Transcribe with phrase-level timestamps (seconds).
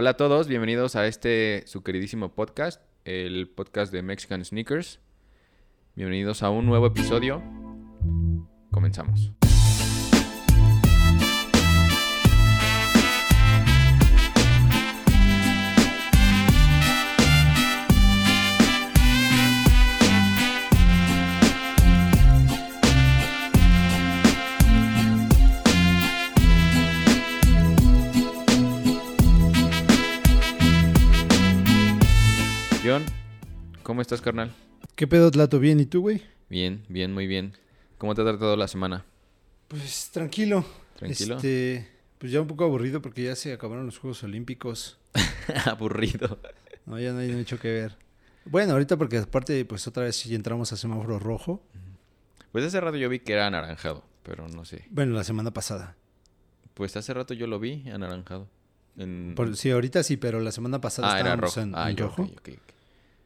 [0.00, 5.00] Hola a todos, bienvenidos a este su queridísimo podcast, el podcast de Mexican Sneakers.
[5.96, 7.42] Bienvenidos a un nuevo episodio.
[8.70, 9.32] Comenzamos.
[33.88, 34.54] ¿Cómo estás, carnal?
[34.96, 35.58] ¿Qué pedo, Tlato?
[35.58, 35.80] ¿Bien?
[35.80, 36.20] ¿Y tú, güey?
[36.50, 37.54] Bien, bien, muy bien.
[37.96, 39.06] ¿Cómo te ha tratado la semana?
[39.66, 40.62] Pues tranquilo.
[40.96, 41.36] ¿Tranquilo?
[41.36, 41.88] Este,
[42.18, 44.98] pues ya un poco aburrido porque ya se acabaron los Juegos Olímpicos.
[45.64, 46.38] Aburrido.
[46.84, 47.96] No, ya no hay mucho que ver.
[48.44, 51.62] Bueno, ahorita porque aparte, pues otra vez ya entramos a semáforo rojo.
[52.52, 54.84] Pues hace rato yo vi que era anaranjado, pero no sé.
[54.90, 55.96] Bueno, la semana pasada.
[56.74, 58.50] Pues hace rato yo lo vi anaranjado.
[58.98, 59.32] En...
[59.34, 61.60] Por- sí, ahorita sí, pero la semana pasada ah, era estábamos rojo.
[61.66, 62.22] en, ah, en ya, rojo.
[62.24, 62.77] ok, ok, ok.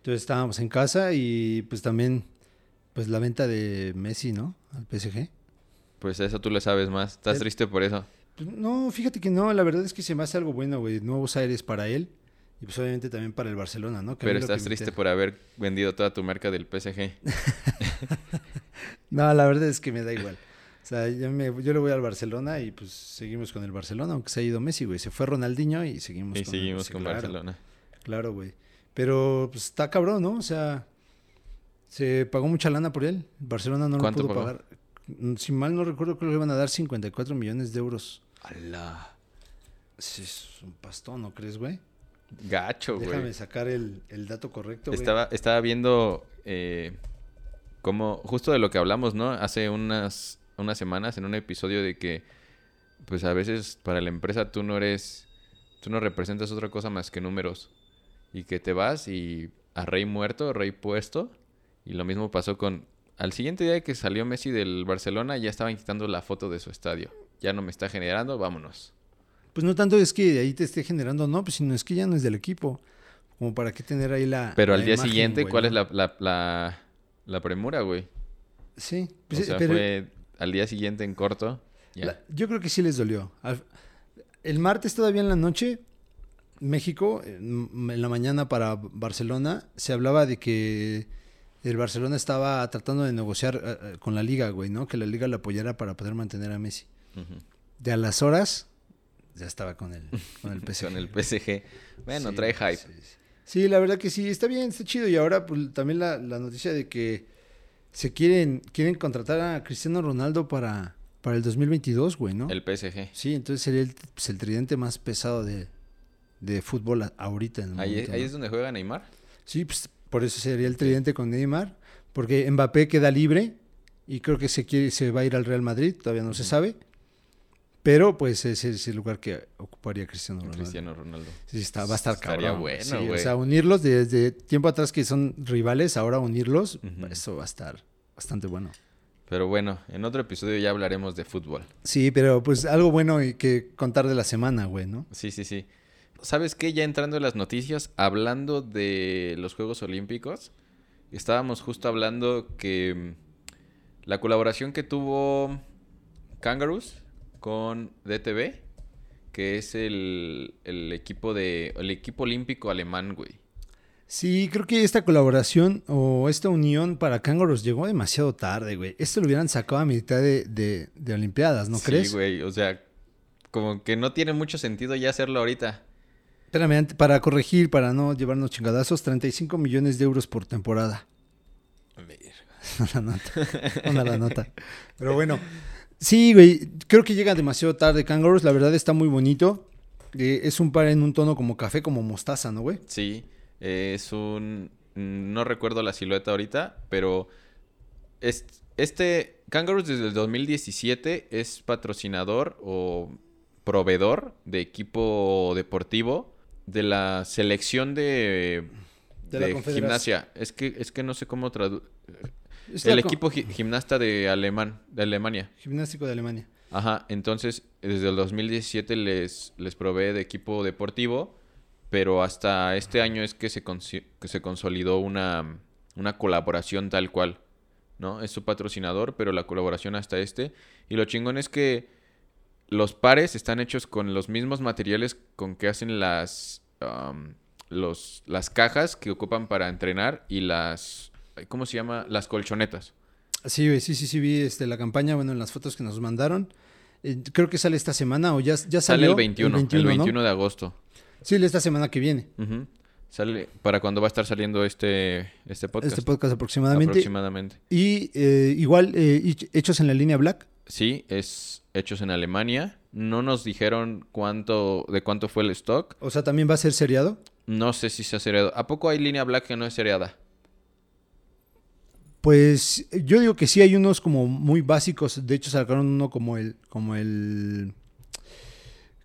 [0.02, 2.24] Entonces estábamos en casa y pues también,
[2.92, 4.54] pues la venta de Messi, ¿no?
[4.72, 5.28] Al PSG.
[6.00, 7.12] Pues eso tú le sabes más.
[7.12, 8.04] ¿Estás El- triste por eso?
[8.34, 11.00] Pues, no, fíjate que no, la verdad es que se me hace algo bueno, güey.
[11.00, 12.08] Nuevos aires para él
[12.60, 14.16] y pues obviamente también para el Barcelona, ¿no?
[14.18, 17.12] Que Pero lo estás triste por haber vendido toda tu marca del PSG.
[19.10, 20.36] No, la verdad es que me da igual.
[20.82, 24.14] O sea, yo, me, yo le voy al Barcelona y pues seguimos con el Barcelona,
[24.14, 24.98] aunque se ha ido Messi, güey.
[24.98, 27.58] Se fue Ronaldinho y seguimos y con el- seguimos sí, con claro, Barcelona.
[28.02, 28.54] Claro, güey.
[28.94, 30.32] Pero pues está cabrón, ¿no?
[30.34, 30.86] O sea,
[31.88, 33.24] se pagó mucha lana por él.
[33.38, 34.40] Barcelona no lo ¿Cuánto pudo pagó?
[34.46, 34.64] pagar.
[35.06, 38.22] Mm, Si mal no recuerdo, creo que le iban a dar 54 millones de euros.
[38.42, 39.10] ¡Hala!
[39.98, 41.78] Sí, es un pastón, ¿no crees, güey?
[42.48, 43.34] Gacho, Déjame güey.
[43.34, 44.98] sacar el, el dato correcto, güey.
[45.00, 46.96] Estaba, estaba viendo eh,
[47.82, 49.30] como justo de lo que hablamos, ¿no?
[49.30, 52.22] Hace unas, unas semanas en un episodio de que,
[53.04, 55.28] pues a veces para la empresa tú no eres,
[55.82, 57.70] tú no representas otra cosa más que números.
[58.32, 61.30] Y que te vas y a rey muerto, rey puesto.
[61.84, 62.86] Y lo mismo pasó con,
[63.18, 66.70] al siguiente día que salió Messi del Barcelona, ya estaban quitando la foto de su
[66.70, 67.10] estadio.
[67.40, 68.92] Ya no me está generando, vámonos.
[69.52, 71.94] Pues no tanto es que de ahí te esté generando, no, pues sino es que
[71.94, 72.80] ya no es del equipo.
[73.38, 74.52] Como para qué tener ahí la.
[74.54, 75.68] Pero la al día imagen, siguiente, güey, ¿cuál ¿no?
[75.68, 76.78] es la, la, la,
[77.26, 78.08] la premura, güey?
[78.76, 80.06] Sí, O pues, sea, pero fue
[80.38, 81.60] al día siguiente en corto.
[82.28, 83.30] Yo creo que sí les dolió.
[84.42, 85.80] El martes todavía en la noche,
[86.62, 91.08] México, en, la mañana para Barcelona, se hablaba de que
[91.64, 94.86] el Barcelona estaba tratando de negociar eh, eh, con la liga, güey, ¿no?
[94.86, 96.86] Que la liga la apoyara para poder mantener a Messi.
[97.80, 98.68] De a las horas,
[99.34, 100.04] ya estaba con el,
[100.40, 100.84] con el PSG.
[100.84, 101.62] Con el PSG.
[102.04, 102.76] Bueno, Sí, trae hype.
[102.76, 103.16] Sí, sí.
[103.44, 105.08] Sí, la verdad que sí, está bien, está chido.
[105.08, 107.26] Y ahora pues, también la, la noticia de que
[107.90, 112.48] se quieren, quieren contratar a Cristiano Ronaldo para, para el 2022, güey, ¿no?
[112.48, 113.10] El PSG.
[113.12, 115.66] Sí, entonces sería el, pues, el tridente más pesado de,
[116.42, 117.62] de fútbol ahorita.
[117.62, 118.26] En el Ahí, momento, ahí ¿no?
[118.26, 119.04] es donde juega Neymar.
[119.46, 121.78] Sí, pues por eso sería el tridente con Neymar,
[122.12, 123.54] porque Mbappé queda libre
[124.06, 126.44] y creo que se quiere, se va a ir al Real Madrid, todavía no se
[126.44, 126.74] sabe.
[127.82, 130.58] Pero pues ese es el lugar que ocuparía Cristiano Ronaldo.
[130.62, 131.26] Cristiano Ronaldo.
[131.46, 132.60] Sí, está, va a estar Estaría cabrón.
[132.60, 133.10] bueno, Sí, güey.
[133.10, 136.78] O sea, unirlos desde tiempo atrás que son rivales, ahora unirlos,
[137.10, 137.82] eso va a estar
[138.14, 138.70] bastante bueno.
[139.28, 141.64] Pero bueno, en otro episodio ya hablaremos de fútbol.
[141.82, 145.06] Sí, pero pues algo bueno y que contar de la semana, güey, ¿no?
[145.10, 145.66] Sí, sí, sí.
[146.22, 146.72] ¿Sabes qué?
[146.72, 150.52] Ya entrando en las noticias, hablando de los Juegos Olímpicos,
[151.10, 155.60] estábamos justo hablando que mm, la colaboración que tuvo
[156.40, 156.96] Kangaroos
[157.40, 158.54] con DTV,
[159.32, 163.40] que es el, el equipo de el equipo olímpico alemán, güey.
[164.06, 168.94] Sí, creo que esta colaboración o esta unión para Kangaroos llegó demasiado tarde, güey.
[168.98, 172.12] Esto lo hubieran sacado a mitad de, de, de Olimpiadas, ¿no sí, crees?
[172.12, 172.84] güey, o sea,
[173.50, 175.82] como que no tiene mucho sentido ya hacerlo ahorita.
[176.52, 181.06] Espérame, para corregir, para no llevarnos chingadazos, 35 millones de euros por temporada.
[182.94, 183.20] la nota.
[183.88, 184.46] Una la nota.
[184.98, 185.38] Pero bueno.
[185.98, 186.68] Sí, güey.
[186.88, 188.44] Creo que llega demasiado tarde Kangaroos.
[188.44, 189.66] La verdad está muy bonito.
[190.12, 192.80] Eh, es un par en un tono como café, como mostaza, ¿no, güey?
[192.86, 193.24] Sí,
[193.60, 194.70] eh, es un...
[194.94, 197.28] No recuerdo la silueta ahorita, pero
[198.20, 198.44] es-
[198.76, 203.10] este Kangaroos desde el 2017 es patrocinador o
[203.64, 206.31] proveedor de equipo deportivo
[206.72, 208.68] de la selección de,
[209.30, 210.28] De la de gimnasia.
[210.34, 211.88] Es que, es que no sé cómo traducir.
[212.84, 215.50] El equipo gi- gimnasta de, alemán, de Alemania.
[215.58, 216.48] Gimnástico de Alemania.
[216.70, 221.38] Ajá, entonces desde el 2017 les, les provee de equipo deportivo,
[221.90, 225.58] pero hasta este año es que se, que se consolidó una,
[225.96, 227.40] una colaboración tal cual,
[227.98, 228.22] ¿no?
[228.22, 230.54] Es su patrocinador, pero la colaboración hasta este.
[230.88, 231.90] Y lo chingón es que
[232.68, 237.34] los pares están hechos con los mismos materiales con que hacen las, um,
[237.68, 241.12] los, las cajas que ocupan para entrenar y las,
[241.48, 242.06] ¿cómo se llama?
[242.08, 242.92] Las colchonetas.
[243.44, 246.52] Sí, sí, sí, sí, vi este, la campaña, bueno, en las fotos que nos mandaron.
[247.02, 249.10] Eh, creo que sale esta semana o ya, ya Sale salió.
[249.10, 250.22] el 21, el 21, ¿no?
[250.22, 250.74] de agosto.
[251.22, 252.28] Sí, esta semana que viene.
[253.10, 255.92] Sale para cuando va a estar saliendo este, este podcast.
[255.92, 256.92] Este podcast aproximadamente.
[256.92, 257.56] Aproximadamente.
[257.68, 260.46] Y eh, igual, eh, hech- hechos en la línea Black.
[260.66, 262.78] Sí, es hechos en Alemania.
[262.92, 265.96] No nos dijeron cuánto, de cuánto fue el stock.
[266.00, 267.18] O sea, también va a ser seriado.
[267.46, 268.52] No sé si se ha seriado.
[268.56, 270.16] ¿A poco hay línea black que no es seriada?
[272.20, 275.26] Pues yo digo que sí hay unos como muy básicos.
[275.26, 277.72] De hecho, sacaron uno como el, como el,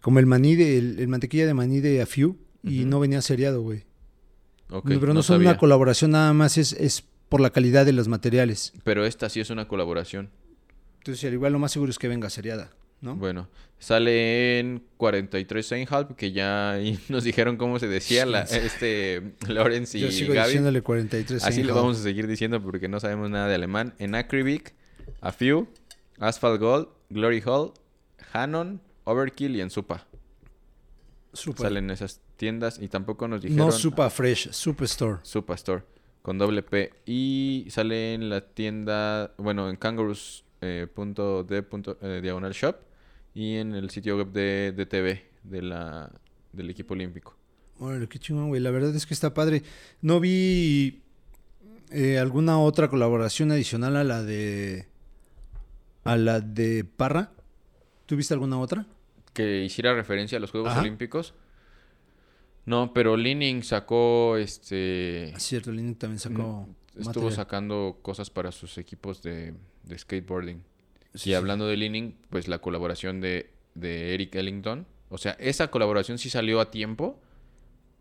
[0.01, 3.21] como el maní de, el, el mantequilla de maní de A Few y no venía
[3.21, 3.85] seriado, güey.
[4.69, 5.49] Ok, Pero no, no son sabía.
[5.51, 8.73] una colaboración nada más, es, es por la calidad de los materiales.
[8.83, 10.29] Pero esta sí es una colaboración.
[10.99, 13.15] Entonces, al igual lo más seguro es que venga seriada, ¿no?
[13.15, 13.47] Bueno,
[13.79, 16.77] sale en 43 Einhalb, que ya
[17.09, 20.47] nos dijeron cómo se decía la, este Lawrence y Yo sigo Gaby.
[20.47, 21.43] diciéndole 43.
[21.43, 21.75] Así Einhalt.
[21.75, 23.93] vamos a seguir diciendo porque no sabemos nada de alemán.
[23.99, 24.73] En Acrivic,
[25.21, 25.67] A Few,
[26.19, 27.73] Asphalt Gold, Glory Hall,
[28.33, 30.07] Hanon, Overkill y en Supa.
[31.33, 31.67] Super.
[31.67, 35.19] Salen esas tiendas y tampoco nos dijeron No Super Fresh, Superstore.
[35.23, 35.83] Supa Store
[36.27, 36.91] con doble P.
[37.05, 42.75] Y sale en la tienda, bueno, en kangaroos eh, punto de punto, eh, diagonal shop
[43.37, 46.11] y en el sitio web de, de TV de la,
[46.53, 47.35] del equipo olímpico.
[47.77, 48.59] Órale, qué chingón, güey.
[48.59, 49.61] La verdad es que está padre.
[50.01, 51.03] No vi
[51.91, 54.87] eh, alguna otra colaboración adicional a la de.
[56.03, 57.31] a la de Parra.
[58.07, 58.87] ¿Tuviste alguna otra?
[59.33, 60.81] Que hiciera referencia a los Juegos Ajá.
[60.81, 61.35] Olímpicos.
[62.65, 65.29] No, pero Lining sacó este.
[65.29, 66.67] Es cierto, Lini también sacó.
[66.87, 67.33] Estuvo material.
[67.33, 70.63] sacando cosas para sus equipos de, de skateboarding.
[71.17, 71.35] Sí, y sí.
[71.35, 74.87] hablando de Leaning, pues la colaboración de, de Eric Ellington.
[75.09, 77.19] O sea, esa colaboración sí salió a tiempo,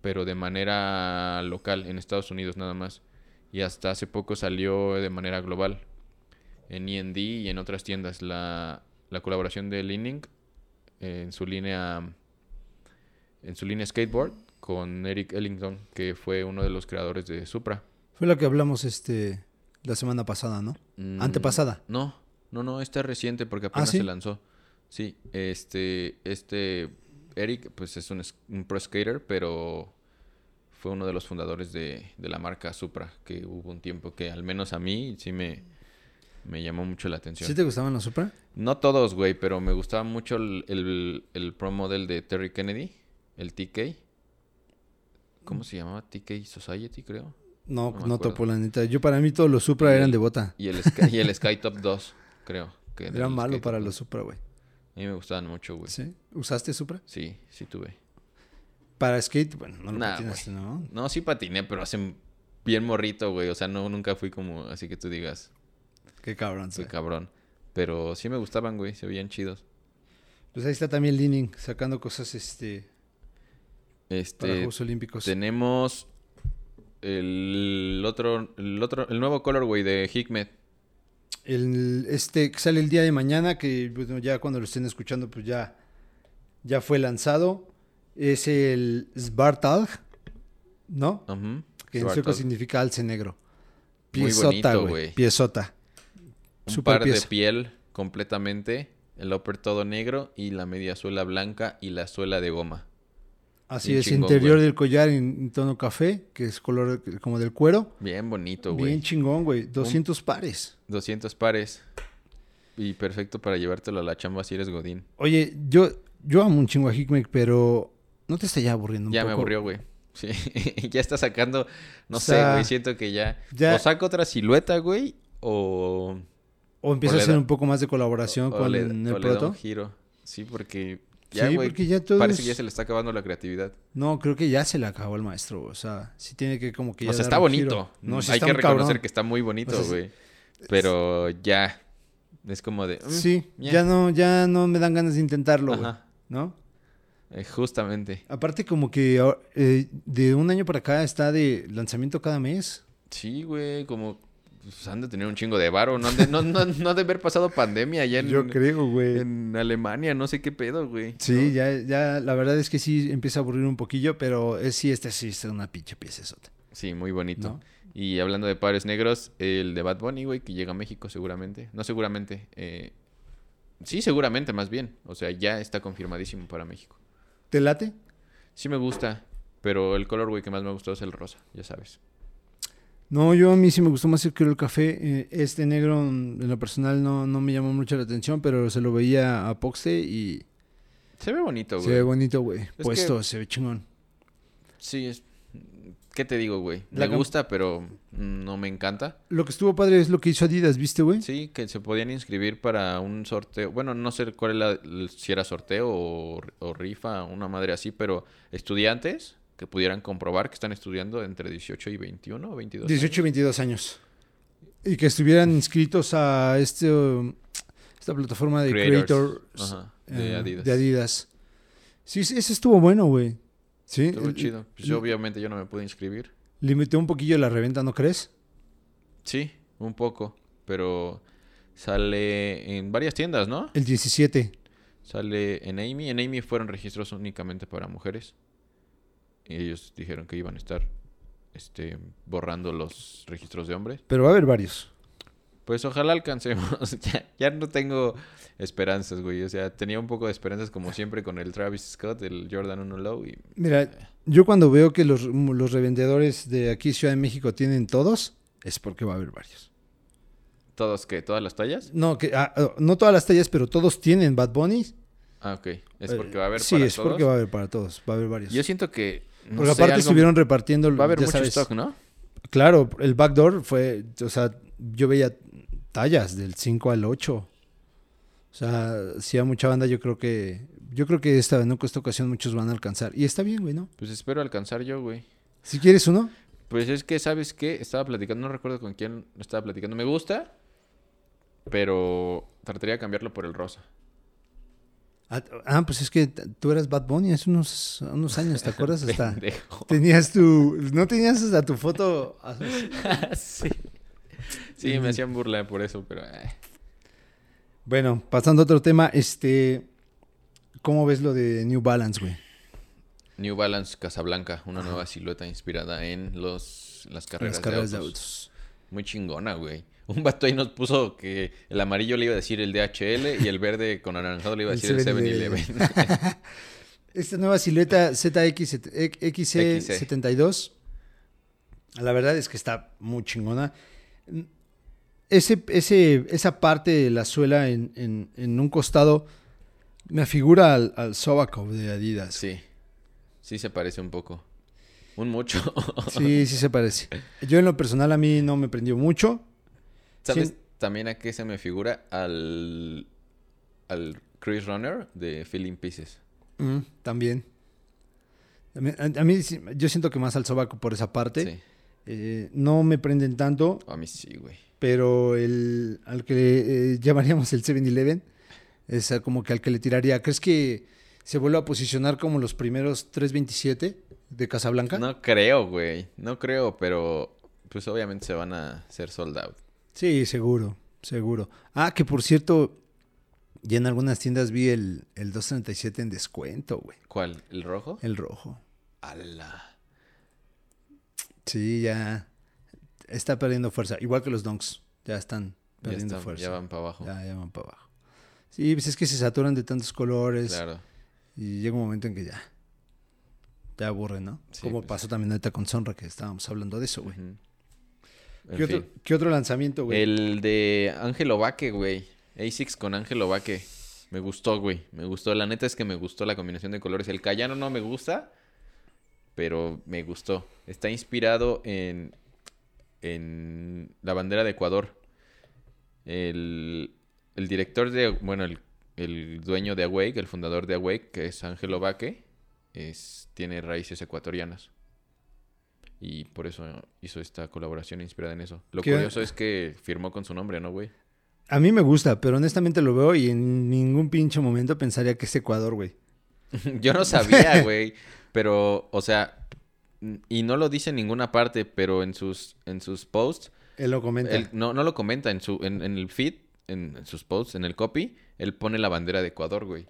[0.01, 3.03] pero de manera local, en Estados Unidos nada más.
[3.53, 5.81] Y hasta hace poco salió de manera global.
[6.69, 8.23] En E&D y en otras tiendas.
[8.23, 10.23] La, la colaboración de Leaning
[11.01, 12.13] en su línea
[13.43, 17.85] en su línea skateboard con Eric Ellington, que fue uno de los creadores de Supra.
[18.15, 19.45] Fue la que hablamos este
[19.85, 20.75] la semana pasada, ¿no?
[20.97, 21.83] Mm, Antepasada.
[21.87, 22.17] No,
[22.50, 23.98] no, no, esta es reciente porque apenas ¿Ah, sí?
[23.98, 24.40] se lanzó.
[24.88, 26.90] Sí, este, este,
[27.34, 28.22] Eric, pues es un,
[28.64, 29.93] pro skater, pero
[30.72, 34.31] fue uno de los fundadores de, de la marca Supra, que hubo un tiempo que
[34.31, 35.64] al menos a mí sí me,
[36.44, 37.46] me llamó mucho la atención.
[37.48, 38.32] ¿Sí te gustaban los Supra?
[38.54, 42.93] No todos, güey, pero me gustaba mucho el, el, el pro model de Terry Kennedy,
[43.37, 43.96] el TK.
[45.44, 46.02] ¿Cómo se llamaba?
[46.02, 47.34] TK Society, creo.
[47.66, 48.84] No, No no, topo, la neta.
[48.84, 50.54] Yo para mí todos los Supra Y eran de bota.
[50.56, 52.14] Y el, Sky, y el Skytop 2,
[52.46, 52.72] creo.
[52.96, 53.84] Que Era malo para 2.
[53.84, 54.38] los Supra, güey.
[54.38, 55.90] A mí me gustaban mucho, güey.
[55.90, 56.14] ¿Sí?
[56.32, 57.02] ¿Usaste Supra?
[57.04, 57.98] Sí, sí tuve.
[58.96, 60.82] Para skate, bueno, no lo Nah, patinaste, ¿no?
[60.90, 62.14] No, sí patiné, pero hace
[62.64, 63.50] bien morrito, güey.
[63.50, 65.50] O sea, no, nunca fui como así que tú digas,
[66.22, 66.72] Qué cabrón.
[66.72, 66.87] sí.
[66.87, 67.28] cabrón.
[67.75, 68.94] Pero sí me gustaban, güey.
[68.94, 69.64] Se veían chidos.
[70.54, 72.88] Pues ahí está también Leaning sacando cosas este
[74.08, 75.25] para Este, Juegos Olímpicos.
[75.26, 76.06] tenemos
[77.02, 80.50] el otro, el otro, el nuevo colorway de Hikmet.
[81.44, 85.31] El, este que sale el día de mañana, que bueno, ya cuando lo estén escuchando,
[85.31, 85.76] pues ya,
[86.64, 87.69] ya fue lanzado.
[88.17, 89.88] Es el Svartalg,
[90.88, 91.25] ¿no?
[91.91, 93.36] Que en sueco significa alce negro.
[94.10, 95.12] Piezota, güey.
[95.12, 95.74] Piezota.
[96.67, 98.91] Un Super par de piel completamente.
[99.17, 102.86] El upper todo negro y la media suela blanca y la suela de goma.
[103.69, 104.65] Así Bien es, chingón, interior güey.
[104.65, 107.93] del collar en, en tono café, que es color como del cuero.
[107.99, 109.01] Bien bonito, Bien güey.
[109.01, 109.65] chingón, güey.
[109.65, 110.77] 200 pares.
[110.89, 111.82] 200 pares.
[112.77, 115.03] Y perfecto para llevártelo a la chamba si eres Godín.
[115.17, 115.89] Oye, yo,
[116.25, 117.93] yo amo un chingo a Hickmek, pero
[118.29, 119.29] ¿no te está ya aburriendo un Ya poco?
[119.29, 119.79] me aburrió, güey.
[120.17, 120.29] Sí.
[120.91, 121.67] ya está sacando,
[122.08, 126.17] no O sé, güey, siento que ya, ya- o saca otra silueta, güey, o,
[126.81, 128.91] O empieza O a hacer da- un poco más de colaboración o con le, el
[128.91, 129.49] o le da proto.
[129.49, 129.93] un giro.
[130.25, 132.19] Sí, porque ya, sí, porque ya todos...
[132.19, 133.73] parece que ya se le está acabando la creatividad.
[133.95, 136.95] No, creo que ya se le acabó el maestro, o sea, sí tiene que como
[136.95, 137.91] que ya o sea, dar está un bonito.
[138.03, 139.01] No, sí Hay está que reconocer cabrón.
[139.01, 140.11] que está muy bonito, O sea, sí- güey.
[140.69, 141.81] Pero ya,
[142.47, 142.99] es como de...
[143.05, 143.73] mm, Sí, ya.
[143.73, 145.77] ya no, ya no me dan ganas de intentarlo,
[146.29, 146.55] ¿no?
[147.31, 148.25] eh, justamente.
[148.29, 152.85] Aparte como que ahora- eh, de un año para acá está de lanzamiento cada mes.
[153.11, 154.21] Sí, güey, como...
[154.67, 155.96] pues, han de tener un chingo de varo.
[155.99, 158.87] No han de, no, no, no han de haber pasado pandemia allá en, Yo creo,
[158.87, 159.20] güey.
[159.20, 160.13] en Alemania.
[160.15, 161.15] No sé qué pedo, güey.
[161.19, 161.49] Sí, ¿no?
[161.53, 164.91] ya, ya, la verdad es que sí empieza a aburrir un poquillo, pero es, sí,
[164.91, 166.37] esta sí es una pinche pieza
[166.73, 167.61] Sí, muy bonito.
[167.94, 171.70] Y hablando de pares negros, el de Bad Bunny, güey, que llega a México seguramente.
[171.73, 172.49] No seguramente.
[172.56, 172.93] eh,
[173.85, 174.96] sí, seguramente, más bien.
[175.06, 176.99] O sea, ya está confirmadísimo para México.
[177.51, 177.93] ¿Te late?
[178.55, 179.25] Sí me gusta,
[179.63, 181.99] Pero el color, güey, que más me gustó es el rosa, ya sabes.
[183.08, 184.98] No, yo a mí sí me gustó más el que el café.
[185.01, 188.69] Eh, Este negro, mm, en lo personal, no, no me llamó mucho la atención, pero
[188.70, 190.43] se lo veía a Poxte y
[191.19, 192.17] Se ve bonito, se ve güey.
[192.19, 192.67] bonito, güey.
[192.77, 193.84] que- Puesto, se ve chingón.
[194.79, 195.22] Sí, es...
[196.15, 196.82] ¿Qué te digo, güey?
[196.93, 199.19] La Me gusta, pero no me encanta.
[199.29, 201.20] Lo que estuvo padre es lo que hizo Adidas, ¿viste, güey?
[201.20, 203.70] Sí, que se podían inscribir para un sorteo.
[203.70, 204.81] Bueno, no sé cuál era,
[205.15, 210.55] si era sorteo o, o rifa, una madre así, pero estudiantes que pudieran comprobar que
[210.55, 212.89] están estudiando entre 18 y 21 o 22.
[212.89, 214.01] 18 y 22 años.
[214.84, 216.89] Y que estuvieran inscritos a este,
[217.98, 219.06] esta plataforma de Creators.
[219.53, 220.65] Creators Ajá, de eh, Adidas.
[220.65, 221.29] de Adidas.
[222.05, 223.36] Sí, sí, ese estuvo bueno, güey.
[223.84, 224.67] Sí, Estuvo el- chido.
[224.77, 226.31] Pues yo, obviamente yo no me pude inscribir.
[226.60, 228.31] limitó un poquillo la reventa, ¿no crees?
[229.25, 231.20] Sí, un poco, pero
[231.75, 233.70] sale en varias tiendas, ¿no?
[233.75, 234.53] El 17.
[235.03, 236.10] Sale en Amy.
[236.10, 238.34] En Amy fueron registros únicamente para mujeres.
[239.48, 240.82] Y ellos dijeron que iban a estar
[241.55, 244.00] este, borrando los registros de hombres.
[244.06, 244.91] Pero va a haber varios.
[245.65, 246.91] Pues ojalá alcancemos.
[247.00, 248.15] ya, ya no tengo
[248.58, 249.43] esperanzas, güey.
[249.43, 252.81] O sea, tenía un poco de esperanzas como siempre con el Travis Scott, el Jordan
[252.81, 253.24] 1 Low.
[253.26, 253.91] Y Mira,
[254.26, 258.79] yo cuando veo que los, los revendedores de aquí Ciudad de México tienen todos, es
[258.79, 259.70] porque va a haber varios.
[260.76, 261.22] todos, ¿qué?
[261.22, 261.93] ¿Todas las tallas?
[261.94, 264.86] No, que ah, ah, no todas las tallas, pero todos tienen Bad Bunny.
[265.41, 265.67] Ah, ok.
[265.98, 267.08] Es porque va a haber Sí, para es todos.
[267.08, 268.03] porque va a haber para todos.
[268.08, 268.53] Va a haber varios.
[268.53, 269.22] Yo siento que.
[269.50, 270.94] No porque sé, aparte algo- estuvieron repartiendo.
[270.96, 271.94] Va a haber mucho sabes, stock, ¿no?
[272.50, 275.34] Claro, el backdoor fue, o sea, yo veía
[275.93, 277.34] tallas del 5 al 8.
[277.36, 277.48] O
[278.58, 281.79] sea, si a mucha banda, yo creo que, yo creo que esta, ¿no?
[281.82, 283.12] esta ocasión muchos van a alcanzar.
[283.15, 283.88] Y está bien, güey, ¿no?
[283.96, 285.24] Pues espero alcanzar yo, güey.
[285.62, 286.31] Si quieres uno,
[286.69, 287.74] Pues es que, ¿sabes qué?
[287.76, 289.94] Estaba platicando, no recuerdo con quién estaba platicando.
[289.96, 290.53] Me gusta,
[291.70, 293.84] pero trataría de cambiarlo por el rosa.
[295.31, 299.03] Ah, ah, pues es que tú eras Bad Bunny hace unos, unos años, ¿te acuerdas?
[299.09, 299.85] Hasta Pendejo.
[299.87, 302.39] tenías tu, no tenías hasta tu foto.
[303.37, 303.69] sí.
[304.77, 306.23] Sí, me hacían burla por eso, pero...
[306.25, 306.55] eh.
[307.85, 309.87] Bueno, pasando a otro tema, este,
[310.83, 312.37] ¿cómo ves lo de New Balance, güey?
[313.39, 318.05] New Balance Casablanca, una nueva silueta inspirada en los las carreras, Las carreras de, de
[318.05, 318.51] autos.
[318.51, 318.51] autos.
[318.91, 319.85] Muy chingona, güey.
[320.08, 323.48] Un vato ahí nos puso que el amarillo le iba a decir el DHL y
[323.48, 325.67] el verde con anaranjado le iba a decir el 7-Eleven.
[325.67, 326.36] 7-Eleven.
[327.15, 330.70] Esta nueva silueta ZX72,
[332.01, 333.72] la verdad es que está muy chingona.
[335.29, 339.27] Ese, ese, esa parte de la suela en, en- en un costado
[340.08, 342.32] me afigura al, al Sobakov de Adidas.
[342.34, 342.60] sí,
[343.41, 344.44] sí se parece un poco.
[345.17, 345.58] Un mucho.
[346.13, 347.08] Sí, sí se parece.
[347.41, 349.43] Yo en lo personal a mí no me prendió mucho.
[350.27, 350.55] ¿Sabes Sí.
[350.79, 352.05] también a qué se me figura?
[352.11, 353.06] Al,
[353.89, 356.19] al Chris Runner de Feeling Pieces.
[356.59, 357.45] Mm, también.
[358.99, 359.39] A, a mí
[359.77, 361.45] yo siento que más al Sobakov por esa parte.
[361.45, 361.61] Sí.
[362.06, 363.79] Eh, no me prenden tanto.
[363.87, 364.56] A mí sí, güey.
[364.79, 368.23] pero el al que eh, llamaríamos el 7-Eleven
[368.89, 370.23] es como que al que le tiraría.
[370.23, 370.87] ¿Crees que
[371.25, 373.97] se vuelve a posicionar como los primeros 327
[374.31, 374.99] de Casablanca?
[374.99, 376.06] No creo, güey.
[376.17, 377.37] No creo, pero
[377.71, 379.56] pues obviamente se van a hacer sold out.
[379.96, 381.48] Sí, seguro, seguro.
[381.74, 382.79] Ah, que por cierto,
[383.62, 386.98] ya en algunas tiendas vi el, el 237 en descuento, güey.
[387.08, 387.43] ¿Cuál?
[387.50, 387.98] ¿El rojo?
[388.03, 388.60] El rojo.
[389.00, 389.76] ¡Ala!
[391.46, 392.29] Sí, ya
[393.08, 393.96] está perdiendo fuerza.
[394.00, 396.43] Igual que los donks, ya están Ya, perdiendo fuerza.
[396.43, 397.05] ya van para abajo.
[397.06, 397.88] Ya, ya van para abajo.
[398.50, 400.53] Sí, pues es que se saturan de tantos colores.
[400.53, 400.81] Claro.
[401.36, 402.43] Y llega un momento en que ya.
[403.79, 404.41] Ya aburre, ¿no?
[404.50, 404.86] Sí, Como pues.
[404.88, 407.17] pasó también ahorita con Sonra, que estábamos hablando de eso, güey.
[408.55, 408.91] ¿Qué, otro, fin.
[409.03, 410.03] qué otro lanzamiento, güey?
[410.03, 412.05] El de Ángel Ovaque, güey.
[412.38, 413.62] ASICS con Ángel Ovaque.
[414.10, 414.82] Me gustó, güey.
[414.93, 415.34] Me gustó.
[415.34, 417.08] La neta es que me gustó la combinación de colores.
[417.08, 418.32] El Cayano no me gusta,
[419.34, 420.48] pero me gustó.
[420.67, 422.15] Está inspirado en,
[423.03, 424.94] en la bandera de Ecuador.
[426.05, 426.94] El,
[427.34, 428.60] el director de, bueno, el,
[428.96, 432.24] el dueño de Awake, el fundador de Awake, que es Ángel Ovaque,
[432.74, 434.70] es, tiene raíces ecuatorianas.
[436.00, 436.65] Y por eso
[437.00, 438.62] hizo esta colaboración inspirada en eso.
[438.72, 440.91] Lo ¿Qué- curioso es que firmó con su nombre, ¿no, güey?
[441.48, 445.26] A mí me gusta, pero honestamente lo veo y en ningún pinche momento pensaría que
[445.26, 445.94] es Ecuador, güey.
[446.81, 447.94] Yo no sabía, güey.
[448.32, 449.46] Pero, o sea,
[450.29, 454.03] y no lo dice en ninguna parte, pero en sus, en sus posts, Él lo
[454.03, 454.34] comenta.
[454.34, 456.34] él no, no lo comenta en su, en, en el feed,
[456.67, 459.86] en, en sus posts, en el copy, él pone la bandera de Ecuador, güey.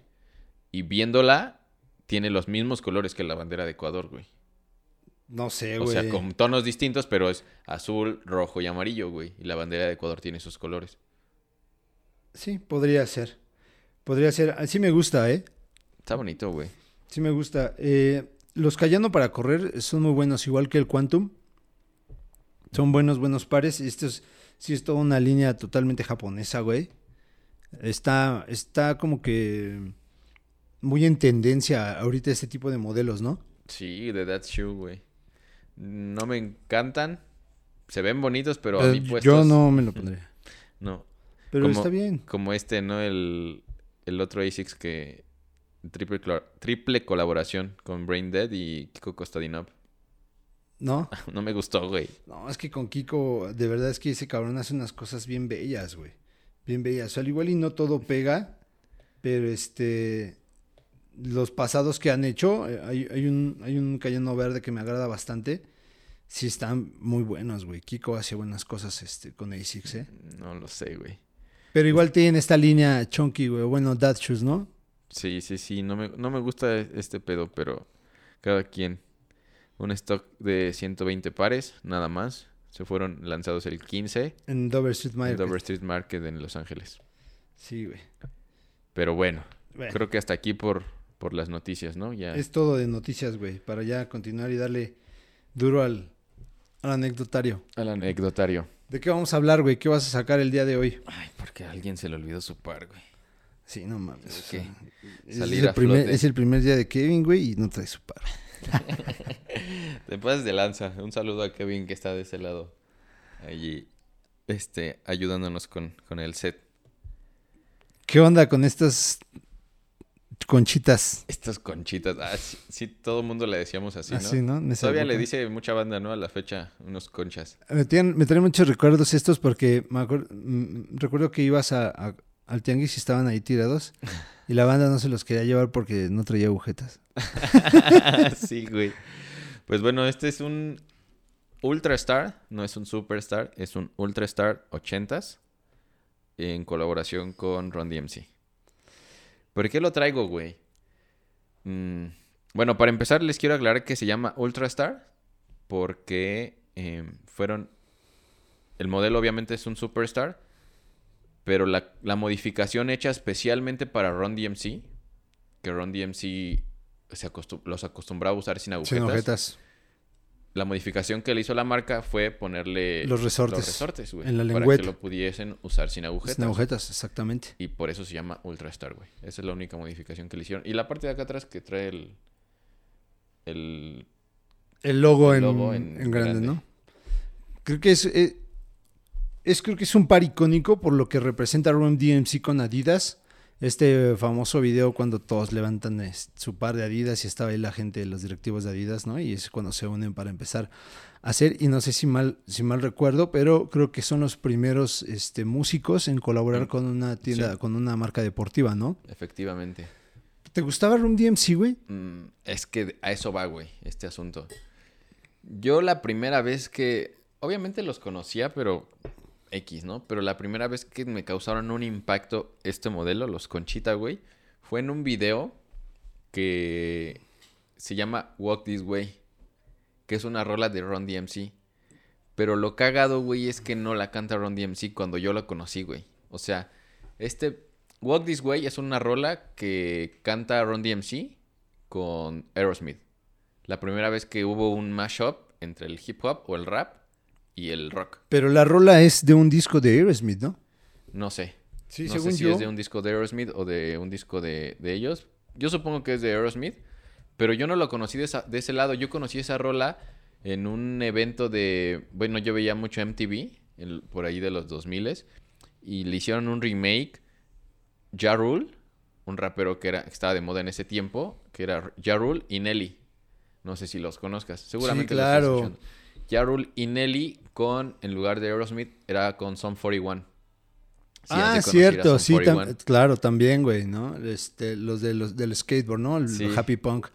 [0.71, 1.59] Y viéndola,
[2.05, 4.27] tiene los mismos colores que la bandera de Ecuador, güey.
[5.27, 5.93] No sé, O güey.
[5.93, 9.33] sea, con tonos distintos, pero es azul, rojo y amarillo, güey.
[9.39, 10.97] Y la bandera de Ecuador tiene esos colores.
[12.33, 13.37] Sí, podría ser.
[14.03, 14.55] Podría ser.
[14.57, 15.43] Ah, Sí me gusta, ¿eh?
[15.99, 16.69] Está bonito, güey.
[17.07, 17.75] Sí me gusta.
[17.77, 21.31] Eh, los Cayano para correr son muy buenos, igual que el Quantum.
[22.71, 23.81] Son buenos, buenos pares.
[23.81, 24.23] Esto es,
[24.57, 26.89] sí es toda una línea totalmente japonesa, güey.
[27.81, 29.93] Está, está como que
[30.79, 33.39] muy en tendencia ahorita este tipo de modelos, ¿no?
[33.67, 35.01] Sí, de That Shoe, güey.
[35.77, 37.19] No me encantan.
[37.87, 39.23] Se ven bonitos, pero a mí puestos...
[39.23, 40.29] Yo no me lo pondría.
[40.79, 41.05] No.
[41.49, 42.19] Pero Como- está bien.
[42.19, 42.99] Como este, ¿no?
[43.01, 43.63] El,
[44.05, 45.25] el otro ASICS que...
[45.91, 46.19] Triple,
[46.59, 49.67] triple colaboración con Brain Dead y Kiko Kostadinov.
[50.79, 51.09] ¿No?
[51.33, 52.09] No me gustó, güey.
[52.27, 55.47] No, es que con Kiko, de verdad es que ese cabrón hace unas cosas bien
[55.47, 56.11] bellas, güey.
[56.65, 57.07] Bien bellas.
[57.07, 58.59] O sea, al igual y no todo pega,
[59.21, 60.37] pero este.
[61.21, 64.81] Los pasados que han hecho, eh, hay, hay un, hay un Cayano verde que me
[64.81, 65.63] agrada bastante.
[66.27, 67.81] Sí, están muy buenos, güey.
[67.81, 70.07] Kiko hace buenas cosas este, con ASICS, ¿eh?
[70.37, 71.19] No lo sé, güey.
[71.73, 73.63] Pero igual tiene esta línea chunky, güey.
[73.63, 74.67] Bueno, Dad Shoes, ¿no?
[75.09, 75.83] Sí, sí, sí.
[75.83, 77.87] No me, no me gusta este pedo, pero
[78.41, 78.99] cada quien.
[79.77, 82.47] Un stock de 120 pares, nada más.
[82.71, 85.37] Se fueron lanzados el 15 En Dover Street en Market.
[85.37, 86.99] Dover Street Market en Los Ángeles.
[87.55, 87.99] Sí, güey.
[88.93, 89.43] Pero bueno,
[89.73, 90.83] Bueno, creo que hasta aquí por,
[91.17, 92.13] por las noticias, ¿no?
[92.13, 92.35] Ya.
[92.35, 93.59] Es todo de noticias, güey.
[93.59, 94.95] Para ya continuar y darle
[95.53, 96.09] duro al,
[96.81, 97.63] al anecdotario.
[97.75, 98.67] Al anecdotario.
[98.89, 99.77] ¿De qué vamos a hablar, güey?
[99.77, 101.01] ¿Qué vas a sacar el día de hoy?
[101.05, 103.01] Ay, porque a alguien se le olvidó su par, güey.
[103.65, 104.53] Sí, no mames.
[105.27, 106.13] Es o el a primer, flote.
[106.13, 108.21] es el primer día de Kevin, güey, y no trae su par.
[110.07, 110.93] Te pasas de lanza.
[110.99, 112.73] Un saludo a Kevin que está de ese lado.
[113.45, 113.89] Allí,
[114.47, 116.61] este, ayudándonos con, con el set.
[118.05, 119.19] ¿Qué onda con estas
[120.45, 121.25] conchitas?
[121.27, 122.15] Estas conchitas.
[122.21, 124.17] Ah, sí, sí, todo el mundo le decíamos así, ¿no?
[124.19, 124.61] Así, ¿no?
[124.75, 126.11] Todavía le dice mucha banda, ¿no?
[126.11, 127.57] A la fecha, unos conchas.
[127.69, 131.87] Me, tienen- me traen muchos recuerdos estos porque me acuer- mm, recuerdo que ibas a,
[131.89, 132.15] a-
[132.45, 133.93] al tianguis y estaban ahí tirados
[134.47, 136.99] y la banda no se los quería llevar porque no traía agujetas.
[138.37, 138.93] sí, güey.
[139.65, 140.79] Pues bueno, este es un
[141.61, 145.39] Ultra Star, no es un Superstar, es un Ultra Star 80s
[146.37, 148.27] en colaboración con Ron DMC.
[149.57, 150.55] ¿Por qué lo traigo, güey?
[151.63, 152.09] Mm,
[152.53, 155.11] bueno, para empezar les quiero aclarar que se llama Ultra Star
[155.67, 157.71] porque eh, fueron...
[158.77, 160.39] El modelo obviamente es un Superstar,
[161.43, 164.83] pero la, la modificación hecha especialmente para Ron DMC,
[165.63, 166.61] que Ron DMC
[167.11, 168.95] se acostum- los acostumbraba a usar sin agujetas.
[168.99, 169.59] Sin agujetas.
[170.53, 173.59] La modificación que le hizo la marca fue ponerle Los resortes.
[173.59, 174.81] los resortes, güey, En la para lengüeta.
[174.81, 176.35] que lo pudiesen usar sin agujetas.
[176.35, 177.49] Sin agujetas, exactamente.
[177.59, 179.07] Y por eso se llama Ultra Star, güey.
[179.21, 180.65] Esa es la única modificación que le hicieron.
[180.65, 182.15] Y la parte de acá atrás que trae el
[183.45, 184.05] el
[184.83, 186.47] El logo, El en, logo en en grande, grande.
[186.47, 186.63] ¿no?
[187.63, 188.37] Creo que es, eh,
[189.43, 193.19] es, creo que es un par icónico por lo que representa Ron DMC con Adidas.
[193.59, 195.99] Este famoso video cuando todos levantan
[196.35, 199.19] su par de Adidas y estaba ahí la gente, los directivos de Adidas, ¿no?
[199.19, 200.69] Y es cuando se unen para empezar
[201.23, 204.37] a hacer, y no sé si mal, si mal recuerdo, pero creo que son los
[204.37, 207.57] primeros este, músicos en colaborar Mm, con una tienda, sí.
[207.57, 208.97] con una marca deportiva, ¿no?
[209.09, 209.87] efectivamente.
[210.53, 211.77] ¿Te gustaba Ron DMC, güey?
[211.87, 214.47] Mm, es que a eso va, güey, este asunto.
[215.41, 218.87] Yo la primera vez que obviamente los conocía, pero
[219.51, 220.07] X, ¿no?
[220.07, 224.19] Pero la primera vez que me causaron un impacto este modelo, los Conchita, güey,
[224.61, 225.53] fue en un video
[226.31, 227.21] que
[227.77, 229.19] se llama Walk This Way,
[230.05, 231.51] que es una rola de Ron DMC.
[232.35, 235.83] Pero lo cagado, güey, es que no la canta Ron DMC cuando yo lo conocí,
[235.83, 236.05] güey.
[236.29, 236.71] O sea,
[237.17, 237.67] este
[238.01, 241.35] Walk This Way es una rola que canta Ron DMC
[241.89, 242.99] con Aerosmith.
[243.65, 246.97] La primera vez que hubo un mashup entre el hip hop o el rap
[247.57, 248.19] y el rock.
[248.29, 250.57] Pero la rola es de un disco de Aerosmith, ¿no?
[251.11, 251.55] No sé.
[251.89, 252.51] Sí, no según sé si yo.
[252.51, 255.27] es de un disco de Aerosmith o de un disco de, de ellos.
[255.55, 256.75] Yo supongo que es de Aerosmith,
[257.35, 258.93] pero yo no lo conocí de, esa- de ese lado.
[258.93, 259.97] Yo conocí esa rola
[260.43, 262.05] en un evento de...
[262.11, 265.23] Bueno, yo veía mucho MTV, el- por ahí de los 2000
[265.81, 267.21] y le hicieron un remake.
[268.17, 268.67] Ja Rule,
[269.25, 272.43] un rapero que, era, que estaba de moda en ese tiempo, que era Ja Rule
[272.49, 272.97] y Nelly.
[273.63, 274.59] No sé si los conozcas.
[274.61, 275.55] Seguramente los estás claro.
[275.57, 275.79] escuchando.
[276.29, 280.23] Ja Rule y Nelly con, en lugar de Aerosmith, era con Son 41.
[281.23, 282.65] Sí, has ah, cierto, sí, 41.
[282.67, 284.15] tam- claro, también, güey, ¿no?
[284.15, 286.17] Este, los de los del skateboard, ¿no?
[286.17, 286.47] El Sí.
[286.55, 287.07] Happy Punk.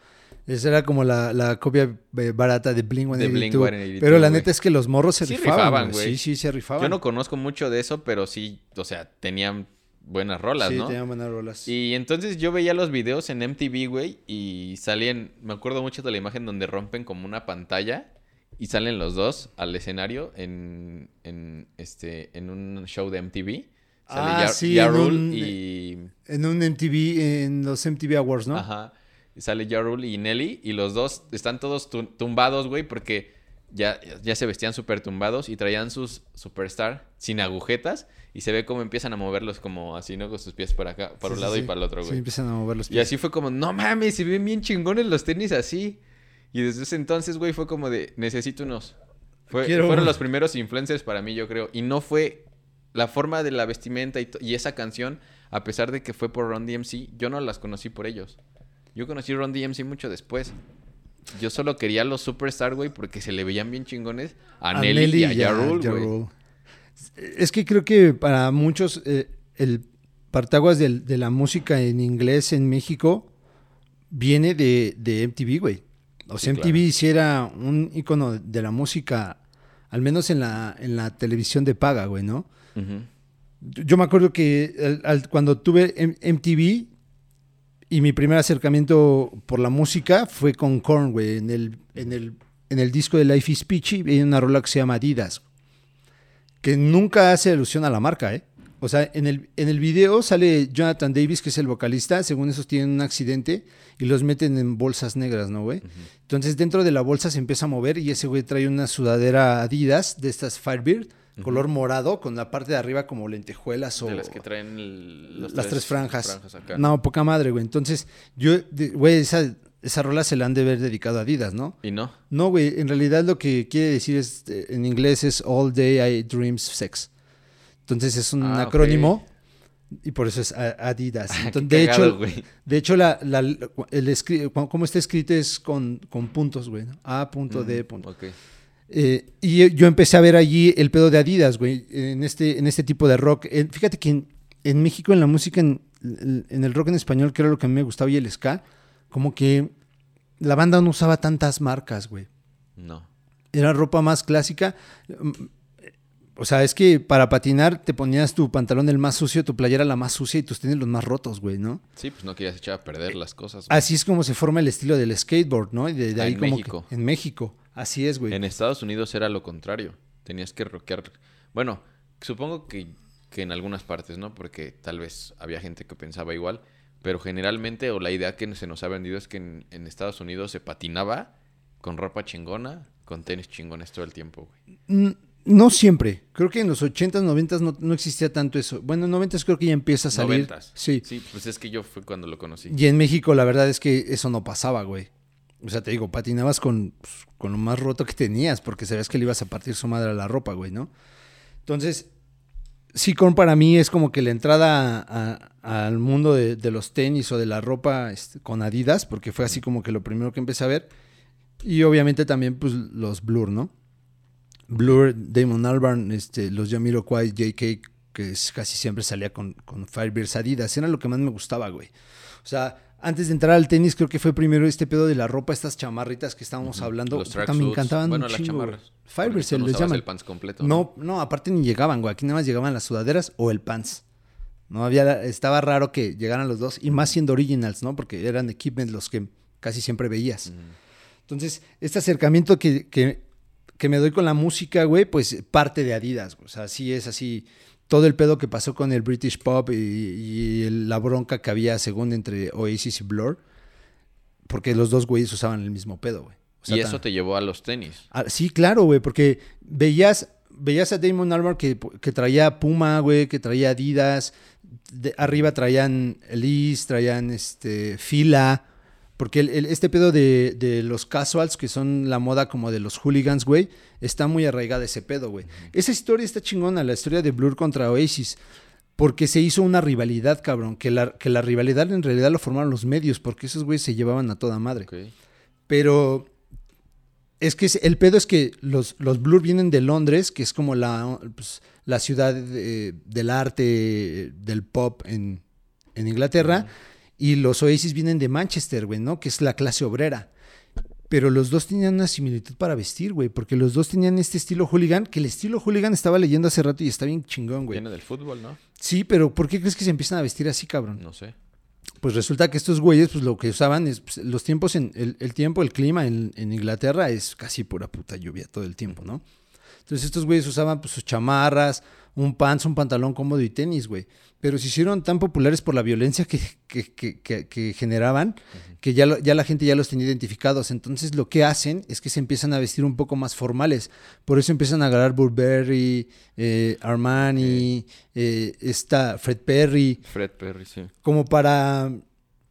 [0.48, 3.70] Esa era como la, la copia eh, barata de Blink De 182.
[3.70, 6.08] Blink-182, Pero la neta es que los morros se Sí rifaban, güey.
[6.08, 6.82] Sí, sí, se rifaban.
[6.82, 9.68] Yo no conozco mucho de eso, pero sí, o sea, tenían
[10.04, 10.88] buenas rolas, sí, ¿no?
[10.88, 11.68] tenían buenas rolas.
[11.68, 16.10] Y entonces yo veía los videos en MTV, güey, y salían, me acuerdo mucho de
[16.10, 18.08] la imagen donde rompen como una pantalla
[18.58, 23.64] y salen los dos al escenario en, en este, en un show de MTV.
[24.08, 25.98] Sale Ah, sí, Ja en un- y...
[26.26, 28.56] En un MTV, en los MTV Awards, ¿no?
[28.56, 28.92] Ajá.
[29.38, 30.60] sale Ja Rule y Nelly.
[30.62, 33.32] Y los dos están todos tu- tumbados, güey, porque
[33.70, 38.06] ya, ya se vestían súper tumbados y traían sus Superstar sin agujetas.
[38.34, 40.28] Y se ve cómo empiezan a moverlos como así, ¿no?
[40.30, 41.66] Con sus pies por acá, por Sí, un sí, lado y sí.
[41.66, 42.18] para el otro, Sí, güey.
[42.18, 43.06] empiezan a mover los Y pies.
[43.06, 45.98] así fue como, no mames, se ven bien chingones los tenis así.
[46.52, 48.96] Y desde ese entonces, güey, fue como de, necesito unos.
[49.46, 51.70] Fue- Quiero fueron los primeros influencers para mí, yo creo.
[51.72, 52.44] Y no fue
[52.92, 55.18] la forma de la vestimenta y, y esa canción,
[55.50, 58.38] a pesar de que fue por Ron DMC, yo no las conocí por ellos.
[58.94, 60.52] Yo conocí Ron DMC mucho después.
[61.40, 65.24] Yo solo quería los Superstar, güey, porque se le veían bien chingones a, A Nelly,
[65.24, 66.04] y a Rule, güey.
[66.04, 66.26] Rule.
[67.16, 69.82] Es que creo que para muchos eh, el
[70.30, 73.30] partaguas de, la música en inglés en México
[74.10, 75.82] viene de, de MTV, güey.
[76.28, 76.92] O sea, Sí, MTV claro.
[76.92, 79.38] sí era un icono de la música,
[79.90, 82.46] al menos en la, en la televisión de paga, güey, ¿no?
[82.74, 86.86] Yo yo me acuerdo que al- al- cuando tuve M- MTV
[87.90, 92.34] y mi primer acercamiento por la música fue con Korn, güey, en el, en, el,
[92.70, 95.42] en el disco de Life is Peachy hay una rola que se llama Adidas,
[96.60, 98.44] que nunca hace alusión a la marca, ¿eh?
[98.84, 102.48] O sea, en el, en el video sale Jonathan Davis, que es el vocalista, según
[102.50, 103.64] esos tienen un accidente
[103.98, 105.82] y los meten en bolsas negras, ¿no, güey?
[106.22, 109.62] Entonces dentro de la bolsa se empieza a mover y ese güey trae una sudadera
[109.62, 111.06] Adidas de estas Firebird,
[111.42, 114.06] color morado, con la parte de arriba como lentejuelas o...
[114.06, 116.40] De las que traen el- las tres franjas.
[116.54, 116.76] acá.
[116.76, 117.62] No, poca madre, güey.
[117.64, 118.52] Entonces, yo,
[118.94, 121.78] güey, esa, esa rola se la han de haber dedicado a Adidas, ¿no?
[121.84, 122.12] Y no.
[122.30, 126.00] No, güey, en realidad lo que quiere decir es, eh, en inglés es All Day
[126.18, 127.10] I Dreams Sex.
[127.92, 129.24] Entonces es un Ah, acrónimo
[130.02, 131.30] y por eso es Adidas.
[131.34, 134.16] Ah, Entonces, de, cagado, hecho, de hecho, la, la- el
[134.52, 136.84] como está escrito es con, con puntos, güey.
[136.86, 136.92] ¿no?
[137.04, 138.16] A punto, D punto.
[138.94, 142.66] Eh, y yo empecé a ver allí el pedo de Adidas, güey, en este, en
[142.66, 143.46] este tipo de rock.
[143.50, 144.28] Eh, fíjate que en,
[144.64, 147.66] en México, en la música, en, en el rock en español, que era lo que
[147.66, 148.62] a mí me gustaba, y el ska,
[149.08, 149.70] como que
[150.40, 152.26] la banda no usaba tantas marcas, güey.
[152.76, 153.06] No.
[153.52, 154.74] Era ropa más clásica.
[156.36, 159.84] O sea, es que para patinar te ponías tu pantalón el más sucio, tu playera
[159.84, 161.80] la más sucia y tus tenis los más rotos, güey, ¿no?
[161.94, 163.68] Sí, pues no querías echar a perder las cosas.
[163.68, 163.78] güey.
[163.78, 165.88] Así es como se forma el estilo del skateboard, ¿no?
[165.88, 166.86] Y de, de Ah, ahí en como que- México.
[166.90, 167.54] en México.
[167.74, 168.32] Así es, güey.
[168.34, 169.94] En Estados Unidos era lo contrario.
[170.24, 171.12] Tenías que rockear.
[171.52, 171.82] Bueno,
[172.20, 172.86] supongo que,
[173.30, 174.34] que en algunas partes, ¿no?
[174.34, 176.60] Porque tal vez había gente que pensaba igual.
[177.02, 180.20] Pero generalmente, o la idea que se nos ha vendido es que en, en Estados
[180.20, 181.34] Unidos se patinaba
[181.80, 184.78] con ropa chingona, con tenis chingones todo el tiempo, güey.
[184.86, 185.10] Mm,
[185.44, 186.22] No siempre.
[186.32, 188.80] Creo que en los 80s, 90s no, no existía tanto eso.
[188.82, 190.30] Bueno, en 90s creo que ya empieza a salir.
[190.30, 190.72] Noventas.
[190.74, 191.02] Sí.
[191.04, 192.70] Sí, pues es que yo fue cuando lo conocí.
[192.76, 195.08] Y en México la verdad es que eso no pasaba, güey.
[195.64, 199.08] O sea, te digo, patinabas con, pues, con lo más roto que tenías porque sabías
[199.08, 200.90] que le ibas a partir su madre a la ropa, güey, ¿no?
[201.60, 202.06] Entonces,
[202.94, 207.30] sí, con para mí es como que la entrada al mundo de, de los tenis
[207.32, 210.40] o de la ropa este, con Adidas, porque fue así como que lo primero que
[210.40, 210.88] empecé a ver.
[211.62, 213.70] Y obviamente también, pues, los Blur, ¿no?
[214.68, 217.80] Blur, Damon Albarn, este, los Jamiroquai, JK,
[218.12, 220.76] que es- casi siempre salía con, con Firebirds Adidas.
[220.76, 221.88] Era lo que más me gustaba, güey.
[222.44, 225.26] O sea, antes de entrar al tenis, creo que fue primero este pedo de la
[225.26, 227.18] ropa, estas chamarritas que estábamos hablando.
[227.18, 228.92] Los Puta, me encantaban Bueno, un las chingo, chamarras.
[229.04, 229.96] Firebirds se no les llaman.
[229.96, 230.62] el pants completo.
[230.64, 232.12] No, no, aparte ni llegaban, güey.
[232.12, 234.04] Aquí nada más llegaban las sudaderas o el pants.
[234.68, 237.94] No había, estaba raro que llegaran los dos, y más siendo originals, ¿no?
[237.94, 239.26] Porque eran equipment los que
[239.60, 240.50] casi siempre veías.
[241.22, 243.22] Entonces, este acercamiento que, que,
[243.82, 246.36] que me doy con la música, güey, pues parte de Adidas.
[246.36, 246.46] güey.
[246.46, 247.46] O sea, sí es así.
[247.88, 252.12] Todo el pedo que pasó con el British Pop y, la bronca que había, según
[252.12, 253.40] entre Oasis y Blur,
[254.46, 256.36] porque los dos güeyes usaban el mismo pedo, güey.
[256.62, 258.04] O sea, y tan- eso te llevó a los tenis.
[258.10, 263.26] Ah, sí, claro, güey, porque veías, veías a Damon Albarn que, que traía Puma, güey,
[263.26, 264.32] que traía Adidas,
[264.92, 268.64] de, arriba traían Elise, traían este, Fila,
[269.22, 272.80] porque el- el- este pedo de, de los casuals, que son la moda como de
[272.80, 273.68] los hooligans, güey,
[274.00, 275.46] está muy arraigada ese pedo, güey.
[275.72, 278.36] Esa historia está chingona, la historia de Blur contra Oasis.
[278.96, 280.74] Porque se hizo una rivalidad, cabrón.
[280.74, 283.94] Que la, que la rivalidad en realidad lo formaron los medios, porque esos güeyes se
[283.94, 284.86] llevaban a toda madre.
[285.68, 286.26] Pero
[287.38, 290.74] es que el pedo es que los, los Blur vienen de Londres, que es como
[290.74, 295.42] la, pues, la ciudad de- del arte, del pop en,
[295.94, 296.66] en Inglaterra,
[297.22, 299.20] y los Oasis vienen de Manchester, güey, ¿no?
[299.20, 300.32] Que es la clase obrera.
[301.08, 304.66] Pero los dos tenían una similitud para vestir, güey, porque los dos tenían este estilo
[304.66, 307.78] hooligan, que el estilo hooligan estaba leyendo hace rato y está bien chingón, güey.
[307.78, 308.58] Viene del fútbol, ¿no?
[308.80, 310.98] Sí, pero ¿por qué crees que se empiezan a vestir así, cabrón?
[311.00, 311.36] No sé.
[312.00, 315.16] Pues resulta que estos güeyes, pues lo que usaban es pues, los tiempos en el,
[315.20, 319.04] el tiempo, el clima en, en Inglaterra es casi pura puta lluvia todo el tiempo,
[319.04, 319.22] ¿no?
[319.78, 324.06] Entonces estos güeyes usaban pues, sus chamarras, un pants, un pantalón cómodo y tenis, güey.
[324.40, 328.34] Pero se hicieron tan populares por la violencia que, que, que, generaban
[328.80, 330.70] que ya, lo- ya la gente ya los tenía identificados.
[330.72, 333.90] Entonces lo que hacen es que se empiezan a vestir un poco más formales.
[334.24, 340.82] Por eso empiezan a agarrar Burberry, eh, Armani, eh, esta Fred Perry, Fred Perry, sí.
[341.02, 341.92] como para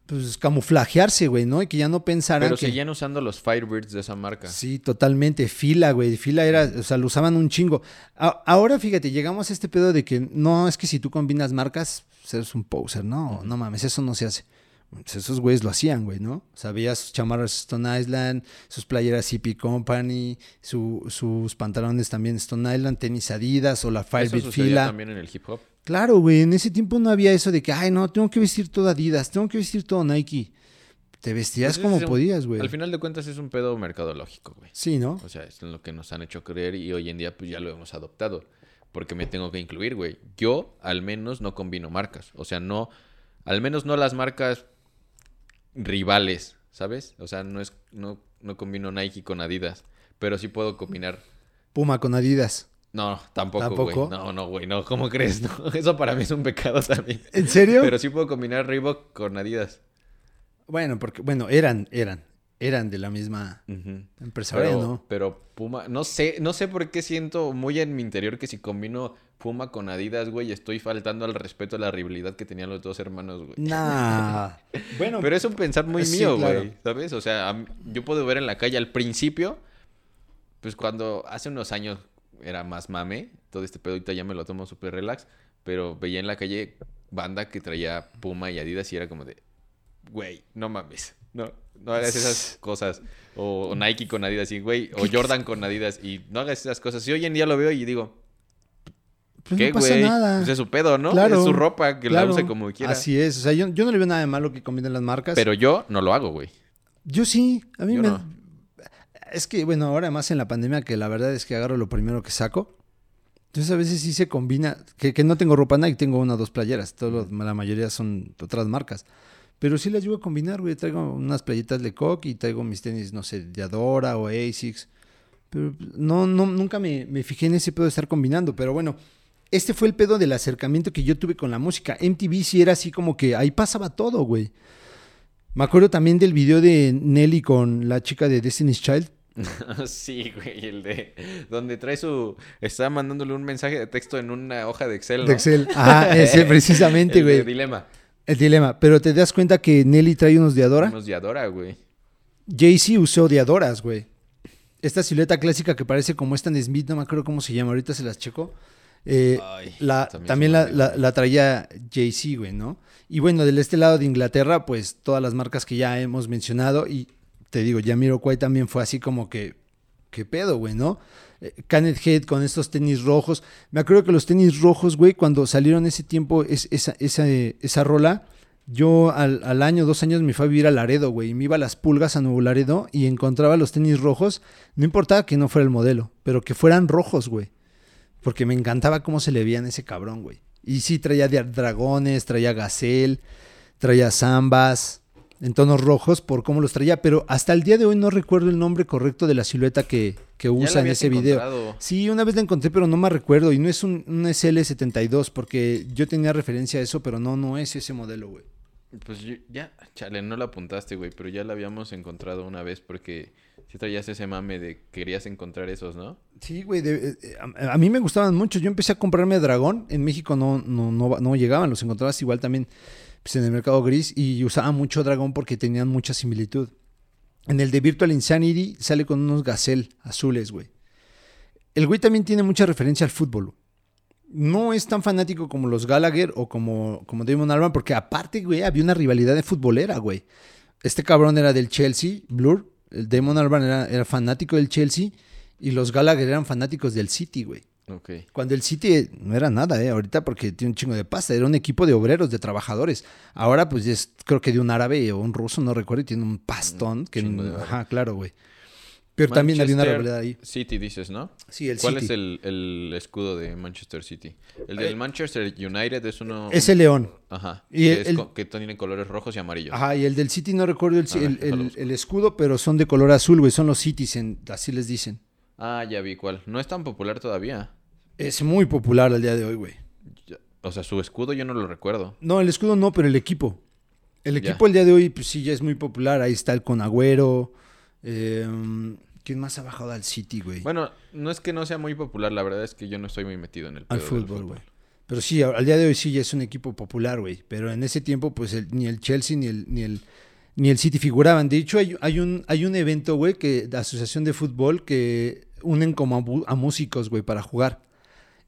[0.05, 1.61] pues camuflajearse, güey, ¿no?
[1.61, 2.65] Y que ya no pensaran Pero que...
[2.65, 4.47] seguían usando los Firebirds de esa marca.
[4.49, 5.47] Sí, totalmente.
[5.47, 6.17] Fila, güey.
[6.17, 7.81] Fila era, o sea, lo usaban un chingo.
[8.17, 11.53] A- ahora, fíjate, llegamos a este pedo de que no, es que si tú combinas
[11.53, 13.05] marcas, pues, eres un poser.
[13.05, 14.45] No, no mames, eso no se hace.
[14.89, 16.33] Pues esos güeyes lo hacían, güey, ¿no?
[16.33, 22.75] O sea, sus chamarras Stone Island, sus playeras CP Company, su- sus pantalones también Stone
[22.75, 24.87] Island, tenis Adidas o la Firebird Fila.
[24.87, 25.61] también en el hip hop.
[25.83, 28.69] Claro, güey, en ese tiempo no había eso de que, ay, no, tengo que vestir
[28.69, 30.51] todo Adidas, tengo que vestir todo Nike.
[31.21, 32.59] Te vestías Pues como un- podías, güey.
[32.61, 34.69] Al final de cuentas es un pedo mercadológico, güey.
[34.73, 35.19] Sí, ¿no?
[35.23, 37.59] O sea, es lo que nos han hecho creer y hoy en día pues ya
[37.59, 38.43] lo hemos adoptado.
[38.91, 40.17] Porque me tengo que incluir, güey.
[40.35, 42.31] Yo al menos no combino marcas.
[42.35, 42.89] O sea, no,
[43.45, 44.65] al menos no las marcas
[45.75, 47.15] rivales, ¿sabes?
[47.19, 49.83] O sea, no es, no, no combino Nike con Adidas.
[50.19, 51.19] Pero sí puedo combinar.
[51.73, 52.67] Puma con Adidas.
[52.93, 54.07] No, tampoco, ¿Tampoco?
[54.07, 54.09] güey.
[54.09, 54.83] No, no, güey, no.
[54.83, 55.41] ¿Cómo crees?
[55.59, 57.21] No, eso para mí es un pecado también.
[57.31, 57.81] ¿En serio?
[57.83, 59.81] Pero sí puedo combinar Reebok con Adidas.
[60.67, 62.23] Bueno, porque, bueno, eran, eran,
[62.59, 65.05] eran de la misma empresa, ahora Pero, ¿no?
[65.07, 68.57] pero Puma, no sé, no sé por qué siento muy en mi interior que si
[68.57, 72.81] combino Puma con Adidas, güey, estoy faltando al respeto a la rivalidad que tenían los
[72.81, 73.53] dos hermanos, güey.
[73.57, 74.51] Nah.
[74.97, 76.59] bueno, Pero es un pensar muy Sí, mío, claro.
[76.59, 77.13] güey, ¿sabes?
[77.13, 79.57] O sea, yo puedo ver en la calle al principio,
[80.61, 81.99] pues cuando hace unos años
[82.43, 85.27] era más mame, todo este pedo ahorita ya me lo tomo súper relax,
[85.63, 86.77] pero veía en la calle
[87.11, 89.37] banda que traía Puma y Adidas y era como de,
[90.11, 91.51] güey, no mames, no,
[91.83, 93.01] no hagas esas cosas.
[93.35, 96.79] O, o Nike con Adidas y, güey, o Jordan con Adidas y no hagas esas
[96.79, 97.07] cosas.
[97.07, 98.21] Y hoy en día lo veo y digo,
[99.43, 100.03] pues ¿qué, no pasa güey?
[100.03, 100.37] nada.
[100.39, 101.11] Pues es su pedo, ¿no?
[101.11, 102.27] Claro, es su ropa, que claro.
[102.27, 102.91] la use como quiera.
[102.91, 105.01] Así es, o sea, yo, yo no le veo nada de malo que combinen las
[105.01, 105.35] marcas.
[105.35, 106.49] Pero yo no lo hago, güey.
[107.05, 108.07] yo sí, a mí Yo me...
[108.09, 108.40] no.
[109.31, 111.89] Es que, bueno, ahora más en la pandemia que la verdad es que agarro lo
[111.89, 112.77] primero que saco.
[113.47, 116.37] Entonces a veces sí se combina, que, que no tengo ropa Nike, tengo una o
[116.37, 119.05] dos playeras, todo lo- la mayoría son otras marcas.
[119.59, 120.75] Pero sí las llevo a combinar, güey.
[120.75, 124.87] Traigo unas playitas Lecoq y traigo mis tenis, no sé, de Adora o Asics.
[125.49, 128.55] Pero no, no, nunca me, me fijé en ese pedo de estar combinando.
[128.55, 128.95] Pero bueno,
[129.51, 131.95] este fue el pedo del acercamiento que yo tuve con la música.
[132.01, 134.51] MTV sí era así como que ahí pasaba todo, güey.
[135.53, 139.09] Me acuerdo también del video de Nelly con la chica de Destiny's Child.
[139.85, 144.67] sí, güey, el de donde trae su está mandándole un mensaje de texto en una
[144.67, 145.27] hoja de Excel, ¿no?
[145.27, 145.67] De Excel.
[145.75, 147.45] Ajá, ese precisamente, El de güey.
[147.45, 147.85] dilema.
[148.25, 148.79] El dilema.
[148.79, 150.87] Pero te das cuenta que Nelly trae unos de Adora.
[150.89, 151.77] Unos de Adora, güey.
[152.55, 154.05] Jay-Z usó de Adoras, güey.
[154.81, 157.93] Esta silueta clásica que parece como Stan Smith, no me acuerdo cómo se llama, ahorita
[157.93, 158.53] se las checo.
[159.05, 162.77] Eh, Ay, la, también la, la- la traía Jay-Z, güey, ¿no?
[163.09, 166.87] Y bueno, del este lado de Inglaterra, pues todas las marcas que ya hemos mencionado.
[166.87, 167.07] Y
[167.51, 169.55] te digo, Jamiroquai también fue así como que,
[170.09, 170.99] ¿qué pedo, güey, no?
[171.41, 173.43] Eh, Canet Head con estos tenis rojos.
[173.71, 177.83] Me acuerdo que los tenis rojos, güey, cuando salieron ese tiempo, es, esa, esa, esa
[177.83, 178.25] rola,
[178.67, 181.29] yo al, al año, dos años me fui a vivir a Laredo, güey.
[181.29, 184.41] y Me iba a las pulgas a Nuevo Laredo y encontraba los tenis rojos.
[184.75, 187.51] No importaba que no fuera el modelo, pero que fueran rojos, güey.
[188.21, 190.41] Porque me encantaba cómo se le veían ese cabrón, güey.
[190.63, 193.19] Y sí, traía dragones, traía gacel,
[193.77, 195.00] traía zambas
[195.41, 197.01] en tonos rojos por cómo los traía.
[197.01, 200.15] Pero hasta el día de hoy no recuerdo el nombre correcto de la silueta que,
[200.37, 201.75] que usa en ese video.
[201.79, 203.51] Sí, una vez la encontré, pero no me recuerdo.
[203.51, 207.57] Y no es un, un SL72, porque yo tenía referencia a eso, pero no, no
[207.57, 208.43] es ese modelo, güey.
[209.05, 212.81] Pues yo- ya, chale, no la apuntaste, güey, pero ya la habíamos encontrado una vez
[212.81, 213.31] porque
[213.71, 216.17] si traías ese mame de querías encontrar esos, ¿no?
[216.41, 218.59] Sí, güey, de- eh, a, a mí me gustaban mucho.
[218.59, 219.85] Yo empecé a comprarme Dragón.
[219.87, 222.67] En México no, no, no, no llegaban, los encontrabas igual también
[223.23, 224.13] pues, en el mercado gris.
[224.15, 226.69] Y usaba mucho Dragón porque tenían mucha similitud.
[227.47, 230.69] En el de Virtual Insanity sale con unos gazelle azules, güey.
[231.73, 233.53] El güey también tiene mucha referencia al fútbol.
[234.27, 238.61] No es tan fanático como los Gallagher o como, como Damon Albarn, porque aparte, güey,
[238.61, 240.25] había una rivalidad de futbolera, güey.
[240.83, 242.71] Este cabrón era del Chelsea, Blur.
[242.91, 245.11] El Damon Albarn era, era fanático del Chelsea
[245.59, 247.63] y los Gallagher eran fanáticos del City, güey.
[248.31, 249.89] Cuando el City no era nada, ¿eh?
[249.89, 251.33] Ahorita porque tiene un chingo de pasta.
[251.33, 253.05] Era un equipo de obreros, de trabajadores.
[253.33, 256.23] Ahora, pues, es creo que de un árabe o un ruso, no recuerdo, y tiene
[256.23, 257.05] un pastón.
[257.05, 257.19] Que,
[257.61, 258.33] ajá, claro, güey.
[259.13, 260.37] Pero también había una Manchester rivalidad ahí.
[260.41, 261.29] City dices, ¿no?
[261.49, 262.05] Sí, el ¿Cuál City.
[262.05, 264.35] es el, el escudo de Manchester City?
[264.69, 266.49] El del Eh, Manchester United es uno...
[266.51, 267.11] Es el león.
[267.29, 267.65] Ajá.
[267.69, 269.75] y que, el- es el- co- que tiene colores rojos y amarillos.
[269.75, 271.79] Ajá, y el del City no recuerdo el, A ver, el- el- déjalo busco.
[271.81, 273.51] el escudo, pero son de color azul, güey.
[273.51, 275.19] Son los Cities, en, así les dicen.
[275.57, 276.41] Ah, ya vi cuál.
[276.47, 277.69] No es tan popular todavía.
[278.27, 279.73] Es muy popular al día de hoy, güey.
[280.63, 282.15] O sea, su escudo yo no lo recuerdo.
[282.21, 283.59] No, el escudo no, pero el equipo.
[284.23, 286.21] El equipo al día de hoy, pues sí, ya es muy popular.
[286.21, 287.51] Ahí está el Conagüero.
[288.03, 288.47] Eh,
[289.23, 290.61] ¿Quién más ha bajado al City, güey?
[290.61, 293.23] Bueno, no es que no sea muy popular, la verdad es que yo no estoy
[293.25, 294.59] muy metido en el al pedo fútbol, güey.
[295.07, 297.43] Pero sí, al día de hoy sí ya es un equipo popular, güey.
[297.47, 299.99] Pero en ese tiempo, pues el- ni el Chelsea ni el, ni el,
[300.55, 301.49] ni el City figuraban.
[301.49, 305.47] De hecho, hay, hay un, hay un evento, güey, que de asociación de fútbol que
[305.63, 307.81] unen como a músicos, güey, para jugar.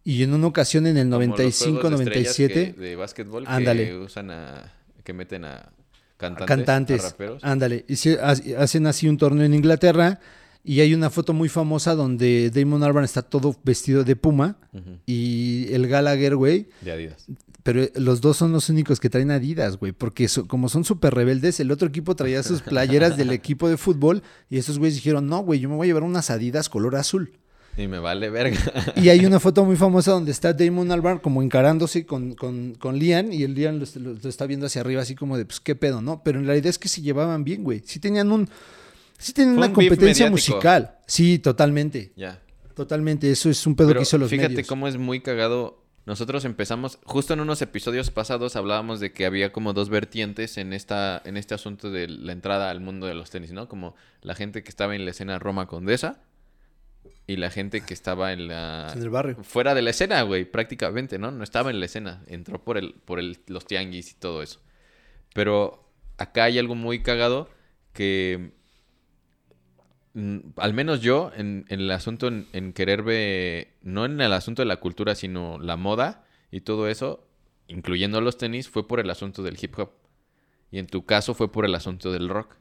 [0.03, 2.95] Y en una ocasión en el Como los 95, juegos de estrellas 97, que- de
[2.95, 3.85] básquetbol Ándale.
[3.87, 4.73] que usan a...
[5.03, 5.69] que meten a
[6.17, 7.43] cantantes, cantantes, a raperos.
[7.43, 10.19] ándale, y ha- hacen así un torneo en Inglaterra
[10.63, 14.57] y hay una foto muy famosa donde Damon Albarn está todo vestido de puma
[15.05, 17.25] y el Gallagher, güey, De Adidas.
[17.63, 21.13] pero los dos son los únicos que traen Adidas, güey, porque so- como son súper
[21.13, 25.27] rebeldes, el otro equipo traía sus playeras del equipo de fútbol y esos güeyes dijeron,
[25.27, 27.33] no, güey, yo me voy a llevar unas Adidas color azul.
[27.77, 28.59] Y me vale verga.
[28.95, 32.97] Y hay una foto muy famosa donde está Damon Albarn como encarándose con, con, con
[32.99, 35.59] Liam y el Liam lo, lo- lo está viendo hacia arriba así como de, pues,
[35.59, 36.21] qué pedo, ¿no?
[36.23, 37.81] Pero en realidad es que se llevaban bien, güey.
[37.85, 38.47] Sí tenían un...
[39.17, 40.97] Sí tenían Fue una un competencia musical.
[41.07, 42.11] Sí, totalmente.
[42.15, 42.39] ya.
[42.75, 43.31] Totalmente.
[43.31, 44.67] Eso es un pedo Pero que hizo los fíjate medios.
[44.67, 45.79] cómo es muy cagado.
[46.05, 50.73] Nosotros empezamos, justo en unos episodios pasados hablábamos de que había como dos vertientes en
[50.73, 53.69] esta, en este asunto de la entrada al mundo de los tenis, ¿no?
[53.69, 56.19] Como la gente que estaba en la escena Roma Condesa
[57.25, 59.37] y la gente que estaba en la En el barrio.
[59.43, 61.31] fuera de la escena, güey, prácticamente, ¿no?
[61.31, 64.59] No estaba en la escena, entró por el, por el, los tianguis y todo eso.
[65.33, 67.49] Pero acá hay algo muy cagado
[67.93, 68.51] que,
[70.13, 74.33] mm, al menos yo, en, en el asunto, en, en querer ver, no en el
[74.33, 77.25] asunto de la cultura, sino la moda y todo eso,
[77.67, 79.91] incluyendo los tenis, fue por el asunto del hip hop.
[80.71, 82.55] Y en tu caso fue por el asunto del rock.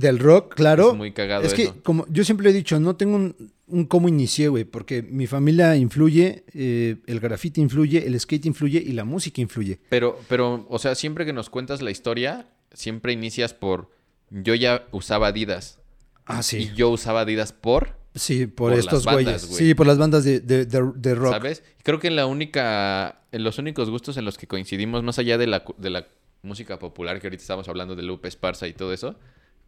[0.00, 0.90] Del rock, claro.
[0.92, 1.76] Es muy cagado Es que, eso.
[1.82, 3.34] como yo siempre he dicho, no tengo un,
[3.66, 8.78] un cómo inicié, güey, porque mi familia influye, eh, el graffiti influye, el skate influye
[8.84, 9.78] y la música influye.
[9.88, 13.90] Pero, pero, o sea, siempre que nos cuentas la historia, siempre inicias por
[14.30, 15.78] yo ya usaba Adidas.
[16.26, 19.46] Ah, Y yo usaba Adidas por, Sí, por, por estos bandas, güeyes.
[19.46, 19.58] güey.
[19.58, 21.32] Sí, por las bandas de, de, de- de rock.
[21.32, 21.62] ¿sabes?
[21.82, 25.38] Creo que en la única, en los únicos gustos en los que coincidimos, más allá
[25.38, 26.06] de la, de la
[26.42, 29.16] música popular, que ahorita estamos hablando de Lupe Esparza y todo eso,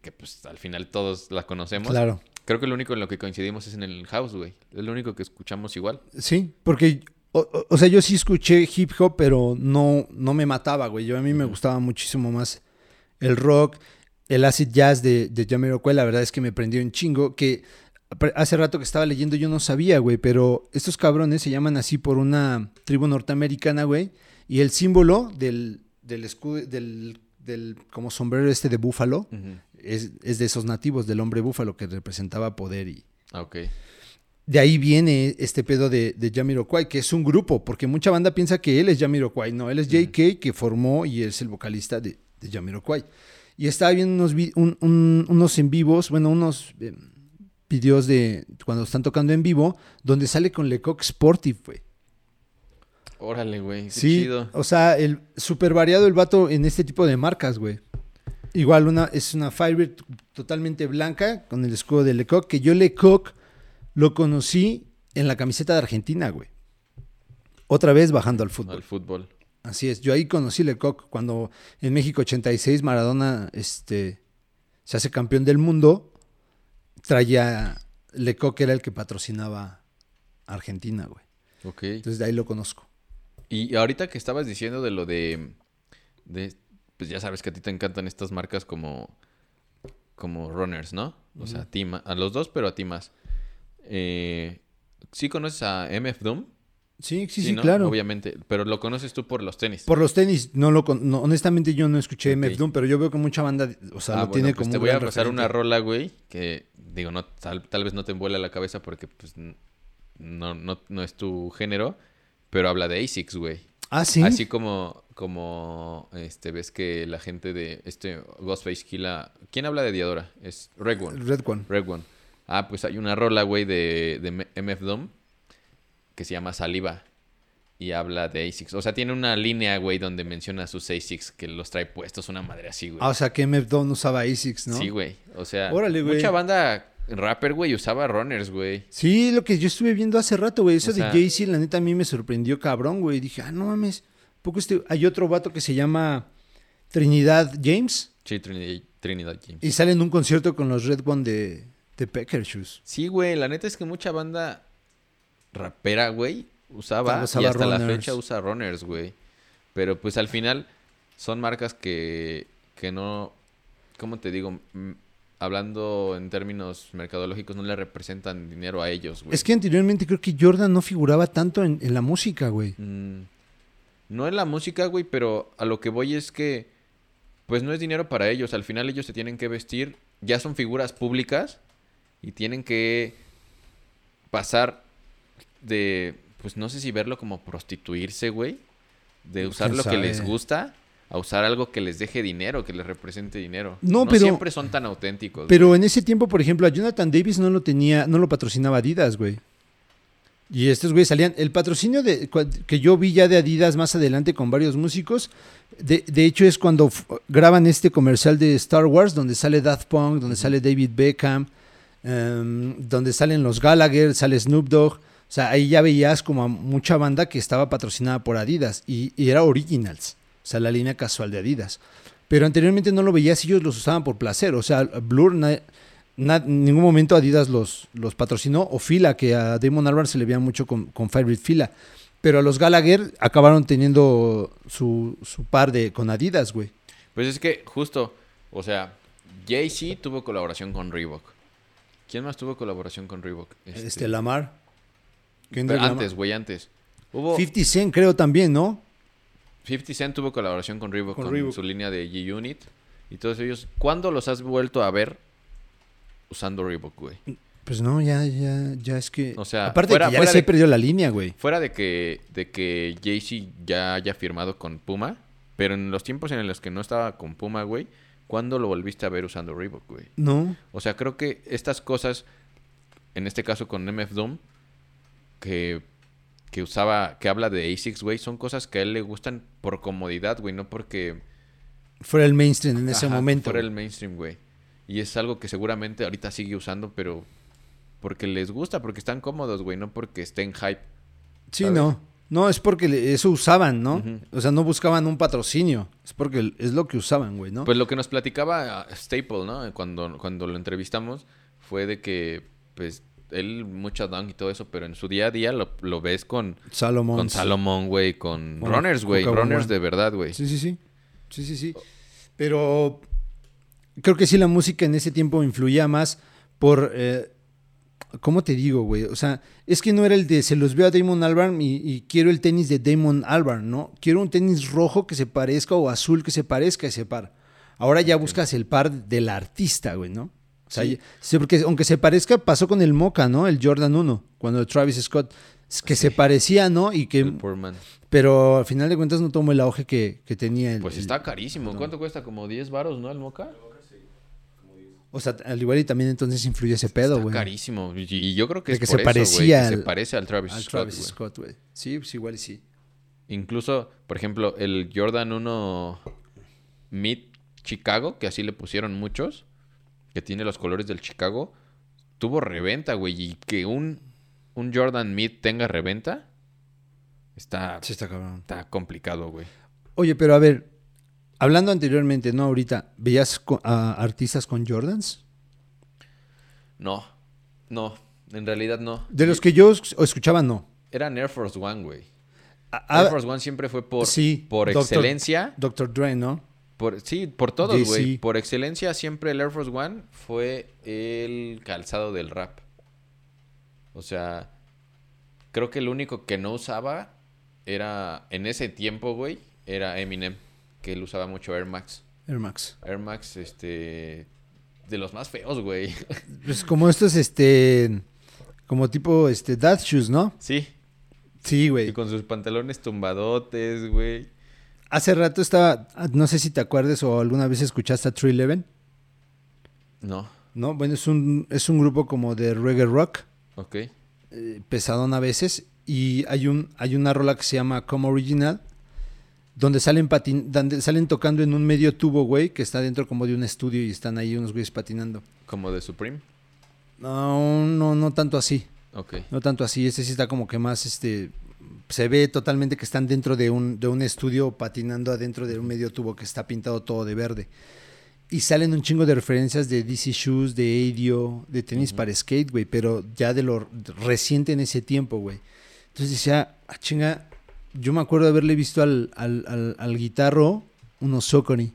[0.03, 1.89] que pues al final todos la conocemos.
[1.89, 2.21] Claro.
[2.45, 4.53] Creo que lo único en lo que coincidimos es en el house, güey.
[4.71, 6.01] Es lo único que escuchamos igual.
[6.19, 6.99] Sí, porque,
[7.31, 11.05] o, sea, yo sí escuché hip hop, pero no, no me mataba, güey.
[11.05, 12.61] Yo a mí me gustaba muchísimo más
[13.21, 13.77] el rock,
[14.27, 17.63] el acid jazz de, de Jamiroquai, la verdad es que me prendió un chingo, que
[18.35, 21.97] hace rato que estaba leyendo yo no sabía, güey, pero estos cabrones se llaman así
[21.97, 24.11] por una tribu norteamericana, güey,
[24.49, 29.27] y el símbolo del, del escudo, del, del como sombrero este de búfalo,
[29.83, 33.57] es, es de esos nativos, del hombre búfalo que representaba poder y, Ah, ok.
[34.45, 38.33] de ahí viene este pedo de, de Jamiroquai, que es un grupo, porque mucha banda
[38.35, 39.51] piensa que él es Jamiroquai.
[39.51, 43.05] No, él es JK que formó y es el vocalista de, de Jamiroquai.
[43.57, 46.93] Y estaba viendo unos, vi- un- un- unos en vivos, bueno, unos eh,
[47.69, 51.81] videos de cuando están tocando en vivo, donde sale con Lecoq Sportive, güey.
[53.19, 53.89] Órale, güey.
[53.89, 54.49] Sí, chido.
[54.53, 57.79] o sea, el súper variado el vato en este tipo de marcas, güey.
[58.53, 59.95] Igual una, es una Firebird
[60.33, 63.33] totalmente blanca con el escudo de Lecoq, que yo Lecoq
[63.95, 66.49] lo conocí en la camiseta de Argentina, güey.
[67.67, 68.75] Otra vez bajando al fútbol.
[68.75, 69.29] Al fútbol.
[69.63, 71.49] Así es, yo ahí conocí Lecoq cuando
[71.81, 74.21] en México 86 Maradona este,
[74.83, 76.11] se hace campeón del mundo,
[77.01, 79.81] traía Lecoq era el que patrocinaba
[80.45, 81.23] a Argentina, güey.
[81.63, 81.83] Ok.
[81.83, 82.87] Entonces de ahí lo conozco.
[83.49, 85.53] Y ahorita que estabas diciendo de lo de,
[86.25, 86.53] de,
[87.03, 89.09] pues ya sabes que a ti te encantan estas marcas como,
[90.15, 91.13] como runners, ¿no?
[91.37, 93.11] O sea, a ti a los dos, pero a ti más.
[93.83, 94.61] Eh,
[95.11, 96.45] ¿Sí conoces a MF Doom?
[96.99, 97.61] Sí, sí, sí, ¿no?
[97.61, 97.89] claro.
[97.89, 99.83] Obviamente, pero lo conoces tú por los tenis.
[99.83, 102.37] Por los tenis, no lo con- no, honestamente yo no escuché.
[102.37, 104.63] MF Doom, pero yo veo que mucha banda, o sea, Ah, lo bueno, tiene pues
[104.65, 108.05] como te voy a pasar una rola, güey, que digo, no, tal, tal vez no
[108.05, 111.97] te envuela la cabeza porque pues no, no, no es tu género,
[112.49, 113.59] pero habla de ASICS, güey.
[113.89, 114.23] Ah, sí.
[114.23, 119.31] Así como, como este, ves que la gente de este Ghostface Killa.
[119.51, 120.31] ¿Quién habla de Diadora?
[120.41, 121.23] Es Red One.
[121.23, 121.65] Red One.
[121.69, 122.03] Red One.
[122.47, 125.09] Ah, pues hay una rola, güey, de, de MF Doom
[126.15, 127.03] que se llama Saliva.
[127.79, 128.75] Y habla de ASICS.
[128.75, 132.41] O sea, tiene una línea, güey, donde menciona sus ASICS que los trae puestos, una
[132.41, 132.99] madre así, güey.
[133.01, 134.77] Ah, o sea, que MF Doom usaba ASICS, ¿no?
[134.77, 135.17] Sí, güey.
[135.35, 136.15] O sea, Órale, güey.
[136.15, 138.85] mucha banda rapper, güey, usaba runners, güey.
[138.89, 140.77] Sí, lo que yo estuve viendo hace rato, güey.
[140.77, 143.19] Eso O de Jay-Z, la neta, a mí me sorprendió cabrón, güey.
[143.19, 144.03] Dije, ah, no mames.
[144.43, 144.83] Poco este...
[144.89, 146.27] Hay otro vato que se llama
[146.91, 149.63] Trinidad James Sí, Trinidad, Trinidad James.
[149.63, 151.63] y sale en un concierto con los Red One de,
[151.95, 152.81] The Pecker Shoes.
[152.83, 154.63] Sí, güey, la neta es que mucha banda
[155.51, 159.13] rapera, güey, usaba, Usaba y hasta la fecha usa runners, güey.
[159.73, 160.67] Pero pues al final
[161.17, 163.33] son marcas que, que no,
[163.97, 164.59] ¿cómo te digo?
[165.39, 169.35] Hablando en términos mercadológicos, no le representan dinero a ellos, güey.
[169.35, 172.73] Es que anteriormente creo que Jordan no figuraba tanto en, en la música, güey.
[172.77, 173.23] Mm,
[174.13, 176.67] no en la música, güey, pero a lo que voy es que,
[177.47, 178.53] pues no es dinero para ellos.
[178.53, 181.57] Al final ellos se tienen que vestir, ya son figuras públicas
[182.21, 183.15] y tienen que
[184.29, 184.83] pasar
[185.61, 188.59] de, pues no sé si verlo como prostituirse, güey,
[189.23, 190.73] de usar ¿Quién lo que les gusta
[191.09, 193.77] a usar algo que les deje dinero, que les represente dinero.
[193.81, 195.45] No, pero- siempre son tan auténticos.
[195.47, 195.79] Pero güey.
[195.79, 199.17] en ese tiempo, por ejemplo, a Jonathan Davis no lo tenía, no lo patrocinaba Adidas,
[199.17, 199.37] güey.
[200.53, 201.33] Y estos güeyes salían.
[201.35, 202.29] El patrocinio de,
[202.67, 205.31] que yo vi ya de Adidas más adelante con varios músicos,
[205.79, 206.91] de, de hecho es cuando
[207.27, 211.47] graban este comercial de Star Wars, donde sale Daft Punk, donde sale David Beckham,
[212.03, 214.93] em, donde salen los Gallagher, sale Snoop Dogg.
[214.93, 214.99] O
[215.33, 219.31] sea, ahí ya veías como a mucha banda que estaba patrocinada por Adidas y, y
[219.31, 221.79] era Originals, o sea, la línea casual de Adidas.
[222.27, 224.53] Pero anteriormente no lo veías, ellos los usaban por placer.
[224.53, 225.35] O sea, Blur,
[226.17, 228.67] en ningún momento Adidas los, los patrocinó.
[228.71, 231.71] O Fila, que a Damon Albarn se le veía mucho con, con Favorite Fila.
[232.21, 236.69] Pero a los Gallagher acabaron teniendo su, su par de con Adidas, güey.
[237.13, 238.13] Pues es que justo,
[238.51, 238.93] o sea,
[239.47, 241.21] Jay-Z tuvo colaboración con Reebok.
[242.09, 243.49] ¿Quién más tuvo colaboración con Reebok?
[243.65, 244.53] Este, Lamar.
[245.51, 245.91] Kendrick Pero Lamar.
[245.91, 246.69] antes, güey, antes.
[247.11, 248.81] Hubo 50 Cent creo también, ¿no?
[249.65, 251.53] 50 Cent tuvo colaboración con Reebok, Con con, Reebok.
[251.53, 252.59] su línea de G-Unit.
[253.09, 255.17] Y todos ellos, ¿cuándo los has vuelto a ver
[256.33, 257.17] usando Reebok, güey?
[257.63, 259.33] Pues no, ya, ya, ya es que...
[259.37, 261.33] O sea, Aparte fuera- que ya fuera de- perdido la línea, güey.
[261.37, 265.15] Fuera de que, de que Jay-Z ya haya firmado con Puma,
[265.55, 267.87] pero en los tiempos en los que no estaba con Puma, güey,
[268.27, 270.07] ¿cuándo lo volviste a ver usando Reebok, güey?
[270.17, 270.57] No.
[270.73, 272.25] O sea, creo que estas cosas,
[273.15, 274.39] en este caso con MF Doom,
[275.39, 275.81] que,
[276.51, 279.79] que usaba, que habla de ASICS, güey, son cosas que a él le gustan por
[279.81, 281.21] comodidad, güey, no porque
[282.01, 283.45] Fuera el mainstream en ese momento.
[283.51, 284.37] fuera el mainstream, güey.
[284.87, 287.25] Y es algo que seguramente ahorita sigue usando, pero
[287.99, 290.81] porque les gusta, porque están cómodos, güey, no porque estén hype.
[291.51, 291.77] Sí, ¿sabes?
[291.77, 292.13] no.
[292.29, 294.03] No, es porque eso usaban, ¿no?
[294.31, 295.87] O sea, no buscaban un patrocinio.
[296.03, 297.63] Es porque es lo que usaban, güey, ¿no?
[297.63, 299.71] Pues lo que nos platicaba ah, Staple, ¿no?
[299.73, 301.27] Cuando, cuando lo entrevistamos,
[301.59, 305.31] fue de que, pues, él mucho dunk y todo eso, pero en su día a
[305.31, 307.17] día lo, lo ves con, Salomón.
[307.17, 310.33] con Salomón, güey, con Bueno, runners, güey, runners de verdad, güey.
[310.33, 310.77] Sí, sí, sí.
[311.29, 311.75] Sí, sí, sí.
[312.35, 312.99] Pero
[314.01, 316.19] creo que sí la música en ese tiempo influía más
[316.59, 316.91] por...
[316.93, 317.29] eh,
[318.19, 319.05] ¿Cómo te digo, güey?
[319.05, 321.77] O sea, es que no era el de se los veo a Damon Albarn y,
[321.77, 323.91] y quiero el tenis de Damon Albarn, ¿no?
[323.99, 327.33] Quiero un tenis rojo que se parezca o azul que se parezca a ese par.
[327.79, 330.23] Ahora ya buscas el par del artista, güey, ¿no?
[330.67, 330.99] O sea, Sí.
[331.31, 333.47] ya- porque aunque se parezca, pasó con el Mocha, ¿no?
[333.47, 335.33] El Jordan 1, cuando Travis Scott,
[335.83, 336.93] que se parecía, ¿no?
[336.93, 337.73] Y que, El poor man.
[338.09, 340.81] pero al final de cuentas no tomó el auge que, que tenía el.
[340.83, 341.75] Pues está carísimo.
[341.75, 342.21] ¿Cuánto cuesta?
[342.23, 343.09] Como 10 varos, ¿no?
[343.09, 343.49] El moca.
[345.15, 347.33] O sea, al igual y también entonces influye ese pedo, güey.
[347.33, 347.93] carísimo.
[347.95, 349.83] Y, yo creo que De es que por se eso, güey, parecía que se al-
[349.83, 350.95] parece al Travis Al Scott, Travis.
[351.05, 351.55] Scott, güey.
[351.73, 352.63] Sí, pues igual y sí.
[353.27, 355.99] Incluso, por ejemplo, el Jordan 1
[356.89, 357.19] Mid
[357.63, 359.45] Chicago, que así le pusieron muchos,
[360.15, 361.53] que tiene los colores del Chicago,
[362.17, 363.13] tuvo reventa, güey.
[363.21, 363.99] Y que un,
[364.55, 366.27] un Jordan Mid tenga reventa,
[367.35, 368.39] está, Sí, está cabrón.
[368.39, 369.45] está complicado, güey.
[369.95, 370.69] Oye, pero a ver,
[371.43, 375.23] hablando anteriormente, no ahorita, ¿veías a artistas con Jordans?
[376.77, 377.03] No,
[377.69, 377.95] no,
[378.31, 379.05] en realidad no.
[379.09, 380.65] De los que yo es- escuchaba, no.
[380.91, 382.03] Eran Air Force One, güey.
[382.89, 385.53] Air Force One siempre fue por, sí, por excelencia.
[385.57, 385.93] Dr.
[385.93, 386.41] Dre, ¿no?
[386.77, 388.17] Por, sí, por todos, güey.
[388.17, 392.59] Por excelencia, siempre el Air Force One fue el calzado del rap.
[393.93, 394.49] O sea,
[395.51, 397.13] creo que el único que no usaba
[397.65, 400.35] era, en ese tiempo, güey, era Eminem,
[400.83, 402.03] que él usaba mucho Air Max.
[402.27, 402.77] Air Max.
[402.85, 404.27] Air Max, este,
[404.89, 405.95] de los más feos, güey.
[406.45, 408.01] Pues como estos, este,
[408.67, 410.31] como tipo, este, dad shoes, ¿no?
[410.37, 410.67] sí,
[411.43, 411.91] Sí, y güey.
[411.93, 414.29] con sus pantalones tumbadotes, güey.
[414.89, 418.63] Hace rato estaba, no sé si te acuerdas o alguna vez escuchaste a Tree Eleven,
[420.01, 420.73] No, ¿no?
[420.75, 423.19] Bueno, es un, es un grupo como de reggae rock.
[423.55, 423.75] ok.
[423.75, 428.61] eh, pesadón a veces y hay un hay una rola que se llama Como Original
[429.55, 433.27] donde salen patin donde salen tocando en un medio tubo, güey, que está dentro como
[433.27, 435.21] de un estudio y están ahí unos güeyes patinando.
[435.45, 436.19] Como de Supreme.
[436.99, 439.15] No, no no tanto así, Ok.
[439.31, 441.29] no tanto así, este sí está como que más este
[441.89, 445.65] se ve totalmente que están dentro de un de un estudio patinando adentro de un
[445.67, 447.47] medio tubo que está pintado todo de verde.
[448.29, 452.49] Y salen un chingo de referencias de DC Shoes, de Adio, de tenis para skate,
[452.49, 453.67] güey, pero ya de lo
[454.03, 455.39] reciente en ese tiempo, güey.
[455.89, 457.27] Entonces decía, ah, chinga,
[457.73, 460.63] yo me acuerdo de haberle visto al, al, al, guitarro
[460.99, 461.71] unos Socony.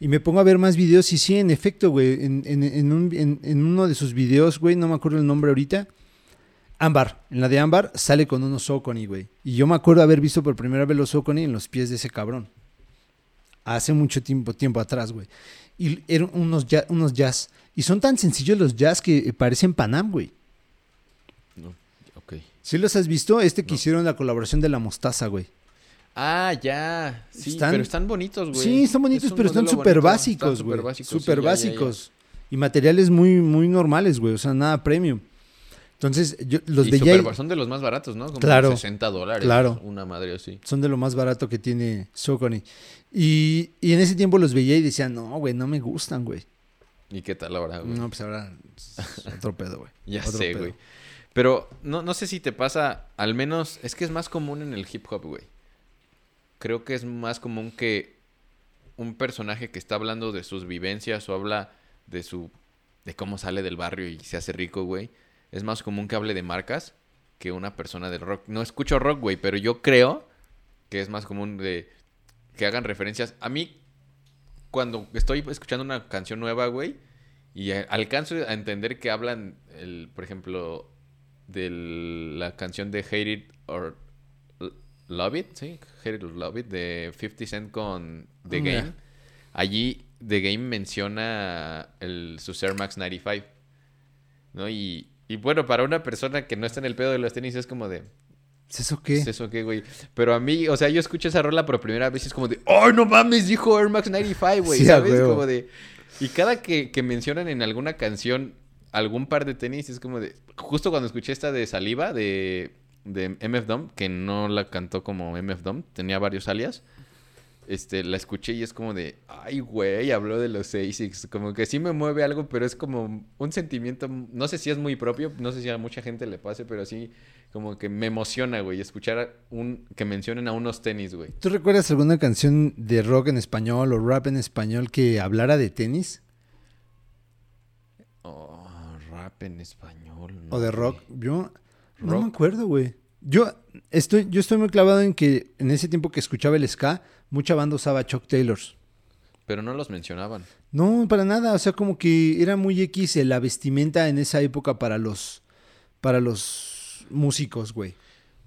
[0.00, 2.92] Y me pongo a ver más videos y sí, en efecto, güey, en, en, en,
[2.92, 5.88] un- en- en uno de sus videos, güey, no me acuerdo el nombre ahorita,
[6.78, 9.26] Ámbar, en la de Ámbar sale con unos Socony, güey.
[9.42, 11.96] Y yo me acuerdo haber visto por primera vez los Socony en los pies de
[11.96, 12.48] ese cabrón.
[13.64, 15.26] Hace mucho tiempo, tiempo atrás, güey.
[15.76, 17.50] Y eran unos unos jazz.
[17.74, 20.30] Y son tan sencillos los jazz que parecen Panam, güey.
[22.68, 23.40] ¿Sí los has visto?
[23.40, 23.74] Este que No.
[23.76, 25.46] hicieron la colaboración de la mostaza, güey.
[26.14, 27.26] Ah, ya.
[27.30, 28.60] Sí, Están- pero están bonitos, güey.
[28.62, 30.78] Sí, están bonitos, Es pero están súper básicos, güey.
[31.02, 32.12] súper básicos.
[32.50, 34.34] Y materiales muy, muy normales, güey.
[34.34, 35.18] O sea, nada premium.
[35.94, 36.98] Entonces, yo los Y
[37.34, 38.26] son de los más baratos, ¿no?
[38.26, 38.70] Como Claro.
[38.72, 39.44] 60 dólares.
[39.44, 39.80] Claro.
[39.82, 40.60] Una madre así.
[40.62, 42.62] Son de lo más barato que tiene Socony.
[43.10, 46.44] Y, y en ese tiempo los veía y decía, no, güey, no me gustan, güey.
[47.08, 47.98] ¿Y qué tal ahora, güey?
[47.98, 48.52] No, pues ahora
[49.38, 49.90] otro pedo, güey.
[50.06, 50.58] Ya Otro sé, pedo.
[50.58, 50.74] güey.
[51.38, 54.74] Pero no, no sé si te pasa, al menos, es que es más común en
[54.74, 55.44] el hip hop, güey.
[56.58, 58.18] Creo que es más común que
[58.96, 61.70] un personaje que está hablando de sus vivencias o habla
[62.08, 62.50] de su
[63.04, 65.10] de cómo sale del barrio y se hace rico, güey.
[65.52, 66.96] Es más común que hable de marcas
[67.38, 68.42] que una persona del rock.
[68.48, 70.28] No escucho rock, güey, pero yo creo
[70.88, 71.88] que es más común de
[72.56, 73.36] que hagan referencias.
[73.38, 73.80] A mí,
[74.72, 76.96] cuando estoy escuchando una canción nueva, güey,
[77.54, 80.97] y alcanzo a entender que hablan, el, por ejemplo,
[81.48, 81.70] de
[82.38, 83.96] la canción de Hate It or
[85.08, 85.80] Love It, ¿sí?
[86.00, 88.92] Hate It or Love It, de 50 Cent con The Game.
[89.54, 93.46] Allí The Game menciona el, su Air Max 95,
[94.52, 94.68] ¿no?
[94.68, 97.54] Y, y bueno, para una persona que no está en el pedo de los tenis
[97.54, 98.02] es como de...
[98.68, 99.16] ¿Es eso qué?
[99.16, 99.82] ¿Es eso qué, güey?
[100.12, 102.48] Pero a mí, o sea, yo escucho esa rola por primera vez y es como
[102.48, 103.48] de, ¡ay, no mames!
[103.48, 105.18] Dijo Air Max 95, güey, Sí, ¿sabes?
[105.22, 105.70] Como de...
[106.20, 108.54] Y cada que, que mencionan en alguna canción
[108.92, 110.34] algún par de tenis, es como de...
[110.56, 112.72] Justo cuando escuché esta de Saliva de,
[113.04, 116.82] de MF Doom, que no la cantó como MF Doom, tenía varios alias,
[117.68, 121.26] este, la escuché y es como de, ay, güey, habló de los ASICs.
[121.26, 124.78] Como que sí me mueve algo, pero es como un sentimiento, no sé si es
[124.78, 127.12] muy propio, no sé si a mucha gente le pase, pero sí
[127.52, 131.30] como que me emociona, güey, escuchar un, que mencionen a unos tenis, güey.
[131.40, 135.70] ¿Tú recuerdas alguna canción de rock en español o rap en español que hablara de
[135.70, 136.22] tenis?
[138.22, 138.67] Oh,
[139.38, 140.32] rap en español.
[140.50, 140.70] ¿O no, de güey.
[140.70, 141.02] rock?
[141.08, 141.52] Yo
[141.98, 142.94] no me acuerdo, güey.
[143.20, 143.52] Yo
[143.90, 147.54] estoy, yo estoy muy clavado en que en ese tiempo que escuchaba el ska, mucha
[147.54, 148.76] banda usaba Chuck Taylors.
[149.46, 150.44] Pero no los mencionaban.
[150.72, 151.52] No, para nada.
[151.52, 155.42] O sea, como que era muy X la vestimenta en esa época para los,
[156.00, 157.94] para los músicos, güey.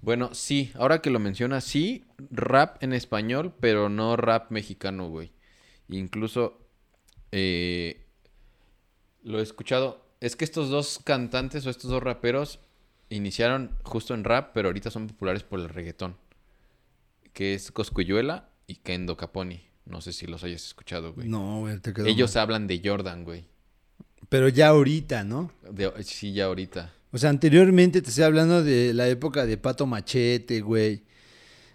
[0.00, 5.30] Bueno, sí, ahora que lo mencionas, sí, rap en español, pero no rap mexicano, güey.
[5.88, 6.58] Incluso
[7.30, 8.04] eh,
[9.22, 10.01] lo he escuchado.
[10.22, 12.60] Es que estos dos cantantes o estos dos raperos
[13.10, 16.16] iniciaron justo en rap, pero ahorita son populares por el reggaetón.
[17.32, 19.62] Que es Coscuyuela y Kendo Caponi.
[19.84, 21.28] No sé si los hayas escuchado, güey.
[21.28, 22.42] No, güey, te quedó Ellos mal.
[22.42, 23.46] hablan de Jordan, güey.
[24.28, 25.50] Pero ya ahorita, ¿no?
[25.68, 26.92] De- sí, ya ahorita.
[27.10, 31.02] O sea, anteriormente te estoy hablando de la época de Pato Machete, güey.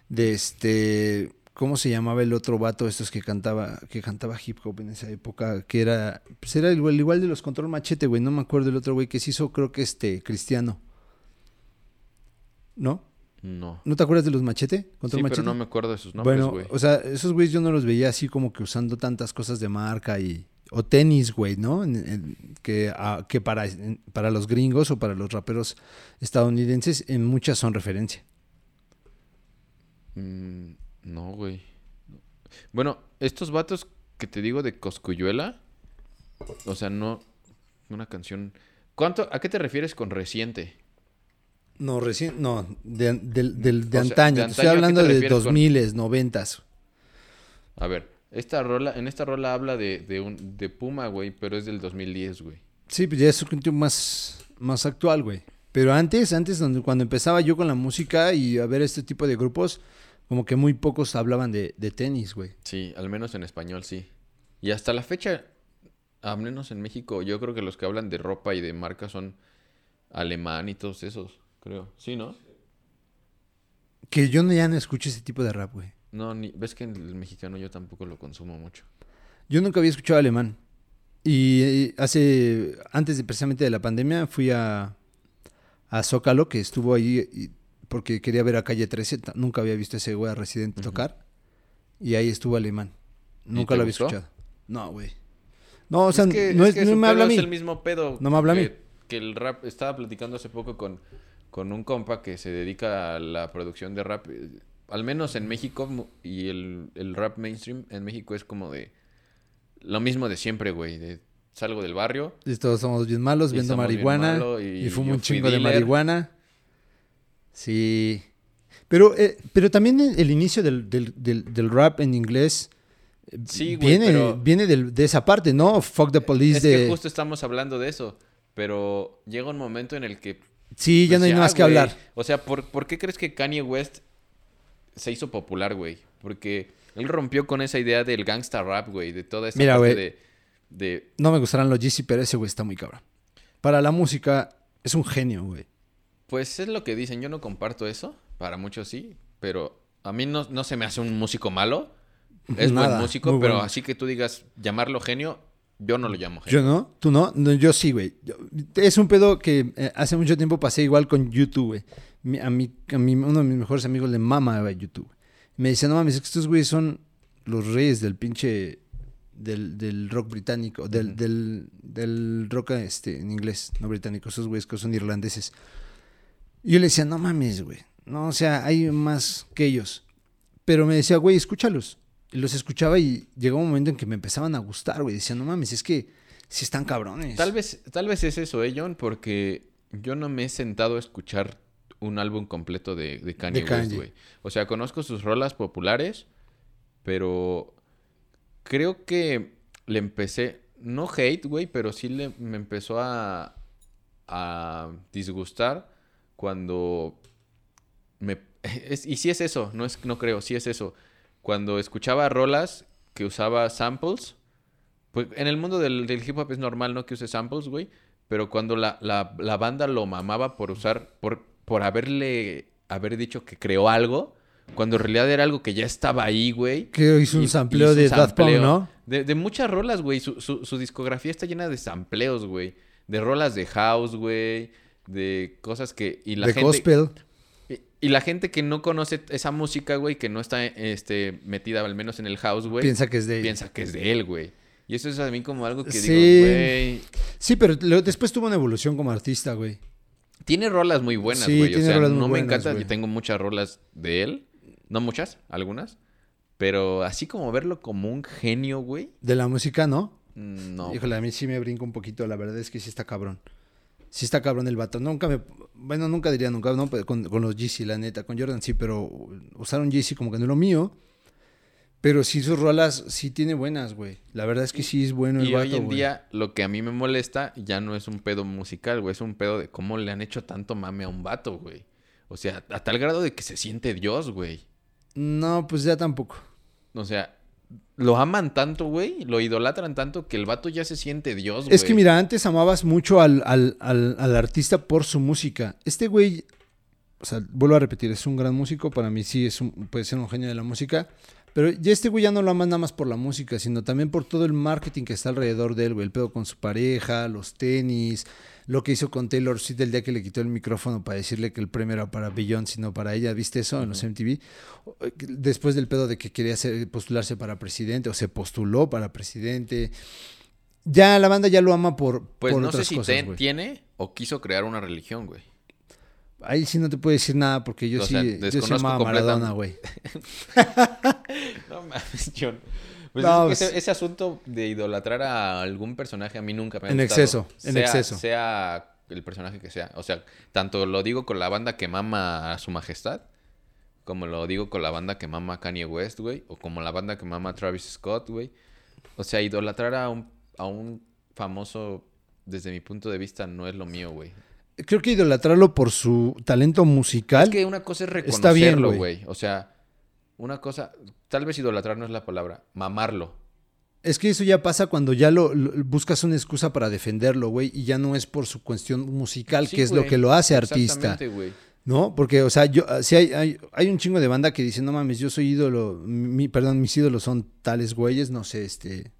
[0.08, 1.32] De este.
[1.58, 5.10] ¿Cómo se llamaba el otro vato estos que cantaba, que cantaba hip hop en esa
[5.10, 5.62] época?
[5.62, 6.22] Que era.
[6.38, 8.22] Pues era igual, igual de los Control Machete, güey.
[8.22, 10.80] No me acuerdo el otro güey que se hizo, creo que este, cristiano.
[12.76, 13.02] ¿No?
[13.42, 13.80] No.
[13.84, 14.88] ¿No te acuerdas de los Machete?
[15.00, 15.40] ¿Control Sí, Machete?
[15.42, 16.66] pero no me acuerdo de sus nombres, bueno, güey.
[16.70, 19.68] o sea, esos güeyes yo no los veía así como que usando tantas cosas de
[19.68, 21.82] marca y o tenis, güey, ¿no?
[21.82, 22.92] En- en- que
[23.28, 25.76] que para, en- para los gringos o para los raperos
[26.20, 28.22] estadounidenses en muchas son referencia.
[30.14, 30.72] Mm,
[31.08, 31.62] no, güey.
[32.72, 33.86] Bueno, estos vatos
[34.18, 35.60] que te digo de Coscuyuela,
[36.66, 37.20] o sea, no
[37.88, 38.52] una canción.
[38.94, 39.28] ¿Cuánto?
[39.32, 40.76] ¿A qué te refieres con reciente?
[41.78, 44.44] No, recién, no, de, de O sea, antaño.
[44.44, 46.44] de estoy antaño, ¿a qué hablando de refieres con- 2000, 90.
[47.76, 51.56] A ver, esta rola, en esta rola habla de, de un de Puma, güey, pero
[51.56, 52.56] es del 2010, güey.
[52.88, 55.42] Sí, pues ya es un tiempo más, más actual, güey.
[55.70, 59.36] Pero antes, antes cuando empezaba yo con la música y a ver este tipo de
[59.36, 59.80] grupos,
[60.28, 62.52] como que muy pocos hablaban de, de tenis, güey.
[62.64, 64.08] Sí, al menos en español sí.
[64.60, 65.44] Y hasta la fecha,
[66.22, 69.08] al menos en México, yo creo que los que hablan de ropa y de marca
[69.08, 69.36] son
[70.10, 71.88] alemán y todos esos, creo.
[71.96, 72.34] Sí, ¿no?
[74.10, 75.92] Que yo ya no escucho ese tipo de rap, güey.
[76.12, 78.84] No, ni, ves que el mexicano yo tampoco lo consumo mucho.
[79.48, 80.56] Yo nunca había escuchado alemán.
[81.24, 84.96] Y hace, antes de precisamente de la pandemia, fui a,
[85.90, 87.50] a Zócalo, que estuvo ahí
[87.88, 89.18] porque quería ver a Calle 13.
[89.18, 91.24] ta- Nunca había visto a ese güey a Residente tocar.
[92.00, 92.92] Y ahí estuvo alemán.
[93.46, 94.06] ¿Y Nunca lo había gustó?
[94.06, 94.30] escuchado.
[94.68, 95.12] No, güey.
[95.88, 97.26] No, o sea, es que, no, es es, que no su me pedo habla a
[97.28, 97.34] mí.
[97.34, 98.18] es el mismo pedo.
[98.20, 98.68] No me habla a que, mí.
[99.08, 101.00] Que el rap, estaba platicando hace poco con,
[101.50, 104.26] con un compa que se dedica a la producción de rap.
[104.28, 104.50] eh,
[104.88, 105.88] Al menos en México
[106.22, 108.92] y el, el rap mainstream en México es como de
[109.80, 110.98] lo mismo de siempre, güey.
[110.98, 111.20] De,
[111.54, 112.34] salgo del barrio.
[112.44, 114.38] Y todos somos bien malos, viendo bien marihuana.
[114.60, 116.30] y, y fumo un chingo de marihuana.
[117.58, 118.22] Sí.
[118.86, 122.70] Pero, eh, pero también el, inicio del, del, del, del rap en inglés
[123.32, 125.82] eh, Sí, güey, viene, pero- viene de esa parte, ¿no?
[125.82, 126.76] Fuck the police Es de...
[126.76, 128.16] que justo estamos hablando de eso.
[128.54, 130.38] Pero llega un momento en el que
[130.76, 131.96] Sí, ya Pues no hay nada más que hablar.
[132.14, 133.98] O sea, ¿por, por qué crees que Kanye West
[134.94, 135.98] se hizo popular, güey?
[136.22, 139.94] Porque él rompió con esa idea del gangsta rap, güey, de toda esa Mira, parte
[139.94, 140.04] güey.
[140.04, 140.18] de,
[140.70, 141.10] de...
[141.18, 143.00] No me gustarán los Yeezy, pero ese güey está muy cabrón.
[143.60, 144.50] Para la música,
[144.84, 145.66] es un genio, güey.
[146.28, 150.26] Pues es lo que dicen, yo no comparto eso, para muchos sí, pero a mí
[150.26, 151.90] no, no se me hace un músico malo.
[152.56, 153.64] Es Nada, buen músico, pero bueno.
[153.64, 155.38] así que tú digas llamarlo genio,
[155.78, 156.60] yo no lo llamo genio.
[156.60, 158.14] Yo no, tú no, No, yo sí, güey.
[158.74, 162.40] Es un pedo que eh, hace mucho tiempo pasé igual con YouTube, güey.
[162.42, 165.08] A mí, a mí, uno de mis mejores amigos le mama güey, YouTube.
[165.56, 167.00] Me dice, no mames, es que estos güeyes son
[167.46, 168.80] los reyes del pinche,
[169.32, 174.76] del, del rock británico, del, del rock este, en inglés, no británico, esos güeyes que
[174.76, 175.52] son irlandeses.
[176.68, 177.78] Y yo le decía, no mames, güey.
[178.04, 180.04] No, o sea, hay más que ellos.
[180.66, 181.96] Pero me decía, güey, escúchalos.
[182.30, 185.14] Y los escuchaba y llegó un momento en que me empezaban a gustar, güey.
[185.14, 186.10] Decía, no mames, es que
[186.46, 187.36] sí están cabrones.
[187.36, 188.96] Tal vez, tal vez es eso, ¿eh, John?
[188.96, 191.58] Porque yo no me he sentado a escuchar
[192.00, 193.96] un álbum completo de, de Kanye De West, Kanye.
[193.96, 194.12] güey.
[194.42, 196.26] O sea, conozco sus rolas populares,
[197.02, 197.74] pero
[198.62, 199.54] creo que
[199.86, 203.56] le empecé, no hate, güey, pero sí le, me empezó a,
[204.26, 205.96] a disgustar
[206.38, 207.18] cuando
[208.20, 208.38] me...
[208.62, 210.94] es- y sí es eso, no, es, no creo, sí es eso.
[211.42, 214.36] Cuando escuchaba rolas que usaba samples,
[215.10, 217.06] pues en el mundo del, del hip hop es normal, ¿no?
[217.06, 217.90] Que use samples, güey.
[218.28, 223.44] Pero cuando la, la, la banda lo mamaba por usar, por, por haberle, haber dicho
[223.44, 224.36] que creó algo,
[224.76, 226.84] cuando en realidad era algo que ya estaba ahí, güey.
[226.92, 228.50] Que hizo un sampleo hizo de Daft Punk.
[228.60, 228.88] ¿no?
[229.06, 230.20] De, de muchas rolas, güey.
[230.20, 232.76] Su, su, su discografía está llena de sampleos, güey.
[233.08, 234.70] De rolas de house, güey.
[235.08, 236.20] De cosas que...
[236.24, 237.08] Y la de gente, gospel.
[237.68, 241.84] y, y la gente que no conoce esa música, güey, que no está este, metida
[241.84, 244.24] al menos en el house, güey, Piensa que es de piensa que es de él,
[244.24, 244.52] güey.
[244.86, 246.08] Y eso es a mí como algo que Sí.
[246.12, 247.00] digo, güey.
[247.38, 249.78] Sí, pero después tuvo una evolución como artista, güey.
[250.44, 251.74] Tiene rolas muy buenas, Sí, güey.
[251.74, 252.84] o sea, no me buenas, encanta, güey.
[252.84, 254.44] y tengo muchas rolas de él.
[254.88, 255.98] No muchas, algunas.
[256.56, 259.10] Pero así como verlo como un genio, güey.
[259.20, 260.18] De la música, ¿no?
[260.34, 260.94] mm, No.
[260.94, 262.26] Híjole, a mí sí me brinca un poquito.
[262.26, 263.38] La verdad es que sí está cabrón.
[264.10, 265.00] Sí está cabrón el vato.
[265.00, 265.40] Nunca me...
[265.74, 266.88] Bueno, nunca diría nunca, ¿no?
[267.06, 268.24] Con, con los Yeezy, la neta.
[268.24, 269.08] Con Jordan sí, pero
[269.56, 270.96] usar un Yeezy como que no es lo mío.
[272.00, 274.18] Pero sí sus rolas sí tiene buenas, güey.
[274.32, 275.96] La verdad es que sí es bueno el Y vato, hoy en güey.
[275.96, 279.12] día lo que a mí me molesta ya no es un pedo musical, güey.
[279.12, 281.84] Es un pedo de cómo le han hecho tanto mame a un vato, güey.
[282.28, 284.66] O sea, a tal grado de que se siente Dios, güey.
[285.14, 286.36] No, pues ya tampoco.
[286.94, 287.37] O sea,
[287.96, 289.24] lo aman tanto, güey.
[289.24, 291.74] Lo idolatran tanto que el vato ya se siente Dios, güey.
[291.74, 295.76] Es que mira, antes amabas mucho al, al, al, al artista por su música.
[295.84, 296.44] Este güey,
[297.20, 298.90] o sea, vuelvo a repetir, es un gran músico.
[298.90, 301.08] Para mí sí es un, puede ser un genio de la música.
[301.58, 304.12] Pero ya este güey ya no lo amas nada más por la música, sino también
[304.12, 306.04] por todo el marketing que está alrededor de él, güey.
[306.04, 308.26] El pedo con su pareja, los tenis,
[308.68, 311.52] lo que hizo con Taylor Swift el día que le quitó el micrófono para decirle
[311.52, 313.32] que el premio era para Beyoncé, sino para ella.
[313.34, 314.38] ¿Viste eso en los MTV?
[315.16, 316.54] Después del pedo de que quería
[316.92, 319.90] postularse para presidente, o se postuló para presidente.
[320.84, 323.36] Ya la banda ya lo ama por, Pues por no sé si cosas, te- güey.
[323.36, 325.42] tiene o quiso crear una religión, güey.
[326.40, 328.98] Ahí sí no te puedo decir nada porque yo O sí, sea, yo sí amaba
[329.04, 329.76] Maradona, güey.
[331.68, 332.58] No mames, John.
[333.12, 336.52] Pues No, es que pues- ese, ese asunto de idolatrar a algún personaje a mí
[336.52, 337.20] nunca me ha En gustado.
[337.22, 338.16] exceso, en Sea- exceso.
[338.18, 339.90] Sea el personaje que sea.
[339.94, 343.22] O sea, tanto lo digo con la banda que mama a su majestad,
[344.04, 346.90] como lo digo con la banda que mama a Kanye West, güey, o como la
[346.90, 348.50] banda que mama a Travis Scott, güey.
[349.16, 351.02] O sea, idolatrar a un, a un
[351.34, 352.04] famoso,
[352.46, 354.32] desde mi punto de vista, no es lo mío, güey.
[354.86, 357.44] Creo que idolatrarlo por su talento musical.
[357.44, 359.22] Es que una cosa es Está bien, reconocerlo, güey.
[359.26, 359.74] O sea,
[360.36, 360.92] una cosa,
[361.28, 363.34] tal vez idolatrar no es la palabra, mamarlo.
[364.04, 367.70] Es que eso ya pasa cuando ya lo, lo- buscas una excusa para defenderlo, güey,
[367.74, 370.54] y ya no es por su cuestión musical, Sí, que es lo que lo hace
[370.54, 370.78] artista.
[370.78, 371.52] Exactamente, güey.
[371.84, 372.14] ¿No?
[372.14, 374.92] Porque, o sea, yo, sí hay, hay, hay un chingo de banda que dice, no
[374.92, 379.10] mames, yo soy ídolo, mi, perdón, mis ídolos son tales güeyes, no sé, este,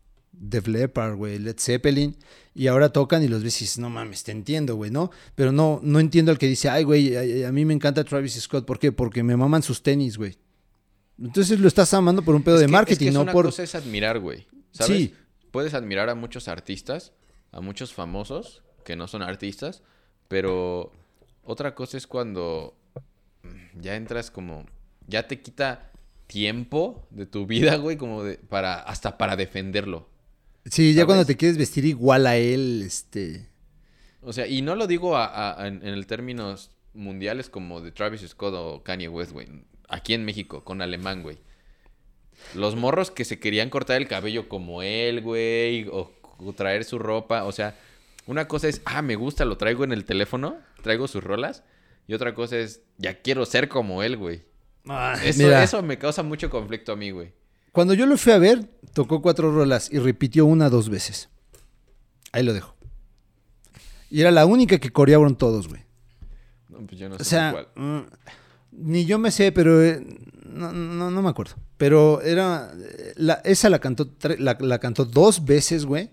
[0.41, 2.16] Def Leppard, güey, Led Zeppelin,
[2.55, 5.11] y ahora tocan y los ves y dices, no mames, te entiendo, güey, ¿no?
[5.34, 8.34] Pero no, no entiendo al que dice, ay, güey, a, a mí me encanta Travis
[8.41, 8.93] Scott, ¿por qué?
[8.93, 10.36] Porque me maman sus tenis, güey.
[11.20, 13.22] Entonces lo estás amando por un pedo Es de que- marketing, es que es no
[13.22, 13.47] una por...
[13.47, 14.47] cosa es admirar, güey.
[14.70, 14.97] ¿Sabes?
[14.97, 15.14] Sí.
[15.51, 17.12] puedes admirar a muchos artistas,
[17.51, 19.82] a muchos famosos que no son artistas,
[20.28, 20.93] pero
[21.43, 22.76] otra cosa es cuando
[23.80, 24.66] ya entras como,
[25.07, 25.91] ya te quita
[26.26, 30.09] tiempo de tu vida, güey, como de, para, hasta para defenderlo.
[30.71, 31.07] Sí, ya ¿sabes?
[31.07, 33.47] cuando te quieres vestir igual a él, este...
[34.23, 37.93] O sea, y no lo digo a- a- en, en el términos mundiales como de
[37.93, 39.49] Travis Scott o Kanye West, güey.
[39.89, 41.39] Aquí en México, con alemán, güey.
[42.55, 46.99] Los morros que se querían cortar el cabello como él, güey, o, o traer su
[46.99, 47.45] ropa.
[47.45, 47.77] O sea,
[48.27, 51.62] una cosa es, ah, me gusta, lo traigo en el teléfono, traigo sus rolas.
[52.07, 54.43] Y otra cosa es, ya quiero ser como él, güey.
[55.23, 57.33] Eso, Mira, eso me causa mucho conflicto a mí, güey.
[57.73, 61.29] Cuando yo lo fui a ver, tocó cuatro rolas y repitió una dos veces.
[62.33, 62.75] Ahí lo dejo.
[64.11, 65.83] Y era la única que corearon todos, güey.
[66.69, 67.69] No, pues yo no sé O sea, cuál.
[67.75, 68.01] mm,
[68.73, 70.05] ni yo me sé, pero eh,
[70.45, 71.55] no, no, no me acuerdo.
[71.77, 72.73] Pero era.
[72.77, 74.09] eh, La, esa la cantó,
[74.39, 76.11] la, la cantó dos veces, güey.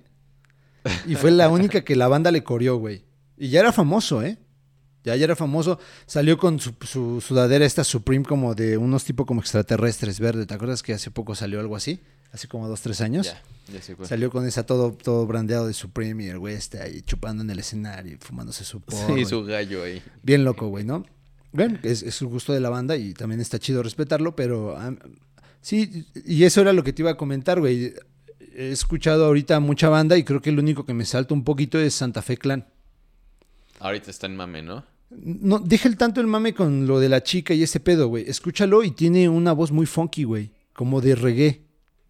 [1.08, 3.06] Y fue la única que la banda le coreó, güey.
[3.38, 4.38] Y ya era famoso, ¿eh?
[5.06, 5.80] Ya, ya era famoso.
[6.08, 10.47] Salió con su, su sudadera esta Supreme como de unos tipo como extraterrestres verde.
[10.47, 12.01] ¿Te acuerdas que hace poco salió algo así?
[12.32, 13.28] Hace como dos, tres años.
[13.28, 13.41] Ya,
[13.72, 14.10] ya sé cuál.
[14.10, 17.49] Salió con esa todo, todo brandeado de Supreme y el güey está ahí chupando en
[17.51, 19.16] el escenario y fumándose su porro.
[19.16, 20.01] Sí, su gallo ahí.
[20.24, 21.06] Bien loco, güey, ¿no?
[21.51, 24.91] Bueno, es, es el gusto de la banda y también está chido respetarlo, pero ah,
[25.62, 27.93] sí, y eso era lo que te iba a comentar, güey.
[28.58, 31.80] He escuchado ahorita mucha banda y creo que el único que me salta un poquito
[31.80, 32.66] es Santa Fe Clan.
[33.80, 34.84] Ahorita está en mame, ¿no?
[35.10, 38.26] No, deja el tanto el mame con lo de la chica y ese pedo, güey.
[38.28, 40.51] Escúchalo y tiene una voz muy funky, güey.
[40.74, 41.62] Como de reggae.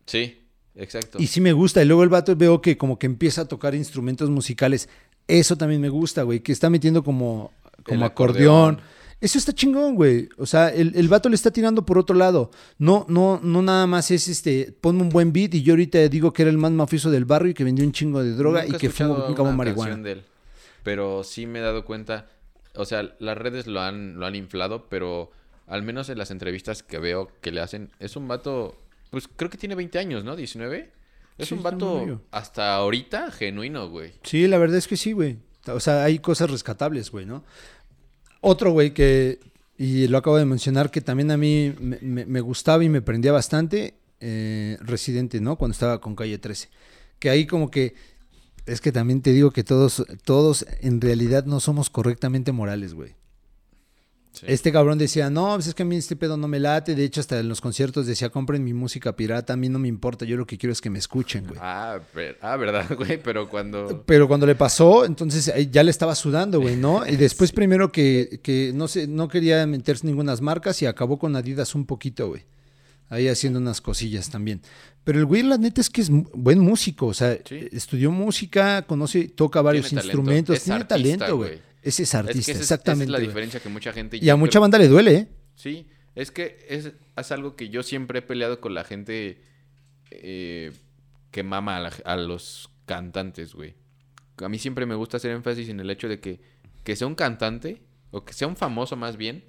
[0.05, 0.39] Sí,
[0.75, 1.17] exacto.
[1.21, 1.81] Y sí me gusta.
[1.81, 4.89] Y luego el vato veo que como que empieza a tocar instrumentos musicales.
[5.27, 6.39] Eso también me gusta, güey.
[6.39, 7.51] Que está metiendo como,
[7.83, 8.75] como acordeón.
[8.75, 8.95] acordeón.
[9.21, 10.29] Eso está chingón, güey.
[10.37, 12.51] O sea, el, el vato le está tirando por otro lado.
[12.77, 16.33] No, no, no nada más es este, ponme un buen beat y yo ahorita digo
[16.33, 18.75] que era el más mafioso del barrio y que vendió un chingo de droga Nunca
[18.75, 19.97] y que fumó un cabo marihuana.
[19.97, 20.23] de él,
[20.83, 22.27] pero sí me he dado cuenta,
[22.77, 25.31] o sea, las redes lo han, lo han inflado, pero
[25.67, 28.77] al menos en las entrevistas que veo que le hacen, es un vato,
[29.11, 30.35] pues creo que tiene 20 años, ¿no?
[30.35, 30.91] 19.
[31.37, 34.13] Es Sí, un vato hasta ahorita genuino, güey.
[34.23, 35.37] Sí, la verdad es que sí, güey.
[35.67, 37.43] O sea, hay cosas rescatables, güey, ¿no?
[38.41, 39.39] Otro, güey, que,
[39.77, 43.01] y lo acabo de mencionar, que también a mí me, me- me gustaba y me
[43.01, 45.57] prendía bastante, eh, Residente, ¿no?
[45.57, 46.69] Cuando estaba con Calle 13.
[47.19, 47.95] Que ahí como que,
[48.65, 53.13] es que también te digo que todos, todos en realidad no somos correctamente morales, güey.
[54.31, 54.45] Sí.
[54.49, 56.93] Este cabrón decía, no, pues es que a mí este pedo no me late.
[56.93, 59.87] De hecho, hasta en los conciertos decía, compren mi música pirata, a mí no me
[59.87, 61.57] importa, yo lo que quiero es que me escuchen, güey.
[61.63, 64.03] Ah, ver- ah, verdad, güey, pero cuando...
[64.05, 67.07] Pero cuando le pasó, entonces ya le estaba sudando, güey, ¿no?
[67.07, 71.33] Y después primero que, que no sé, no quería meterse ninguna marcas y acabó con
[71.37, 72.43] Adidas un poquito, güey.
[73.09, 74.61] Ahí haciendo unas cosillas también.
[75.03, 77.67] Pero el güey, la neta es que es buen músico, o sea, Sí.
[77.71, 81.59] estudió música, conoce, toca varios Tiene instrumentos, tiene artista, talento, güey.
[81.83, 83.03] Ese es es artista, que es- exactamente.
[83.11, 84.17] Esa es la diferencia que mucha gente...
[84.19, 85.27] Y a mucha creo- banda le duele, ¿eh?
[85.53, 89.39] Sí, es que es, es algo que yo siempre he peleado con la gente
[90.09, 90.71] eh,
[91.29, 93.75] que mama a, la- a los cantantes, güey.
[94.37, 96.41] A mí siempre me gusta hacer énfasis en el hecho de que,
[96.83, 99.43] que sea un cantante, o que sea un famoso más bien,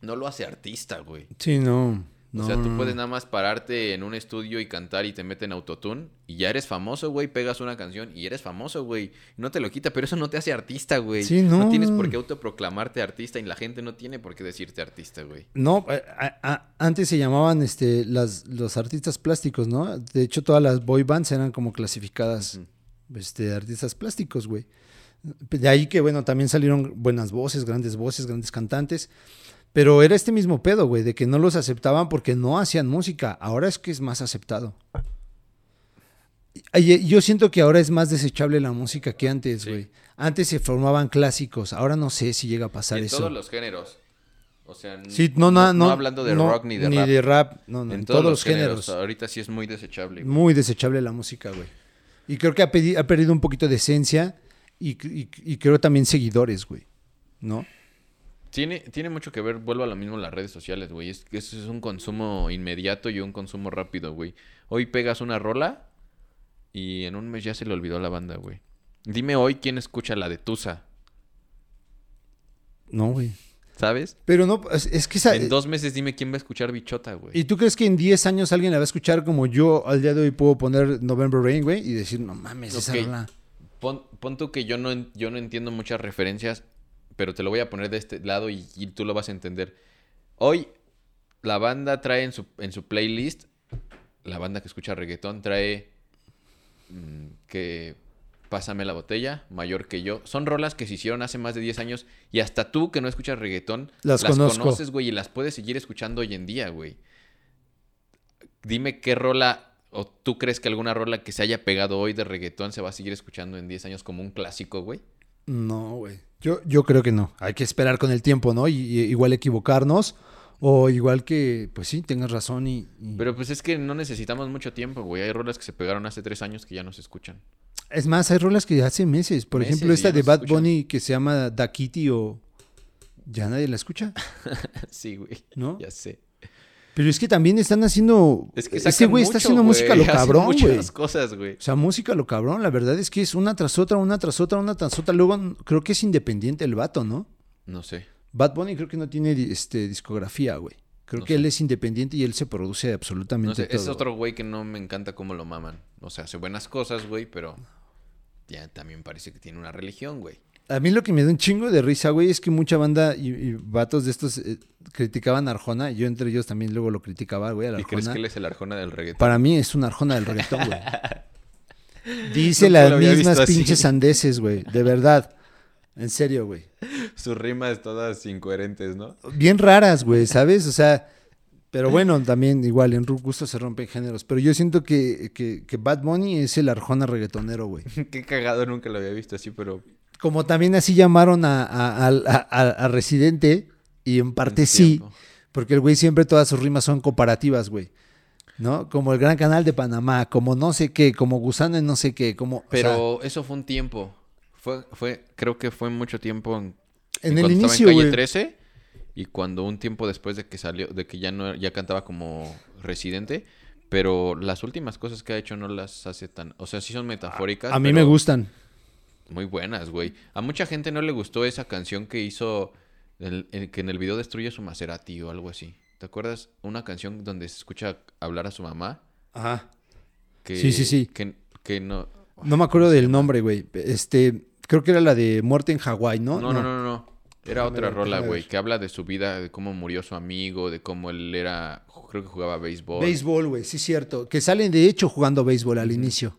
[0.00, 1.26] no lo hace artista, güey.
[1.38, 2.04] Sí, no.
[2.30, 5.24] No o sea, tú puedes nada más pararte en un estudio y cantar y te
[5.24, 7.26] meten autotune y ya eres famoso, güey.
[7.26, 9.12] Pegas una canción y eres famoso, güey.
[9.38, 11.24] No te lo quita, pero eso no te hace artista, güey.
[11.24, 11.70] Sí, no.
[11.70, 15.46] tienes por qué autoproclamarte artista y la gente no tiene por qué decirte artista, güey.
[15.54, 19.98] No, a- a- antes se llamaban este, las, los artistas plásticos, ¿no?
[19.98, 22.60] De hecho, todas las boy bands eran como clasificadas
[23.14, 24.66] este, artistas plásticos, güey.
[25.22, 29.08] De ahí que, bueno, también salieron buenas voces, grandes voces, grandes cantantes.
[29.72, 33.32] Pero era este mismo pedo, güey, de que no los aceptaban porque no hacían música.
[33.40, 34.74] Ahora es que es más aceptado.
[36.74, 39.70] Yo siento que ahora es más desechable la música que antes, Sí.
[39.70, 39.88] güey.
[40.16, 41.72] Antes se formaban clásicos.
[41.72, 43.18] Ahora no sé si llega a pasar en eso.
[43.18, 43.98] todos los géneros.
[44.66, 45.90] O sea, Sí, no, no, no.
[45.90, 47.60] hablando de no, rock ni de rap.
[47.68, 48.88] No, no, en, en, todos, los géneros.
[48.88, 50.22] Ahorita sí es muy desechable.
[50.22, 50.34] güey.
[50.34, 51.68] Muy desechable la música, güey.
[52.26, 52.66] Y creo que ha,
[53.00, 54.36] ha perdido un poquito de esencia
[54.80, 56.82] y, y- y creo también seguidores, güey.
[57.40, 57.64] ¿No?
[58.50, 61.10] Tiene, tiene mucho que ver, vuelvo a lo mismo las redes sociales, güey.
[61.10, 64.34] Es eso es un consumo inmediato y un consumo rápido, güey.
[64.68, 65.88] Hoy pegas una rola
[66.72, 68.60] y en un mes ya se le olvidó la banda, güey.
[69.04, 70.84] Dime hoy quién escucha la de Tusa,
[72.90, 73.32] No, güey.
[73.78, 74.16] ¿sabes?
[74.24, 75.36] Pero no, es, es que esa...
[75.36, 77.38] En dos meses dime quién va a escuchar Bichota, güey.
[77.38, 80.02] ¿Y tú crees que en 10 años alguien la va a escuchar como yo al
[80.02, 81.88] día de hoy puedo poner November Rain, güey?
[81.88, 83.28] Y decir, no mames, esa rola.
[83.78, 86.64] Pon, pon tú que yo no, yo no entiendo muchas referencias,
[87.18, 89.32] pero te lo voy a poner de este lado y, y tú lo vas a
[89.32, 89.76] entender.
[90.36, 90.68] Hoy
[91.42, 93.46] la banda trae en su, en su playlist,
[94.22, 95.90] la banda que escucha reggaetón trae
[96.90, 97.96] mm, que
[98.48, 100.22] Pásame la botella, mayor que yo.
[100.24, 103.08] Son rolas que se hicieron hace más de 10 años y hasta tú que no
[103.08, 104.64] escuchas reggaetón Las conozco.
[104.64, 106.96] conoces, güey, y las puedes seguir escuchando hoy en día, güey.
[108.62, 112.24] Dime qué rola o tú crees que alguna rola que se haya pegado hoy de
[112.24, 115.00] reggaetón se va a seguir escuchando en 10 años como un clásico, güey.
[115.48, 116.20] No, güey.
[116.40, 117.32] Yo, yo creo que no.
[117.40, 118.68] Hay que esperar con el tiempo, ¿no?
[118.68, 120.14] Y, y igual equivocarnos.
[120.60, 122.88] O igual que, pues sí, tengas razón y...
[123.00, 125.22] y- Pero pues es que no necesitamos mucho tiempo, güey.
[125.22, 127.40] Hay rolas que se pegaron hace tres años que ya no se escuchan.
[127.90, 129.46] Es más, hay rolas que hace meses.
[129.46, 130.56] Por Meses ejemplo, esta de Bad escuchan.
[130.56, 132.40] Bunny que se llama Da Kitty o...
[133.30, 134.12] Ya nadie la escucha,
[134.90, 135.44] sí, güey.
[135.54, 135.78] ¿no?
[135.78, 136.18] Ya sé.
[136.98, 138.50] Pero es que también están haciendo...
[138.56, 140.58] Es que este güey está haciendo música a lo cabrón, güey.
[140.64, 141.52] muchas cosas, güey.
[141.52, 142.60] O sea, música a lo cabrón.
[142.60, 145.14] La verdad es que es una tras otra, una tras otra, una tras otra.
[145.14, 147.28] Luego creo que es independiente el vato, ¿no?
[147.66, 148.06] No sé.
[148.32, 150.74] Bad Bunny creo que no tiene este, discografía, güey.
[151.04, 151.38] Creo No que sé.
[151.38, 153.92] él es independiente y él se produce No absolutamente es todo.
[153.92, 155.80] otro güey que no me encanta cómo lo maman.
[156.00, 157.54] O sea, hace buenas cosas, güey, pero
[158.48, 160.40] ya también parece que tiene una religión, güey.
[160.68, 163.16] A mí lo que me da un chingo de risa, güey, es que mucha banda
[163.16, 164.58] y, y vatos de estos eh,
[164.92, 165.90] criticaban a Arjona.
[165.90, 168.44] Yo entre ellos también luego lo criticaba, güey, a ¿Y crees que él es el
[168.44, 169.18] arjona del reggaetón?
[169.18, 170.80] Para mí es una Arjona del reggaetón, güey.
[172.34, 174.62] Dice Nunca las mismas pinches sandeces, güey.
[174.62, 175.34] De verdad.
[175.96, 176.64] En serio, güey.
[177.16, 179.16] Sus rimas todas incoherentes, ¿no?
[179.34, 180.66] bien raras, güey, ¿sabes?
[180.66, 181.08] O sea,
[181.70, 184.24] pero bueno, también igual, en gusto se rompen géneros.
[184.24, 187.84] Pero yo siento que, que, que Bad Bunny es el Arjona reggaetonero, güey.
[188.10, 189.82] Qué cagado, nunca lo había visto así, pero...
[190.20, 193.68] Como también así llamaron a, a, a- a- a Residente,
[194.04, 195.02] y en parte en sí,
[195.52, 197.90] porque el güey siempre todas sus rimas son comparativas, güey.
[198.58, 198.88] ¿No?
[198.88, 202.12] Como el Gran Canal de Panamá, como no sé qué, como Gusano en no sé
[202.12, 202.56] qué, como...
[202.56, 204.12] o sea, Pero eso fue un tiempo.
[204.56, 206.74] Fue, fue, creo que fue mucho tiempo en,
[207.22, 208.10] en en el inicio, estaba en Calle güey.
[208.10, 208.56] 13
[209.14, 212.52] y cuando un tiempo después de que salió, de que ya no ya cantaba como
[212.82, 213.46] residente,
[213.88, 217.06] pero las últimas cosas que ha hecho no las hace tan, o sea, sí son
[217.06, 217.72] metafóricas.
[217.72, 218.48] A mí pero me gustan.
[219.28, 220.14] Muy buenas, güey.
[220.34, 222.72] A mucha gente no le gustó esa canción que hizo
[223.18, 225.74] el- el- que en el video destruye su Maserati o algo así.
[225.98, 226.48] ¿Te acuerdas?
[226.62, 229.02] Una canción donde se escucha hablar a su mamá
[229.32, 229.68] Ajá.
[230.44, 231.06] que Sí, sí, sí.
[231.06, 232.08] que, que no
[232.44, 233.66] No me acuerdo del nombre, güey.
[233.74, 236.40] Este, creo que era la de Muerte en Hawái, ¿no?
[236.40, 236.82] No, no, no, no.
[236.84, 237.18] no.
[237.44, 240.14] Era Déjame otra ver, rola, güey, que habla de su vida, de cómo murió su
[240.14, 243.00] amigo, de cómo él era, creo que jugaba béisbol.
[243.02, 244.28] Béisbol, güey, sí, cierto.
[244.28, 246.38] Que salen de hecho jugando béisbol al inicio.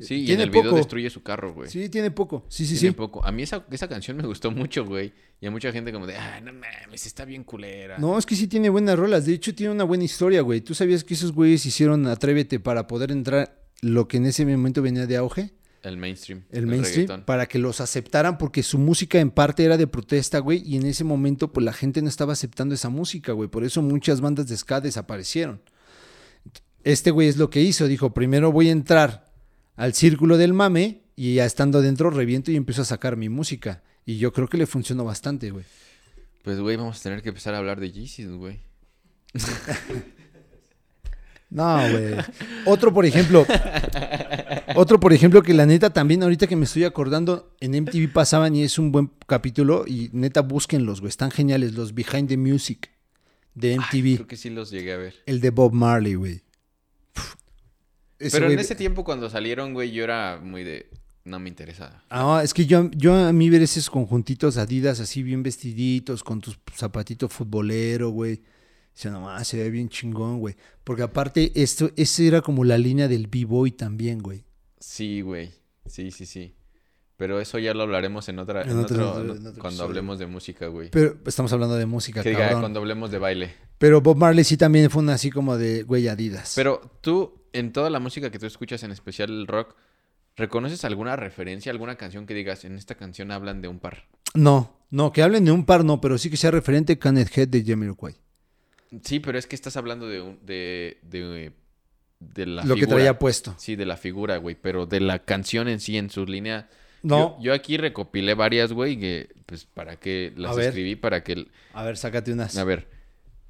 [0.00, 1.70] Sí, y en Tiene el video destruye su carro, güey.
[1.70, 2.44] Sí, tiene poco.
[2.48, 2.96] Sí, sí, Tiene sí.
[2.96, 3.24] poco.
[3.24, 5.12] A mí esa, esa canción me gustó mucho, güey.
[5.40, 7.98] Y a mucha gente como de, ah, no mames, está bien culera.
[7.98, 9.26] No, es que sí tiene buenas rolas.
[9.26, 10.60] De hecho, tiene una buena historia, güey.
[10.60, 14.82] ¿Tú sabías que esos güeyes hicieron Atrévete para poder entrar lo que en ese momento
[14.82, 15.52] venía de auge?
[15.82, 16.44] El mainstream.
[16.50, 20.62] El mainstream, para que los aceptaran, porque su música en parte era de protesta, güey,
[20.64, 23.50] y en ese momento, pues la gente no estaba aceptando esa música, güey.
[23.50, 25.60] Por eso muchas bandas de ska desaparecieron.
[26.84, 29.23] Este güey es lo que hizo, dijo, primero voy a entrar
[29.76, 33.82] al círculo del mame, y ya estando dentro reviento y empiezo a sacar mi música.
[34.04, 35.64] Y yo creo que le funcionó bastante, güey.
[36.42, 38.60] Pues, güey, vamos a tener que empezar a hablar de Yeezys, güey.
[41.50, 42.14] No, güey.
[42.64, 43.46] Otro, por ejemplo.
[44.74, 48.56] otro, por ejemplo, que la neta también, ahorita que me estoy acordando, en MTV pasaban
[48.56, 49.84] y es un buen capítulo.
[49.86, 51.10] Y neta, búsquenlos, güey.
[51.10, 51.74] Están geniales.
[51.74, 52.90] Los Behind the Music
[53.54, 54.14] de Ay, MTV.
[54.16, 55.14] creo que sí los llegué a ver.
[55.26, 56.42] El de Bob Marley, güey.
[58.26, 60.90] Ese Pero en güey- ese tiempo cuando salieron, güey, yo era muy de,
[61.24, 62.02] no me interesa.
[62.10, 66.40] Ah, es que yo, yo a mí ver esos conjuntitos Adidas así bien vestiditos, con
[66.40, 68.42] tus zapatitos futbolero, güey.
[68.94, 70.54] Dice, no, ah, se ve bien chingón, güey.
[70.84, 74.44] Porque aparte, esto, esa era como la línea del B-Boy también, güey.
[74.78, 75.50] Sí, güey.
[75.86, 76.54] Sí, sí, sí.
[77.16, 79.68] Pero eso ya lo hablaremos en otra, En en otro- otro- en en- otro cuando
[79.68, 79.84] episodio.
[79.84, 80.90] hablemos de música, güey.
[80.90, 83.54] Pero estamos hablando de música, Que diga, cuando hablemos de baile.
[83.78, 86.52] Pero Bob Marley sí también fue una así como de, güey, Adidas.
[86.56, 89.74] Pero tú, en toda la música que tú escuchas, en especial el rock,
[90.36, 94.04] ¿reconoces alguna referencia, alguna canción que digas, en esta canción hablan de un par?
[94.34, 97.48] No, no, que hablen de un par no, pero sí que sea referente Canet Head
[97.48, 98.16] de Jamiroquai.
[99.02, 101.52] Sí, pero es que estás hablando de, un- de, de,
[102.20, 102.96] de la Lo que figura.
[102.96, 103.54] traía puesto.
[103.58, 106.68] Sí, de la figura, güey, pero de la canción en sí, en su línea.
[107.02, 107.36] No.
[107.38, 110.66] Yo, yo aquí recopilé varias, güey, que, pues, para que las A ver.
[110.68, 111.46] escribí, para que...
[111.72, 112.56] A ver, sácate unas.
[112.56, 112.88] A ver,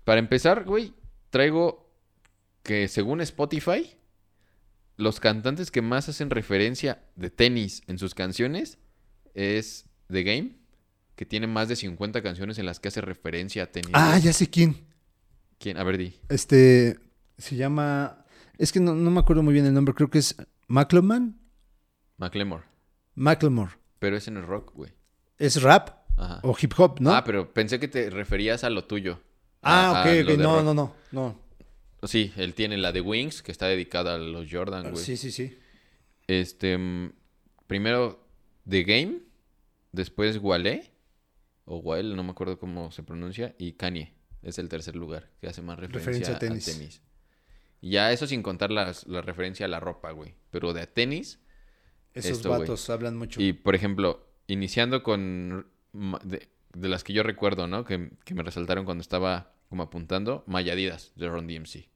[0.04, 0.92] para empezar, güey,
[1.30, 1.83] traigo
[2.64, 3.96] que según Spotify,
[4.96, 8.78] los cantantes que más hacen referencia de tenis en sus canciones
[9.34, 10.56] es The Game,
[11.14, 13.90] que tiene más de 50 canciones en las que hace referencia a tenis.
[13.92, 14.86] Ah, ya sé quién.
[15.58, 15.76] ¿Quién?
[15.78, 16.16] A ver, di.
[16.28, 16.98] Este,
[17.38, 18.24] se llama,
[18.58, 20.34] es que no, no me acuerdo muy bien el nombre, creo que es
[20.66, 21.38] McLeman.
[22.16, 22.64] McLemore.
[23.14, 23.72] Macklemore.
[24.00, 24.92] Pero ese no es rock, güey.
[25.38, 26.40] ¿Es rap Ajá.
[26.42, 27.12] o hip hop, no?
[27.14, 29.20] Ah, pero pensé que te referías a lo tuyo.
[29.62, 30.64] Ah, A- a ok, lo ok, no, rock.
[30.64, 31.40] no, no, no.
[32.06, 35.04] Sí, él tiene la de Wings, que está dedicada a los Jordan, güey.
[35.04, 35.58] Sí, sí, sí.
[36.26, 37.12] Este, mm,
[37.66, 38.26] primero
[38.68, 39.18] The Game,
[39.92, 40.90] después Wale,
[41.64, 45.46] o Wale, no me acuerdo cómo se pronuncia, y Kanye es el tercer lugar, que
[45.48, 46.64] hace más referencia, Referencia a a tenis.
[46.64, 47.02] tenis.
[47.80, 50.34] Y ya eso sin contar las- la referencia a la ropa, güey.
[50.50, 51.40] Pero de tenis,
[52.14, 52.60] Esos Esto, güey.
[52.60, 53.42] vatos hablan mucho.
[53.42, 55.66] y por ejemplo, iniciando con
[56.22, 57.84] de, de las que yo recuerdo, ¿no?
[57.84, 61.88] Que, que me resaltaron cuando estaba como apuntando, Mayadidas de Ron DMC,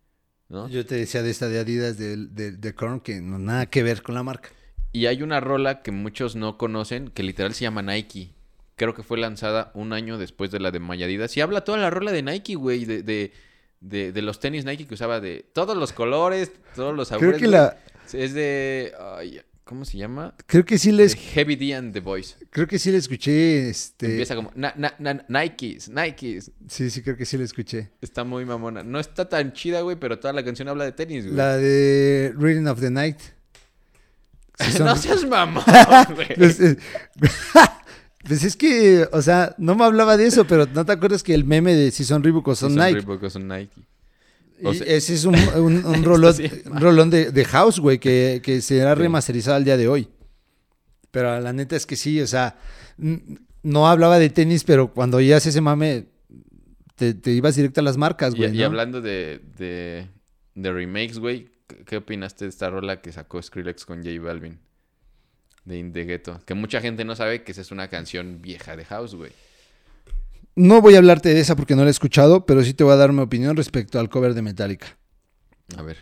[0.48, 0.68] ¿no?
[0.68, 3.82] Yo te decía de esta de Adidas de, de, de Korn que no nada que
[3.82, 4.50] ver con la marca.
[4.92, 8.32] Y hay una rola que muchos no conocen que literal se llama Nike.
[8.76, 11.36] Creo que fue lanzada un año después de la de Mayadidas.
[11.36, 12.84] Y habla toda la rola de Nike, güey.
[12.84, 13.32] De, de,
[13.80, 17.40] de, de los tenis Nike que usaba de todos los colores, todos los Creo sabores.
[17.40, 17.58] que güey.
[17.58, 17.76] la
[18.12, 18.92] Es de...
[19.16, 20.34] ay, ¿Cómo se llama?
[20.46, 22.38] creo que sí les Heavy D and the Boys.
[22.48, 24.50] creo que sí le escuché este Empieza como...
[24.54, 26.50] Na, na, na- Nikes, Nikes.
[26.68, 27.90] Sí, sí creo que sí le escuché.
[28.00, 28.82] Está muy mamona.
[28.82, 31.36] No está tan chida, güey, pero toda la canción habla de tenis, güey.
[31.36, 33.18] La de Reading of the Night.
[34.72, 35.62] Son- no seas mamón,
[36.14, 36.34] güey.
[36.34, 36.78] Pues, eh,
[38.26, 41.34] pues es que, o sea, no me hablaba de eso, pero ¿no te acuerdas que
[41.34, 42.94] el meme de si son Reebok o son Nike?
[43.00, 43.82] Reebok o son Nike.
[44.60, 48.60] Y O sea- ese es un, un- un rolón, de, de House, güey, que, que
[48.60, 49.00] será Sí.
[49.02, 50.08] remasterizado al día de hoy.
[51.10, 52.58] Pero la neta es que sí, o sea,
[53.62, 56.06] no hablaba de tenis, pero cuando oías ese mame,
[56.96, 58.54] te, te ibas directo a las marcas, güey.
[58.54, 58.66] y ¿no?
[58.66, 60.06] hablando de, de,
[60.54, 64.58] de remakes, güey, ¿qué- ¿qué opinaste de esta rola que sacó Skrillex con J Balvin?
[65.64, 66.40] De In The Ghetto.
[66.46, 69.32] Que mucha gente no sabe que esa es una canción vieja de House, güey.
[70.58, 72.92] No voy a hablarte de esa porque no la he escuchado, pero sí te voy
[72.92, 74.98] a dar mi opinión respecto al cover de Metallica.
[75.76, 75.98] A ver.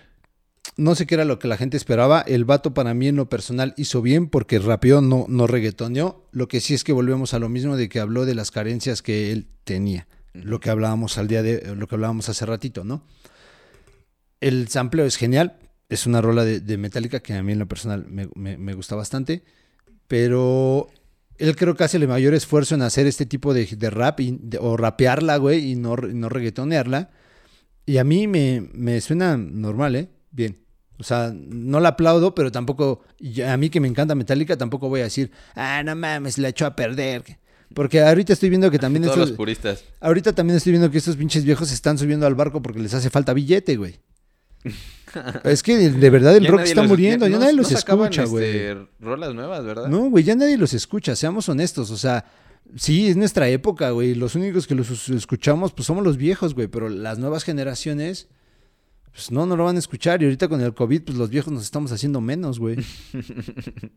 [0.79, 2.23] No sé qué era lo que la gente esperaba.
[2.23, 6.27] El vato para mí en lo personal hizo bien porque rapeó, no, no reggaetoneó.
[6.33, 9.03] Lo que sí es que volvemos a lo mismo de que habló de las carencias
[9.03, 10.07] que él tenía.
[10.33, 13.03] Lo que hablábamos al día de, lo que hablábamos hace ratito, ¿no?
[14.41, 15.59] El sampleo es genial.
[15.89, 18.75] Es una rola de, de Metallica que a mí en lo personal me, me- me
[18.75, 19.45] gusta bastante.
[20.09, 20.89] Pero
[21.39, 24.39] él creo que hace el mayor esfuerzo en hacer este tipo de, de rap y-
[24.41, 27.11] de- o rapearla, güey, y no, no reggaetonearla.
[27.85, 30.09] Y a mí me, me suena normal, ¿eh?
[30.31, 30.59] Bien.
[30.99, 33.03] O sea, no la aplaudo, pero tampoco,
[33.47, 36.65] a mí que me encanta Metallica, tampoco voy a decir, ah, no mames, la echó
[36.67, 37.23] a perder.
[37.75, 39.85] Porque ahorita estoy viendo que también Todos estos, los puristas.
[40.01, 42.95] ahorita también estoy viendo que estos pinches viejos se están subiendo al barco porque les
[42.95, 43.97] hace falta billete, güey.
[45.45, 48.25] Es que de, verdad el Ya rock está los- muriendo, ya, no- nadie los escucha,
[48.25, 48.45] güey.
[48.57, 49.89] este, rolas nuevas, ¿verdad?
[49.89, 52.25] No, güey, ya nadie los escucha, seamos honestos, o sea,
[52.75, 56.67] sí, es nuestra época, güey, los únicos que los escuchamos, pues somos los viejos, güey,
[56.69, 58.29] pero las nuevas generaciones,
[59.13, 61.53] pues no, no lo van a escuchar, y ahorita con el COVID, pues los viejos
[61.53, 62.77] nos estamos haciendo menos, güey.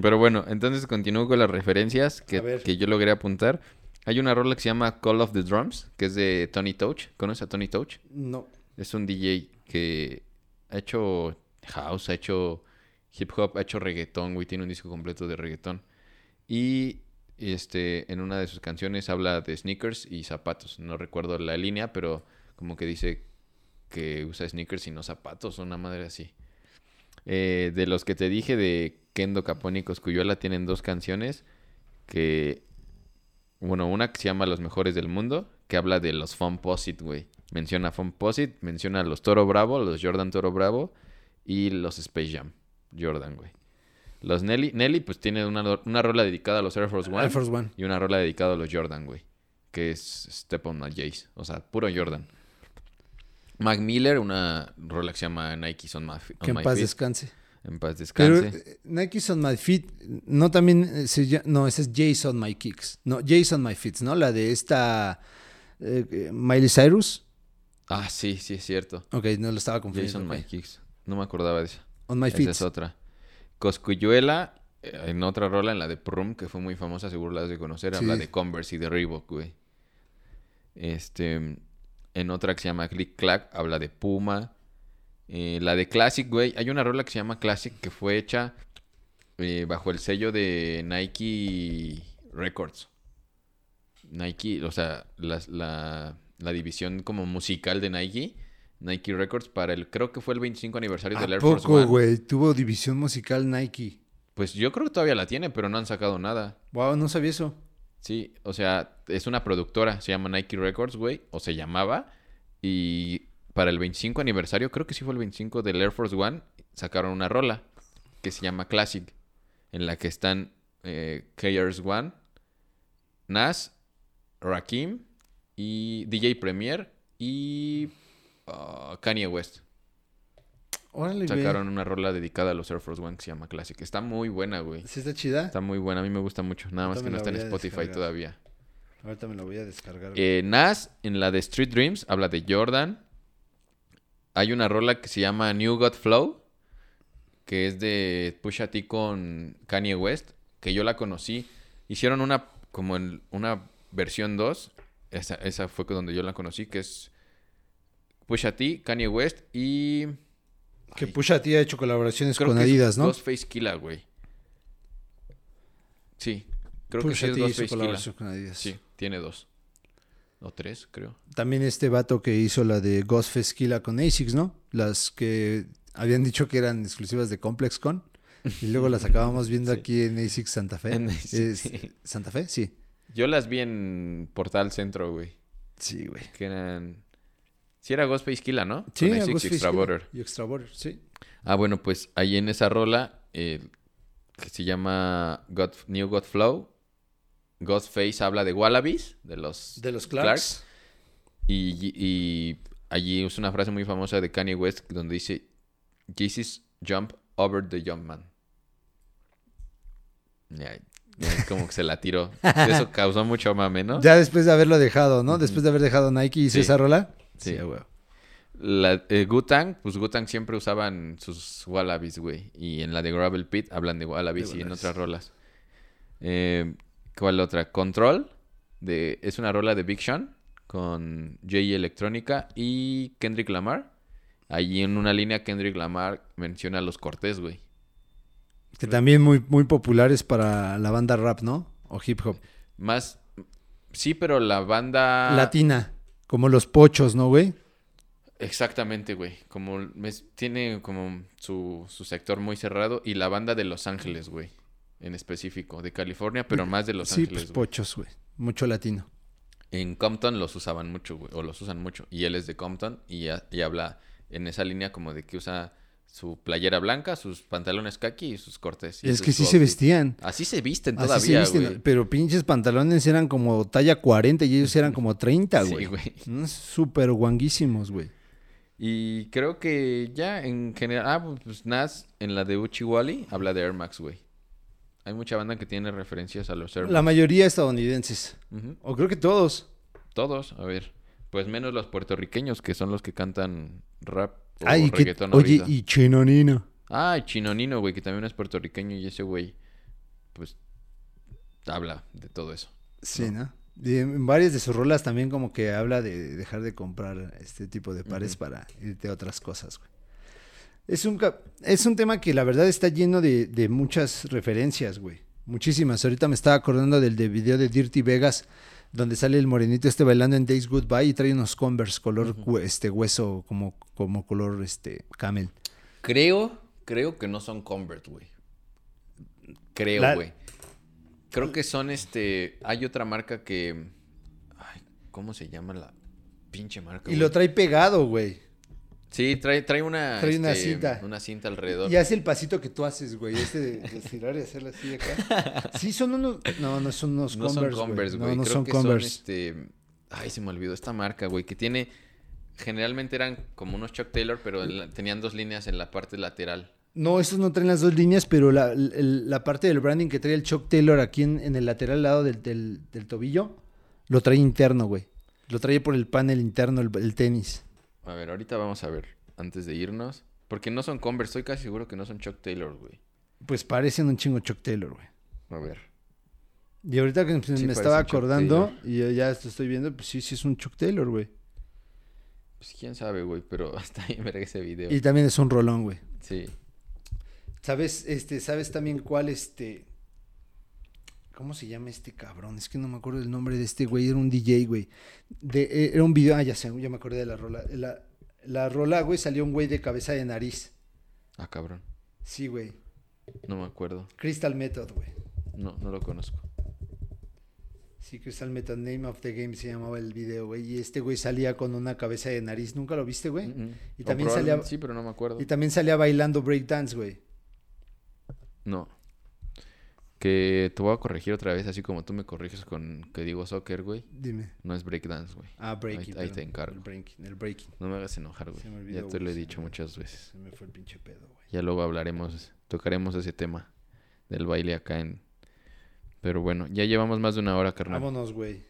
[0.00, 3.60] Pero bueno, entonces continúo con las referencias que, que yo logré apuntar.
[4.06, 7.08] Hay una rola que se llama Call of the Drums, que es de Tony Touch.
[7.16, 7.96] ¿Conoces a Tony Touch?
[8.10, 8.48] No.
[8.80, 10.22] Es un DJ que
[10.70, 12.64] ha hecho house, ha hecho
[13.12, 14.46] hip hop, ha hecho reggaetón, güey.
[14.46, 15.82] Tiene un disco completo de reggaetón.
[16.48, 17.02] Y
[17.36, 20.78] este, en una de sus canciones habla de sneakers y zapatos.
[20.78, 22.24] No recuerdo la línea, pero
[22.56, 23.22] como que dice
[23.90, 26.32] que usa sneakers y no zapatos, una madre así.
[27.26, 31.44] Eh, de los que te dije de Kendo Capone y tienen dos canciones
[32.06, 32.62] que...
[33.60, 37.26] Bueno, una que se llama Los Mejores del Mundo, que habla de los Fomposite, güey.
[37.50, 40.92] Menciona Fomposite, menciona los Toro Bravo, los Jordan Toro Bravo
[41.44, 42.52] y los Space Jam,
[42.96, 43.50] Jordan, güey.
[44.20, 47.30] Los Nelly, Nelly pues tiene una, una rola dedicada a los Air Force One Air
[47.30, 47.70] Force One.
[47.76, 49.22] y una rola dedicada a los Jordan, güey.
[49.72, 52.28] Que es Step on my Jays, o sea, puro Jordan.
[53.58, 56.74] Mac Miller, una rola que se llama Nike's on my, on Que en my paz
[56.74, 56.82] feet.
[56.82, 57.30] descanse.
[57.62, 58.70] En paz Pero descanse.
[58.72, 59.90] eh, Nike's on my feet,
[60.26, 62.98] no también, eh, se no, ese es Jason my kicks.
[63.04, 64.14] No, Jason my feet, ¿no?
[64.14, 65.20] La de esta
[65.78, 67.26] eh, Miley Cyrus.
[67.90, 69.04] Ah, sí, sí, es cierto.
[69.12, 70.18] Ok, no lo estaba confundiendo.
[70.20, 70.36] Jason ok.
[70.36, 70.80] My Kicks.
[71.06, 71.84] No me acordaba de esa.
[72.06, 72.48] On my Esa feet.
[72.48, 72.94] es otra.
[73.58, 77.42] Coscuyuela, eh, en otra rola, en la de Prum, que fue muy famosa, seguro la
[77.42, 79.54] has de conocer, habla de Converse y de Reebok, güey.
[80.74, 81.58] Este,
[82.14, 84.52] en otra que se llama Click Clack, habla de Puma.
[85.28, 88.54] Eh, la de Classic, güey, hay una rola que se llama Classic que fue hecha
[89.38, 92.88] eh, bajo el sello de Nike Records.
[94.10, 98.36] Nike, o sea, la, la división como musical de Nike,
[98.80, 101.76] Nike Records, para el, creo que fue el 25 aniversario del ¿A Air Force poco,
[101.78, 101.86] One.
[101.86, 102.18] güey?
[102.18, 104.00] Tuvo división musical Nike.
[104.34, 106.58] Pues yo creo que todavía la tiene, pero no han sacado nada.
[106.72, 107.54] Wow, no sabía eso.
[108.00, 112.12] Sí, o sea, es una productora, se llama Nike Records, güey, o se llamaba.
[112.62, 116.40] Y para el 25 aniversario, creo que sí fue el 25 del Air Force One,
[116.74, 117.62] sacaron una rola
[118.22, 119.12] que se llama Classic,
[119.72, 120.52] en la que están
[120.84, 122.12] eh, KRS One,
[123.28, 123.76] Nas,
[124.40, 125.00] Rakim
[125.56, 127.90] y DJ Premier y
[128.46, 129.60] ah, Kanye West.
[130.92, 131.28] Órale, güey.
[131.28, 133.80] Sacaron una rola dedicada a los Air Force One que se llama Classic.
[133.80, 134.82] Está muy buena, güey.
[134.86, 135.46] ¿Sí está chida?
[135.46, 136.68] Está muy buena, a mí me gusta mucho.
[136.72, 137.94] Nada más que no la está en Spotify descargar.
[137.94, 138.38] todavía.
[139.04, 140.10] Ahorita me lo voy a descargar.
[140.10, 140.20] güey.
[140.22, 143.04] Eh, Nas, en la de Street Dreams, habla de Jordan.
[144.34, 146.42] Hay una rola que se llama New God Flow,
[147.44, 150.30] que es de Pusha T con Kanye West,
[150.60, 151.48] que yo la conocí.
[151.88, 154.70] Hicieron una, como en una versión 2,
[155.10, 157.10] esa, esa fue donde yo la conocí, que es
[158.26, 160.06] Pusha T, Kanye West y...
[160.96, 163.06] que Pusha T ha hecho colaboraciones creo con que es Adidas, ¿no?
[163.06, 164.04] Ghostface Killa, güey.
[166.18, 166.46] Sí,
[166.88, 167.68] creo Pusha que sí T es hizo Ghostface Killa.
[167.76, 168.58] colaboración con Adidas.
[168.58, 169.46] Sí, tiene dos.
[170.42, 171.16] O tres, creo.
[171.34, 174.54] También este vato que hizo la de Ghostface Killa con ASICS, ¿no?
[174.70, 178.02] Las que habían dicho que eran exclusivas de ComplexCon.
[178.62, 179.78] Y luego las acabamos viendo Sí.
[179.80, 180.94] aquí en ASICS Santa Fe.
[180.94, 181.70] En ASICS.
[182.04, 182.48] ¿Santa Fe?
[182.48, 182.70] Sí.
[183.14, 185.36] Yo las vi en Portal Centro, güey.
[185.76, 186.22] Sí, güey.
[186.36, 187.02] Que eran.
[187.80, 188.84] Sí, era Ghostface Killa, ¿no?
[188.94, 189.70] Sí, Con a Asics y Ghostface Extra.
[189.70, 190.08] Border.
[190.12, 191.00] Y Extra Border, sí.
[191.44, 193.60] Ah, bueno, pues ahí en esa rola, eh,
[194.36, 196.70] que se llama God, New God Flow,
[197.60, 199.80] Ghostface habla de Wallabies, de los.
[199.80, 200.64] De los Clarks.
[201.46, 205.48] Y, y allí es una frase muy famosa de Kanye West donde dice:
[206.16, 208.30] Jesus jump over the young man.
[210.50, 210.78] Ya
[211.48, 212.30] como que se la tiró.
[212.42, 214.00] Eso causó mucho mame, ¿no?
[214.00, 215.38] Ya después de haberlo dejado, ¿no?
[215.38, 216.60] Después de haber dejado Nike hizo Sí.
[216.60, 217.10] esa rola.
[217.36, 217.56] Sí.
[217.56, 217.86] a huevo.
[218.58, 222.50] La, eh, Gu-Tang, pues Gu-Tang siempre usaban sus Wallabies, güey.
[222.54, 225.32] Y en la de Gravel Pit hablan de Wallabies De y en otras rolas.
[226.20, 226.74] Eh,
[227.16, 227.70] ¿Cuál otra?
[227.72, 228.30] Control.
[228.80, 233.92] De, es una rola de Big Sean con Jay Electrónica y Kendrick Lamar.
[234.48, 237.60] Allí en una línea Kendrick Lamar menciona a los Cortés, güey.
[238.80, 241.66] Que también muy, muy populares para la banda rap, ¿no?
[241.88, 242.36] O hip hop.
[242.78, 243.20] Más...
[243.92, 245.30] Sí, pero la banda...
[245.36, 245.92] Latina.
[246.26, 247.54] Como los pochos, ¿no, güey?
[248.38, 249.36] Exactamente, güey.
[249.48, 254.28] Como es- tiene como su, su sector muy cerrado y la banda de Los Ángeles,
[254.28, 254.50] güey.
[255.00, 257.66] En específico, de California, pero más de Los sí, Ángeles, pues güey.
[257.66, 258.08] pochos, güey.
[258.36, 259.06] Mucho latino.
[259.70, 262.06] En Compton los usaban mucho, güey, o los usan mucho.
[262.10, 264.00] Y él es de Compton y, y habla
[264.30, 265.74] en esa línea como de que usa
[266.12, 269.02] su playera blanca, sus pantalones kaki y sus cortes.
[269.04, 270.16] y es que sí se vestían.
[270.22, 271.78] Así se visten Así todavía, se visten, güey.
[271.82, 275.86] pero pinches pantalones eran como talla 40 y ellos eran como 30, Sí, güey.
[275.86, 276.14] güey.
[276.26, 278.10] Unos Súper guanguísimos, güey.
[278.82, 281.04] Y creo que ya en general...
[281.06, 284.18] Ah, pues Nas en la de Uchiwali habla de Air Max, güey.
[285.04, 287.04] Hay mucha banda que tiene referencias a los Air La Max.
[287.04, 288.36] mayoría estadounidenses.
[288.82, 289.68] O creo que todos.
[290.14, 290.92] Todos, a ver.
[291.30, 294.34] Pues menos los puertorriqueños, que son los que cantan rap
[294.66, 295.64] que, reggaetón oye, ahorita.
[295.66, 296.66] y Chinonino.
[296.88, 299.54] Ah, y Chinonino, güey, que también es puertorriqueño y ese güey,
[300.32, 300.56] pues,
[301.66, 302.68] habla de todo eso.
[303.02, 303.52] Sí, ¿no?
[303.82, 307.66] Y en varias de sus rolas también como que habla de dejar de comprar este
[307.66, 309.90] tipo de pares para irte a otras cosas, güey.
[310.86, 311.18] Es un,
[311.62, 315.20] es un tema que la verdad está lleno de, de muchas referencias, güey.
[315.46, 316.04] Muchísimas.
[316.04, 318.44] Ahorita me estaba acordando del de video de Dirty Vegas,
[318.92, 322.90] donde sale el morenito este bailando en Days Goodbye y trae unos Converse color este
[322.90, 325.50] hueso como, como color este camel.
[326.00, 328.26] Creo, creo que no son Convert, güey.
[329.74, 330.32] Creo, La- güey.
[331.30, 332.58] Creo que son este.
[332.64, 333.86] Hay otra marca que.
[334.58, 334.82] Ay,
[335.12, 335.94] ¿cómo se llama la
[336.50, 337.08] pinche marca?
[337.08, 337.20] Y güey?
[337.20, 338.40] lo trae pegado, güey.
[339.10, 340.18] Sí, trae, trae una.
[340.20, 341.00] Trae una este, cinta.
[341.02, 341.90] Una cinta alrededor.
[341.90, 343.34] Y hace el pasito que tú haces, güey.
[343.36, 345.70] Este de, de estirar y hacerlo así de acá.
[345.78, 346.38] Sí, son unos.
[346.60, 347.76] No, no son unos No Converse.
[347.76, 348.36] son Converse, No, güey.
[348.36, 349.08] no Creo son que Converse.
[349.08, 349.56] son este.
[350.10, 351.44] Ay, se me olvidó esta marca, güey.
[351.44, 351.88] Que tiene.
[352.56, 356.70] Generalmente eran como unos Chuck Taylor, pero la- tenían dos líneas en la parte lateral.
[356.94, 360.34] No, estos no traen las dos líneas, pero la, la parte del branding que trae
[360.34, 363.56] el Chuck Taylor aquí en, en el lateral lado del, del- del tobillo,
[364.08, 365.06] lo trae interno, güey.
[365.48, 367.62] Lo trae por el panel interno, el, el tenis.
[368.10, 369.06] A ver, ahorita vamos a ver.
[369.36, 370.24] Antes de irnos.
[370.48, 371.30] Porque no son Converse.
[371.30, 373.00] Estoy casi seguro que no son Chuck Taylor, güey.
[373.46, 375.06] Pues parecen un chingo Chuck Taylor, güey.
[375.50, 375.78] A ver.
[376.82, 380.20] Y ahorita que Sí, me estaba acordando y yo ya esto estoy viendo, pues sí,
[380.20, 381.28] sí es un Chuck Taylor, güey.
[382.58, 383.42] Pues quién sabe, güey.
[383.48, 384.90] Pero hasta ahí verga ese video.
[384.90, 385.98] Y también es un rolón, güey.
[386.20, 386.46] Sí.
[387.62, 389.84] ¿Sabes, este, sabes también cuál, este...
[391.40, 392.58] ¿Cómo se llama este cabrón?
[392.58, 394.06] Es que no me acuerdo el nombre de este güey.
[394.10, 394.90] Era un DJ, güey.
[395.40, 396.36] De, eh, era un video...
[396.36, 397.64] Ah, ya sé, ya me acordé de la rola.
[397.70, 398.02] La,
[398.44, 400.74] la rola, güey, salió un güey de cabeza de nariz.
[401.38, 401.80] Ah, cabrón.
[402.22, 402.74] Sí, güey.
[403.48, 404.06] No me acuerdo.
[404.16, 405.08] Crystal Method, güey.
[405.56, 406.38] No, no lo conozco.
[408.00, 410.62] Sí, Crystal Method, Name of the Game se llamaba el video, güey.
[410.70, 412.76] Y este güey salía con una cabeza de nariz.
[412.76, 413.46] ¿Nunca lo viste, güey?
[413.48, 413.74] Mm, mm.
[413.96, 415.40] Y O también salía- Sí, pero no me acuerdo.
[415.40, 417.22] Y también salía bailando breakdance, güey.
[418.66, 418.99] No.
[420.20, 423.46] Que te voy a corregir otra vez, así como tú me corriges con que digo
[423.46, 424.04] soccer, güey.
[424.12, 424.50] Dime.
[424.62, 425.48] No es breakdance, güey.
[425.56, 426.16] Ah, breaking.
[426.18, 426.74] Ahí- ahí te encargo.
[426.76, 427.24] El breaking.
[427.24, 427.70] El breaking.
[427.80, 428.62] No me hagas enojar, güey.
[428.62, 430.28] Se me Ya te lo he dicho me- muchas veces.
[430.32, 431.40] Se me fue el pinche pedo, güey.
[431.50, 433.72] Ya luego hablaremos, tocaremos ese tema
[434.28, 435.22] del baile acá en...
[436.20, 438.00] Pero bueno, ya llevamos más de una hora, carnal.
[438.02, 438.62] Vámonos, güey.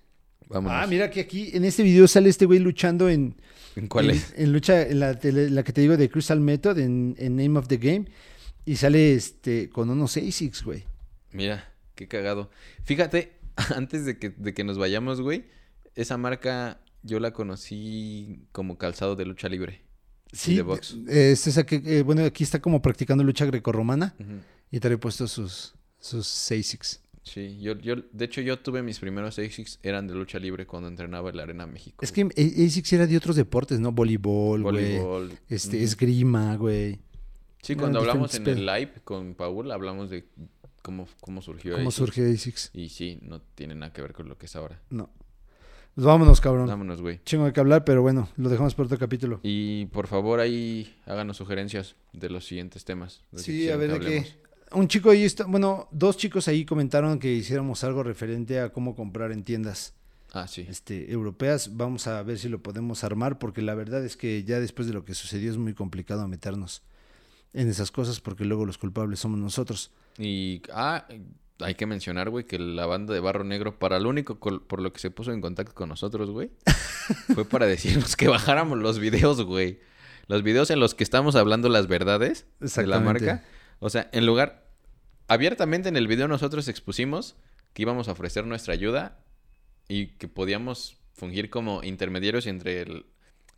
[0.48, 0.78] Vámonos.
[0.80, 3.34] Ah, mira que aquí en este video sale este güey luchando en.
[3.74, 4.34] ¿En ¿Cuál en, es?
[4.36, 7.58] En lucha, en la, tele- la que te digo de Crystal Method, en, en Name
[7.58, 8.06] of the Game.
[8.64, 10.84] Y sale este con unos ASICs, güey.
[11.32, 12.50] Mira, qué cagado.
[12.84, 13.32] Fíjate,
[13.76, 15.44] antes de que, de que nos vayamos, güey,
[15.94, 19.82] esa marca yo la conocí como calzado de lucha libre.
[20.32, 20.96] Sí, de box.
[21.08, 24.40] eh, es esa que, eh, bueno, aquí está como practicando lucha grecorromana Ujú.
[24.70, 27.02] y trae puestos sus, sus ASICs.
[27.22, 30.88] Sí, yo, yo, de hecho yo tuve mis primeros ASICs, eran de lucha libre cuando
[30.88, 32.04] entrenaba en la Arena México.
[32.04, 33.92] Es que eh, ASICs era de otros deportes, ¿no?
[33.92, 34.74] Voleibol, güey.
[34.98, 35.32] voleibol.
[35.48, 37.00] Este, esgrima, güey.
[37.62, 40.24] Sí, cuando hablamos en el live con Paul, hablamos de
[40.82, 41.96] cómo, cómo surgió ¿Cómo ASICS.
[41.96, 42.70] surge ASICs?
[42.74, 44.80] Y sí, no tiene nada que ver con lo que es ahora.
[44.90, 45.10] No.
[45.94, 46.68] Pues vámonos, cabrón.
[46.68, 47.20] Vámonos, güey.
[47.24, 49.40] Chingo de que hablar, pero bueno, lo dejamos para otro capítulo.
[49.42, 53.22] Y por favor ahí háganos sugerencias de los siguientes temas.
[53.34, 54.26] Sí, a ver de qué.
[54.72, 58.94] Un chico ahí está, bueno, dos chicos ahí comentaron que hiciéramos algo referente a cómo
[58.94, 59.94] comprar en tiendas
[60.32, 60.64] Ah, sí.
[60.70, 61.76] este, europeas.
[61.76, 64.94] Vamos a ver si lo podemos armar, porque la verdad es que ya después de
[64.94, 66.82] lo que sucedió es muy complicado meternos
[67.52, 69.90] en esas cosas, porque luego los culpables somos nosotros.
[70.18, 71.06] Y ah,
[71.60, 74.92] hay que mencionar, güey, que la banda de Barro Negro, para lo único por lo
[74.92, 76.50] que se puso en contacto con nosotros, güey,
[77.34, 79.80] fue para decirnos que bajáramos los videos, güey.
[80.26, 82.46] Los videos en los que estamos hablando las verdades
[82.82, 83.44] de la marca.
[83.80, 84.68] O sea, en lugar,
[85.26, 87.34] abiertamente en el video nosotros expusimos
[87.72, 89.18] que íbamos a ofrecer nuestra ayuda
[89.88, 93.06] y que podíamos fungir como intermediarios entre el-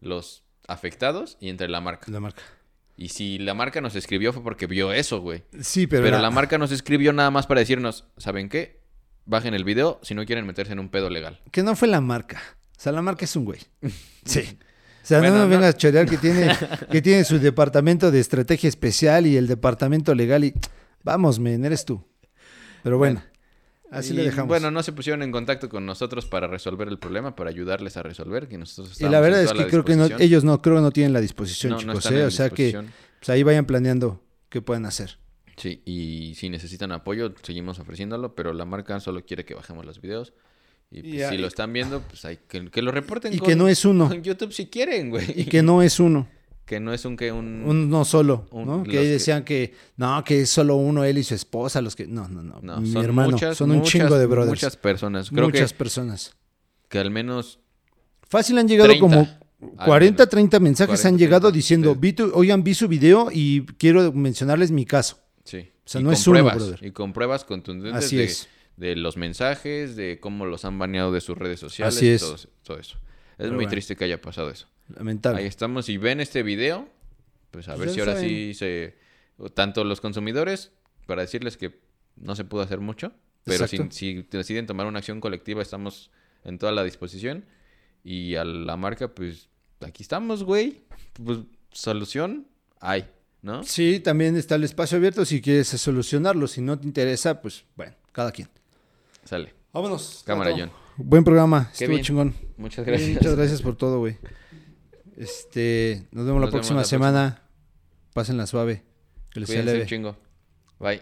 [0.01, 2.11] los afectados y entre la marca.
[2.11, 2.43] La marca.
[2.97, 5.43] Y si la marca nos escribió fue porque vio eso, güey.
[5.61, 8.81] Sí, pero, Pero, era- la marca nos escribió nada más para decirnos, ¿saben qué?
[9.25, 11.41] Bajen el video si no quieren meterse en un pedo legal.
[11.51, 12.41] que no fue la marca.
[12.77, 13.61] O sea, la marca es un güey.
[14.25, 14.59] Sí.
[15.03, 16.57] O sea, Bueno, no me vengas a chorear que tiene,
[16.93, 20.55] que tiene su departamento de estrategia especial y el departamento legal y...
[21.03, 22.05] Vamos, men, eres tú.
[22.85, 23.21] Pero bueno,
[23.93, 24.49] así Y, le dejamos.
[24.49, 28.03] Bueno, no se pusieron en contacto con nosotros para resolver el problema, para ayudarles a
[28.03, 30.77] resolver, que nosotros y estábamos la verdad es que creo que no, ellos no, creo
[30.77, 32.07] que no tienen la disposición, No, no chicos.
[32.07, 32.25] están ¿eh?
[32.25, 32.73] O sea que
[33.21, 35.19] pues, ahí vayan planeando qué pueden hacer.
[35.57, 40.01] Sí, y si necesitan apoyo, seguimos ofreciéndolo, pero la marca solo quiere que bajemos los
[40.01, 40.33] videos.
[40.91, 43.49] Y pues, Y si lo están viendo, pues hay que, que lo reporten Y con,
[43.49, 44.09] que no es uno.
[44.09, 45.25] con YouTube si quieren, güey.
[45.41, 46.29] Y que no es uno.
[46.73, 47.65] Que no es un que un...
[47.67, 48.83] Uno solo, Un- ¿no?
[48.83, 52.07] Que decían que no, que es solo uno, él y su esposa, los que...
[52.07, 52.61] No, no, no.
[52.63, 54.49] No, Mi son hermano, muchas, son un muchas, chingo de brothers.
[54.53, 55.29] Muchas personas.
[55.29, 56.35] Creo Muchas que, personas.
[56.89, 57.59] que al menos
[58.27, 59.29] Fácil han llegado 30 como
[59.77, 60.31] al 40, menos.
[60.31, 64.11] 30 mensajes 40, han llegado 30, diciendo, vi tu- oigan, vi su video y quiero
[64.15, 65.19] mencionarles mi caso.
[65.45, 65.69] Sí.
[65.85, 66.79] O sea, Y no es uno, brother.
[66.83, 68.49] Y con pruebas contundentes Así de, es.
[68.79, 71.97] de los mensajes, de cómo los han baneado de sus redes sociales.
[71.97, 72.23] Así y es.
[72.23, 72.97] Todo, todo eso.
[72.97, 73.71] Es Pero muy bueno.
[73.73, 74.69] triste que haya pasado eso.
[74.97, 75.41] Lamentable.
[75.41, 75.87] Ahí estamos.
[75.87, 76.89] Si ven este video,
[77.51, 78.29] pues a Pues ver si ahora saben.
[78.29, 78.97] sí se...
[79.55, 80.73] Tanto los consumidores,
[81.07, 81.81] para decirles que
[82.17, 83.13] no se pudo hacer mucho,
[83.45, 86.11] pero si, si deciden tomar una acción colectiva, estamos
[86.45, 87.45] en toda la disposición.
[88.05, 89.49] Y a la marca, pues
[89.81, 90.83] aquí estamos, güey.
[91.15, 91.39] Pues
[91.73, 92.47] solución
[92.81, 93.09] hay,
[93.43, 93.63] ¿no?
[93.65, 96.47] Sí, también está el espacio abierto si quieres solucionarlo.
[96.47, 98.49] Si no te interesa, pues bueno, cada quien.
[99.25, 99.55] Sale.
[99.73, 100.23] Vámonos.
[100.27, 100.55] Cámara.
[100.57, 100.71] John.
[100.99, 102.03] Buen programa, Qué estuvo bien.
[102.05, 102.35] chingón.
[102.59, 103.17] Muchas Bien, gracias.
[103.23, 104.19] muchas gracias por todo, güey.
[105.23, 107.43] Este, nos vemos la vemos próxima la semana.
[108.13, 108.83] Pásenla suave.
[109.31, 109.83] Que les sea leve.
[109.83, 110.17] un chingo.
[110.81, 111.01] Bye.